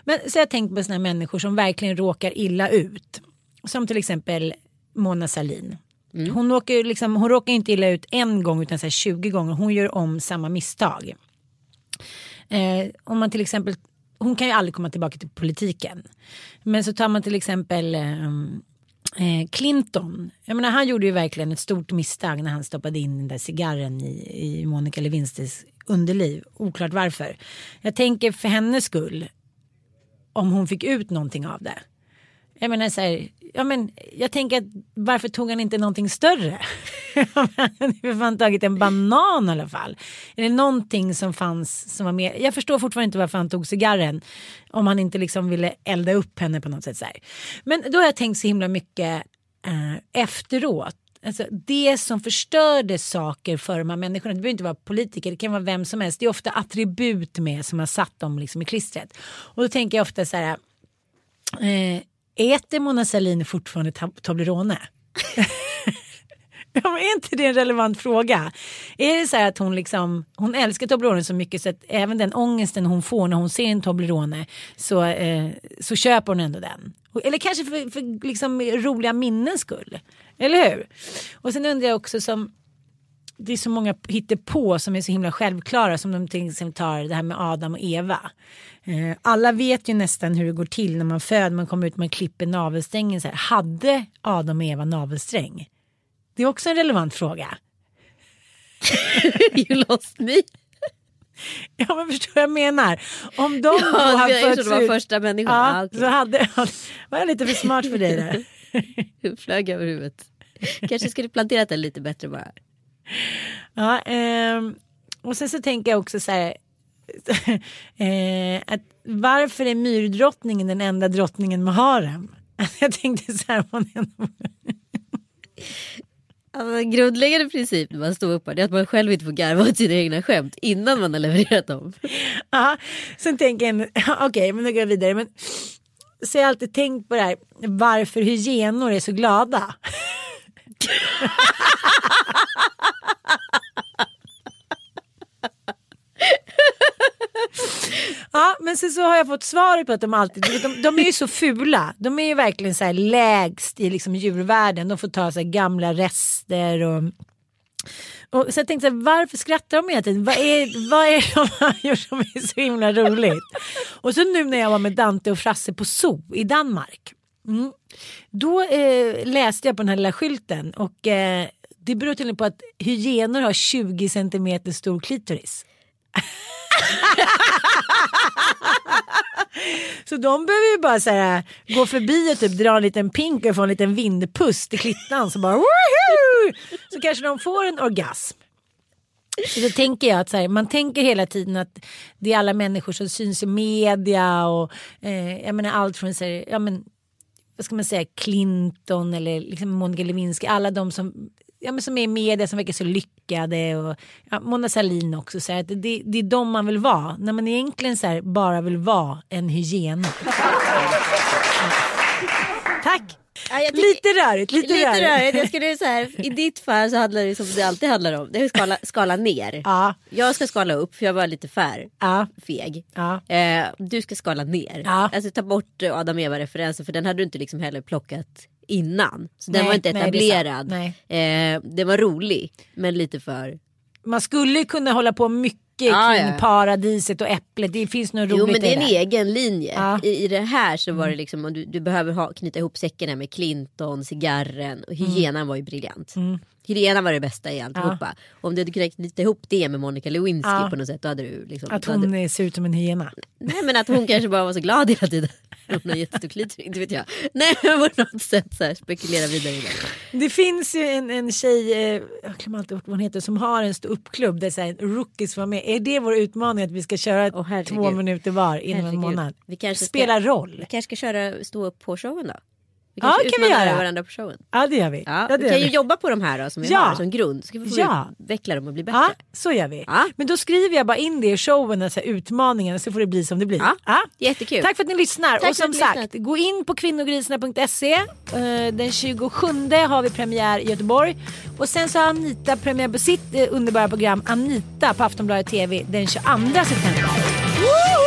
Men 0.03 0.19
så 0.27 0.39
jag 0.39 0.49
tänkt 0.49 0.75
på 0.75 0.83
sådana 0.83 0.99
människor 0.99 1.39
som 1.39 1.55
verkligen 1.55 1.97
råkar 1.97 2.37
illa 2.37 2.69
ut. 2.69 3.21
Som 3.63 3.87
till 3.87 3.97
exempel 3.97 4.53
Mona 4.95 5.27
Sahlin. 5.27 5.77
Hon, 6.33 6.51
åker, 6.51 6.83
liksom, 6.83 7.15
hon 7.15 7.29
råkar 7.29 7.53
inte 7.53 7.71
illa 7.71 7.89
ut 7.89 8.05
en 8.11 8.43
gång 8.43 8.61
utan 8.61 8.79
så 8.79 8.85
här 8.85 8.91
20 8.91 9.29
gånger. 9.29 9.53
Hon 9.53 9.73
gör 9.73 9.95
om 9.95 10.19
samma 10.19 10.49
misstag. 10.49 11.13
Eh, 12.49 12.87
om 13.03 13.17
man 13.19 13.31
till 13.31 13.41
exempel, 13.41 13.75
hon 14.17 14.35
kan 14.35 14.47
ju 14.47 14.53
aldrig 14.53 14.73
komma 14.73 14.89
tillbaka 14.89 15.17
till 15.17 15.29
politiken. 15.29 16.03
Men 16.63 16.83
så 16.83 16.93
tar 16.93 17.07
man 17.07 17.21
till 17.21 17.35
exempel 17.35 17.95
eh, 17.95 18.01
Eh, 19.15 19.47
Clinton. 19.49 20.31
Jag 20.45 20.55
menar, 20.55 20.69
han 20.69 20.87
gjorde 20.87 21.05
ju 21.05 21.11
verkligen 21.11 21.51
ett 21.51 21.59
stort 21.59 21.91
misstag 21.91 22.43
när 22.43 22.51
han 22.51 22.63
stoppade 22.63 22.99
in 22.99 23.17
den 23.17 23.27
där 23.27 23.37
cigarren 23.37 24.01
i, 24.01 24.61
i 24.61 24.65
Monica 24.65 25.01
Lewinsky's 25.01 25.65
underliv. 25.85 26.43
Oklart 26.53 26.93
varför. 26.93 27.37
Jag 27.81 27.95
tänker 27.95 28.31
för 28.31 28.47
hennes 28.47 28.85
skull. 28.85 29.27
Om 30.33 30.51
hon 30.51 30.67
fick 30.67 30.83
ut 30.83 31.09
någonting 31.09 31.47
av 31.47 31.63
det. 31.63 31.79
Jag 32.59 32.69
menar 32.69 32.89
så 32.89 33.01
här, 33.01 33.29
ja 33.53 33.63
men 33.63 33.91
jag 34.11 34.31
tänker 34.31 34.57
att 34.57 34.63
varför 34.93 35.29
tog 35.29 35.49
han 35.49 35.59
inte 35.59 35.77
någonting 35.77 36.09
större? 36.09 36.59
Han 37.33 37.47
hade 37.57 38.15
fan 38.19 38.37
tagit 38.37 38.63
en 38.63 38.79
banan 38.79 39.49
i 39.49 39.51
alla 39.51 39.67
fall? 39.67 39.97
Är 40.35 40.43
det 40.43 40.49
någonting 40.49 41.15
som 41.15 41.33
fanns 41.33 41.95
som 41.95 42.05
var 42.05 42.13
mer? 42.13 42.33
Jag 42.33 42.53
förstår 42.53 42.79
fortfarande 42.79 43.05
inte 43.05 43.17
varför 43.17 43.37
han 43.37 43.49
tog 43.49 43.67
cigarren. 43.67 44.21
Om 44.71 44.87
han 44.87 44.99
inte 44.99 45.17
liksom 45.17 45.49
ville 45.49 45.73
elda 45.83 46.13
upp 46.13 46.39
henne 46.39 46.61
på 46.61 46.69
något 46.69 46.83
sätt 46.83 46.97
så 46.97 47.05
här. 47.05 47.15
Men 47.63 47.83
då 47.91 47.97
har 47.97 48.05
jag 48.05 48.15
tänkt 48.15 48.37
så 48.37 48.47
himla 48.47 48.67
mycket 48.67 49.23
eh, 49.65 50.21
efteråt. 50.23 50.95
Alltså 51.25 51.45
det 51.51 51.97
som 51.97 52.19
förstörde 52.19 52.97
saker 52.97 53.57
för 53.57 53.79
de 53.79 53.89
här 53.89 53.97
människorna, 53.97 54.33
det 54.33 54.41
behöver 54.41 54.51
inte 54.51 54.63
vara 54.63 54.75
politiker, 54.75 55.31
det 55.31 55.37
kan 55.37 55.51
vara 55.51 55.63
vem 55.63 55.85
som 55.85 56.01
helst. 56.01 56.19
Det 56.19 56.25
är 56.25 56.29
ofta 56.29 56.49
attribut 56.49 57.39
med 57.39 57.65
som 57.65 57.79
har 57.79 57.85
satt 57.85 58.19
dem 58.19 58.39
liksom 58.39 58.61
i 58.61 58.65
klistret. 58.65 59.17
Och 59.27 59.63
då 59.63 59.69
tänker 59.69 59.97
jag 59.97 60.01
ofta 60.01 60.25
så 60.25 60.37
här, 60.37 60.57
Eh, 61.53 62.01
äter 62.37 62.79
Mona 62.79 63.05
Sahlin 63.05 63.45
fortfarande 63.45 63.91
tab- 63.91 64.21
Toblerone? 64.21 64.79
ja, 66.73 66.99
är 66.99 67.15
inte 67.15 67.35
det 67.35 67.45
en 67.45 67.53
relevant 67.53 68.01
fråga? 68.01 68.51
Är 68.97 69.19
det 69.19 69.27
så 69.27 69.37
här 69.37 69.47
att 69.47 69.57
hon 69.57 69.75
liksom, 69.75 70.25
hon 70.35 70.55
älskar 70.55 70.87
Toblerone 70.87 71.23
så 71.23 71.33
mycket 71.33 71.61
så 71.61 71.69
att 71.69 71.83
även 71.87 72.17
den 72.17 72.33
ångesten 72.33 72.85
hon 72.85 73.01
får 73.01 73.27
när 73.27 73.37
hon 73.37 73.49
ser 73.49 73.63
en 73.63 73.81
Toblerone 73.81 74.45
så, 74.75 75.03
eh, 75.03 75.49
så 75.79 75.95
köper 75.95 76.31
hon 76.33 76.39
ändå 76.39 76.59
den. 76.59 76.93
Eller 77.23 77.37
kanske 77.37 77.65
för, 77.65 77.89
för 77.89 78.27
liksom 78.27 78.61
roliga 78.61 79.13
minnens 79.13 79.61
skull. 79.61 79.99
Eller 80.37 80.69
hur? 80.69 80.87
Och 81.35 81.53
sen 81.53 81.65
undrar 81.65 81.87
jag 81.87 81.95
också 81.95 82.21
som 82.21 82.51
det 83.37 83.53
är 83.53 83.57
så 83.57 83.69
många 83.69 83.95
på 84.45 84.79
som 84.79 84.95
är 84.95 85.01
så 85.01 85.11
himla 85.11 85.31
självklara 85.31 85.97
som 85.97 86.11
de 86.11 86.27
till 86.27 86.49
exempel 86.49 86.73
tar 86.73 87.03
det 87.03 87.15
här 87.15 87.23
med 87.23 87.37
Adam 87.39 87.73
och 87.73 87.79
Eva. 87.81 88.31
Eh, 88.83 89.17
alla 89.21 89.51
vet 89.51 89.89
ju 89.89 89.93
nästan 89.93 90.35
hur 90.35 90.45
det 90.45 90.51
går 90.51 90.65
till 90.65 90.97
när 90.97 91.05
man 91.05 91.19
föder, 91.19 91.49
man 91.49 91.67
kommer 91.67 91.87
ut, 91.87 91.97
man 91.97 92.09
klipper 92.09 92.45
navelsträngen 92.45 93.21
så 93.21 93.27
här. 93.27 93.35
Hade 93.35 94.05
Adam 94.21 94.57
och 94.57 94.63
Eva 94.65 94.85
navelsträng? 94.85 95.69
Det 96.35 96.43
är 96.43 96.47
också 96.47 96.69
en 96.69 96.75
relevant 96.75 97.13
fråga. 97.13 97.57
you 99.55 99.83
lost 99.89 100.19
me. 100.19 100.35
Ja 101.77 101.95
men 101.95 102.07
förstår 102.07 102.31
vad 102.35 102.43
jag 102.43 102.51
menar? 102.51 103.01
Om 103.35 103.51
de 103.53 103.61
då 103.61 103.79
Ja, 103.81 103.99
har 103.99 104.29
jag 104.29 104.41
trodde 104.41 104.55
fötts 104.55 104.69
det 104.69 104.75
var 104.75 104.81
ut- 104.81 104.87
första 104.91 105.19
människan. 105.19 105.55
Ja, 105.55 105.79
Ja, 105.79 105.85
okej. 105.85 105.99
så 105.99 106.05
hade, 106.05 106.49
var 107.09 107.19
jag 107.19 107.27
lite 107.27 107.47
för 107.47 107.53
smart 107.53 107.85
för 107.91 107.97
dig 107.97 108.15
där? 108.15 109.35
Flög 109.37 109.69
över 109.69 109.85
huvudet. 109.85 110.25
Kanske 110.89 111.09
skulle 111.09 111.29
planterat 111.29 111.69
den 111.69 111.81
lite 111.81 112.01
bättre 112.01 112.27
bara. 112.29 112.51
Ja, 113.73 113.99
ehm, 113.99 114.75
och 115.21 115.37
sen 115.37 115.49
så 115.49 115.61
tänker 115.61 115.91
jag 115.91 115.99
också 115.99 116.19
så 116.19 116.31
här. 116.31 116.53
eh, 117.97 118.63
att 118.67 118.81
varför 119.03 119.65
är 119.65 119.75
myrdrottningen 119.75 120.67
den 120.67 120.81
enda 120.81 121.07
drottningen 121.07 121.63
med 121.63 121.73
harem? 121.73 122.35
Jag 122.79 122.91
tänkte 122.91 123.33
så 123.33 123.43
här. 123.47 123.63
Hon 123.71 123.91
är, 123.95 124.05
Alltså, 126.57 126.77
en 126.77 126.91
grundläggande 126.91 127.49
princip 127.49 127.91
när 127.91 127.99
man 127.99 128.15
står 128.15 128.31
upp 128.31 128.47
är 128.47 128.63
att 128.63 128.71
man 128.71 128.85
själv 128.85 129.11
inte 129.11 129.25
får 129.25 129.31
garva 129.31 129.61
åt 129.61 129.77
sina 129.77 129.93
egna 129.93 130.21
skämt 130.21 130.55
innan 130.61 130.99
man 130.99 131.13
har 131.13 131.19
levererat 131.19 131.67
dem. 131.67 131.93
ja, 132.51 132.77
sen 133.17 133.37
tänker 133.37 133.65
jag, 133.65 133.87
okej 134.21 134.53
men 134.53 134.63
då 134.63 134.71
går 134.71 134.79
jag 134.79 134.87
vidare. 134.87 135.13
Men, 135.13 135.27
så 136.21 136.37
jag 136.37 136.43
har 136.43 136.49
alltid 136.49 136.73
tänkt 136.73 137.09
på 137.09 137.15
det 137.15 137.21
här, 137.21 137.35
varför 137.67 138.21
hyenor 138.21 138.91
är 138.91 138.99
så 138.99 139.11
glada. 139.11 139.75
Ja, 148.31 148.57
men 148.59 148.77
sen 148.77 148.91
så 148.91 149.01
har 149.01 149.17
jag 149.17 149.27
fått 149.27 149.43
svaret 149.43 149.87
på 149.87 149.93
att 149.93 150.01
de 150.01 150.13
alltid, 150.13 150.43
de, 150.43 150.81
de 150.81 150.99
är 150.99 151.03
ju 151.03 151.13
så 151.13 151.27
fula. 151.27 151.93
De 151.97 152.19
är 152.19 152.27
ju 152.27 152.33
verkligen 152.33 152.75
så 152.75 152.83
här 152.83 152.93
lägst 152.93 153.79
i 153.79 153.89
liksom 153.89 154.15
djurvärlden. 154.15 154.87
De 154.87 154.97
får 154.97 155.07
ta 155.07 155.31
så 155.31 155.39
här 155.39 155.47
gamla 155.47 155.93
rester 155.93 156.81
och 156.81 157.03
och 158.29 158.53
så 158.53 158.59
jag 158.59 158.67
tänkte 158.67 158.89
så 158.89 158.93
här, 158.93 159.03
varför 159.03 159.37
skrattar 159.37 159.77
de 159.77 159.89
hela 159.89 160.01
tiden? 160.01 160.23
Vad 160.23 160.35
är, 160.35 160.89
vad 160.89 161.05
är 161.05 161.11
det 161.11 161.33
de 161.35 161.65
har 161.65 161.75
gjort 161.89 161.99
som 161.99 162.19
är 162.19 162.47
så 162.47 162.61
himla 162.61 162.93
roligt? 162.93 163.43
Och 164.01 164.13
så 164.13 164.23
nu 164.23 164.43
när 164.43 164.57
jag 164.57 164.69
var 164.69 164.79
med 164.79 164.95
Dante 164.95 165.31
och 165.31 165.39
Frasse 165.39 165.73
på 165.73 165.85
Zoo 165.85 166.23
i 166.33 166.43
Danmark. 166.43 167.13
Mm, 167.47 167.71
då 168.31 168.61
eh, 168.61 169.25
läste 169.25 169.67
jag 169.67 169.77
på 169.77 169.83
den 169.83 169.89
här 169.89 169.95
lilla 169.95 170.11
skylten 170.11 170.71
och 170.71 171.07
eh, 171.07 171.47
det 171.77 171.95
beror 171.95 172.13
tydligen 172.13 172.37
på 172.37 172.45
att 172.45 172.61
hyenor 172.79 173.41
har 173.41 173.53
20 173.53 174.09
centimeter 174.09 174.71
stor 174.71 174.99
klitoris. 174.99 175.65
Så 180.09 180.17
de 180.17 180.45
behöver 180.45 180.75
ju 180.75 180.81
bara 180.81 180.99
så 180.99 181.09
här, 181.09 181.43
gå 181.67 181.85
förbi 181.85 182.33
och 182.33 182.39
typ 182.39 182.51
dra 182.51 182.77
en 182.77 182.83
liten 182.83 183.09
pink 183.09 183.45
och 183.45 183.55
få 183.55 183.63
en 183.63 183.69
liten 183.69 183.95
vindpust 183.95 184.73
i 184.73 184.77
klittan 184.77 185.31
så 185.31 185.39
bara 185.39 185.53
woohoo! 185.53 186.53
Så 186.89 187.01
kanske 187.01 187.23
de 187.23 187.39
får 187.39 187.65
en 187.65 187.79
orgasm. 187.79 188.37
Så 189.47 189.59
då 189.59 189.69
tänker 189.69 190.07
jag 190.07 190.19
att 190.19 190.29
så 190.29 190.37
här, 190.37 190.47
man 190.47 190.67
tänker 190.67 191.01
hela 191.01 191.25
tiden 191.25 191.55
att 191.55 191.79
det 192.19 192.33
är 192.33 192.37
alla 192.37 192.53
människor 192.53 192.93
som 192.93 193.09
syns 193.09 193.43
i 193.43 193.45
media 193.45 194.47
och 194.47 194.71
eh, 195.01 195.37
jag 195.37 195.55
menar 195.55 195.71
allt 195.71 195.97
från 195.97 196.13
så 196.13 196.25
här, 196.25 196.45
ja 196.47 196.59
men 196.59 196.83
vad 197.55 197.65
ska 197.65 197.75
man 197.75 197.85
säga, 197.85 198.05
Clinton 198.15 199.13
eller 199.13 199.41
liksom 199.41 199.69
Monica 199.69 200.03
Lewinsky, 200.03 200.47
alla 200.47 200.71
de 200.71 200.91
som 200.91 201.29
ja, 201.59 201.71
men 201.71 201.81
som 201.81 201.97
är 201.97 202.01
i 202.03 202.07
media 202.07 202.47
som 202.47 202.57
verkar 202.57 202.73
så 202.73 202.83
lyckade. 202.83 203.75
Och, 203.75 203.95
ja, 204.31 204.39
Mona 204.39 204.69
Sahlin 204.69 205.13
också. 205.13 205.39
Så 205.39 205.51
här, 205.53 205.59
att 205.59 205.67
det, 205.67 206.01
det 206.05 206.17
är 206.19 206.23
de 206.23 206.49
man 206.51 206.65
vill 206.65 206.77
vara. 206.77 207.17
När 207.17 207.33
man 207.33 207.47
egentligen 207.47 207.97
så 207.97 208.07
här, 208.07 208.21
bara 208.21 208.61
vill 208.61 208.77
vara 208.77 209.21
en 209.29 209.49
hyena. 209.49 210.07
Tack! 212.83 213.17
Ja, 213.49 213.57
tycker- 213.59 213.75
Lite 213.77 214.07
rörigt. 214.09 214.51
Lite, 214.51 214.67
Lite 214.73 214.89
rörigt. 214.89 215.01
rörigt. 215.09 215.37
Jag 215.37 215.47
skulle 215.47 215.65
här, 215.89 216.25
I 216.25 216.29
ditt 216.29 216.59
fall 216.59 216.89
så 216.89 216.97
handlar 216.97 217.23
det 217.25 217.35
som 217.35 217.45
det 217.55 217.61
alltid 217.61 217.89
handlar 217.89 218.13
om. 218.21 218.29
Det 218.31 218.39
är 218.39 218.45
att 218.45 218.49
skala, 218.49 218.77
skala 218.83 219.15
ner. 219.15 219.61
Ja. 219.65 219.93
Jag 220.09 220.35
ska 220.35 220.47
skala 220.47 220.73
upp 220.73 220.95
för 220.95 221.05
jag 221.05 221.13
var 221.13 221.27
lite 221.27 221.47
för 221.47 221.87
Ja. 221.99 222.27
feg. 222.47 222.85
Ja. 222.95 223.21
Eh, 223.35 223.65
du 223.77 224.01
ska 224.01 224.15
skala 224.15 224.43
ner. 224.43 224.81
Ja. 224.85 225.09
Alltså 225.13 225.31
ta 225.31 225.41
bort 225.41 225.83
Adam 225.93 226.19
Eva-referensen 226.19 226.85
för 226.85 226.93
den 226.93 227.05
hade 227.05 227.17
du 227.19 227.23
inte 227.23 227.37
liksom 227.37 227.59
heller 227.59 227.81
plockat 227.81 228.27
innan. 228.67 229.29
Så 229.37 229.51
den 229.51 229.59
Nej, 229.59 229.67
var 229.67 229.75
inte 229.75 229.93
nej, 229.93 230.01
det 230.01 230.07
etablerad. 230.07 230.71
eh, 231.07 231.61
den 231.75 231.87
var 231.87 231.97
rolig 231.97 232.53
men 232.73 232.93
lite 232.93 233.19
för... 233.19 233.59
Man 234.03 234.21
skulle 234.21 234.63
kunna 234.63 234.91
hålla 234.91 235.13
på 235.13 235.29
mycket 235.29 235.59
Ja, 235.85 236.13
kring 236.17 236.27
ja. 236.27 236.33
paradiset 236.39 237.21
och 237.21 237.27
äpplet. 237.27 237.73
Det 237.73 237.87
finns 237.87 238.13
något 238.13 238.29
roligt 238.29 238.39
Jo 238.39 238.47
men 238.47 238.61
det 238.61 238.67
är 238.67 238.71
i 238.71 238.73
en 238.73 238.79
det. 238.79 238.97
egen 238.97 239.33
linje. 239.33 239.73
Ja. 239.73 239.89
Mm. 239.89 239.99
I, 240.03 240.23
I 240.23 240.27
det 240.27 240.39
här 240.39 240.77
så 240.77 240.91
var 240.91 241.09
det 241.09 241.15
liksom, 241.15 241.45
om 241.45 241.53
du, 241.53 241.65
du 241.65 241.79
behöver 241.79 242.13
ha, 242.13 242.33
knyta 242.33 242.59
ihop 242.59 242.77
säcken 242.77 243.09
här 243.09 243.15
med 243.15 243.29
Clinton, 243.29 244.05
cigarren 244.05 244.83
och 244.83 244.93
hyenan 244.93 245.47
var 245.47 245.55
ju 245.55 245.61
briljant. 245.61 246.15
Mm. 246.15 246.39
Hyenan 246.67 247.03
var 247.03 247.13
det 247.13 247.19
bästa 247.19 247.51
i 247.51 247.61
alltihopa. 247.61 248.15
Om 248.41 248.55
du 248.55 248.61
hade 248.61 248.71
kunnat 248.71 248.95
knyta 248.95 249.21
ihop 249.21 249.41
det 249.49 249.69
med 249.69 249.79
Monica 249.79 250.09
Lewinsky 250.09 250.49
Ja. 250.49 250.67
på 250.69 250.75
något 250.75 250.87
sätt 250.87 251.01
då 251.01 251.07
hade 251.07 251.23
du 251.23 251.45
liksom... 251.45 251.69
Att 251.71 251.85
hade, 251.85 251.99
hon 251.99 252.13
eh, 252.13 252.29
ser 252.29 252.43
ut 252.43 252.55
som 252.55 252.65
en 252.65 252.73
hyena. 252.73 253.11
Nej 253.39 253.63
men 253.63 253.75
att 253.75 253.87
hon 253.87 254.07
kanske 254.07 254.29
bara 254.29 254.43
var 254.43 254.53
så 254.53 254.59
glad 254.59 254.89
hela 254.89 255.07
tiden. 255.07 255.29
Hon 255.69 255.81
har 255.91 255.95
jättestor 255.97 256.27
klitoris, 256.27 256.65
inte 256.67 256.79
vet 256.79 256.91
jag. 256.91 257.03
Nej 257.33 257.55
men 257.63 257.79
på 257.79 258.01
något 258.01 258.21
sätt 258.21 258.45
så 258.57 258.63
här, 258.63 258.75
spekulera 258.75 259.27
vidare 259.27 259.53
i 259.53 259.61
det. 260.11 260.17
Det 260.19 260.29
finns 260.29 260.75
ju 260.75 260.81
en, 260.81 261.09
en 261.09 261.31
tjej, 261.31 261.73
eh, 261.73 262.01
jag 262.23 262.37
glömmer 262.37 262.59
alltid 262.59 262.77
vad 262.85 262.93
hon 262.93 262.99
heter, 262.99 263.19
som 263.19 263.37
har 263.37 263.63
en 263.63 263.73
ståuppklubb 263.73 264.39
där 264.39 264.49
så 264.49 264.61
här, 264.61 264.73
rookies 264.73 265.37
vara 265.37 265.47
med. 265.47 265.61
Är 265.67 265.79
det 265.79 265.99
vår 265.99 266.15
utmaning 266.15 266.63
att 266.65 266.71
vi 266.71 266.81
ska 266.83 266.97
köra 266.97 267.43
herregud. 267.43 267.67
två 267.67 267.91
minuter 267.91 268.31
var 268.31 268.57
inom 268.57 268.77
en 268.79 268.85
Herregud. 268.85 268.99
månad? 268.99 269.33
Vi 269.45 269.55
kanske 269.55 269.85
ska- 269.85 269.89
Spela 269.89 270.19
roll. 270.19 270.55
Vi 270.59 270.65
kanske 270.65 270.81
ska 270.81 270.95
köra 270.95 271.43
stå 271.43 271.65
upp 271.65 271.79
på 271.79 271.97
showen 271.97 272.27
då? 272.27 272.33
Vi 273.01 273.07
Ja, 273.07 273.13
kanske 273.21 273.29
kan 273.39 273.43
vi 273.43 273.49
göra. 273.65 273.77
varandra 273.77 274.03
på 274.03 274.09
showen. 274.09 274.37
Ja 274.51 274.67
det 274.67 274.75
gör 274.75 274.89
vi. 274.89 275.03
Ja, 275.05 275.27
Ja, 275.29 275.37
vi 275.37 275.43
det 275.43 275.49
kan 275.49 275.57
gör 275.57 275.63
ju 275.63 275.69
vi. 275.69 275.75
jobba 275.75 275.97
på 275.97 276.09
de 276.09 276.21
här 276.21 276.43
då, 276.43 276.49
som 276.49 276.63
vi 276.63 276.69
Ja. 276.69 276.79
har 276.79 276.95
som 276.95 277.09
grund. 277.09 277.43
Så 277.43 277.47
ska 277.47 277.59
vi 277.59 277.69
få 277.69 277.79
Ja. 277.79 278.07
utveckla 278.19 278.55
dem 278.55 278.67
och 278.67 278.73
bli 278.73 278.83
bättre. 278.83 278.97
Ja, 278.99 279.09
så 279.33 279.51
gör 279.51 279.67
vi. 279.67 279.83
Ja. 279.87 280.05
Men 280.15 280.27
då 280.27 280.37
skriver 280.37 280.75
jag 280.75 280.85
bara 280.85 280.97
in 280.97 281.21
det 281.21 281.27
i 281.27 281.37
showen, 281.37 281.81
alltså 281.81 281.99
utmaningen, 281.99 282.79
så 282.79 282.91
får 282.91 282.99
det 282.99 283.05
bli 283.07 283.23
som 283.25 283.39
det 283.39 283.45
blir. 283.45 283.61
Ja, 283.85 284.03
jättekul. 284.17 284.61
Tack 284.63 284.75
för 284.75 284.83
att 284.83 284.87
ni 284.89 284.95
lyssnar. 284.95 285.39
Tack 285.39 285.49
och 285.49 285.55
som 285.55 285.73
sagt, 285.73 285.95
lyssnat. 285.95 286.23
gå 286.23 286.37
in 286.37 286.63
på 286.67 286.75
kvinnogrisarna.se. 286.75 287.93
Eh, 287.93 288.73
Den 288.73 288.91
27 288.91 289.47
har 289.87 290.01
vi 290.01 290.09
premiär 290.09 290.59
i 290.59 290.69
Göteborg. 290.69 291.17
Och 291.57 291.69
sen 291.69 291.89
så 291.89 291.99
har 291.99 292.05
Anita 292.07 292.55
premiär 292.57 292.87
på 292.87 292.99
sitt 292.99 293.35
eh, 293.35 293.47
underbara 293.49 293.87
program 293.89 294.23
Anita 294.25 294.93
på 294.93 295.03
Aftonbladet 295.03 295.47
TV 295.47 295.85
den 295.89 296.07
22 296.07 296.63
september. 296.65 297.01
Woho! 297.61 298.06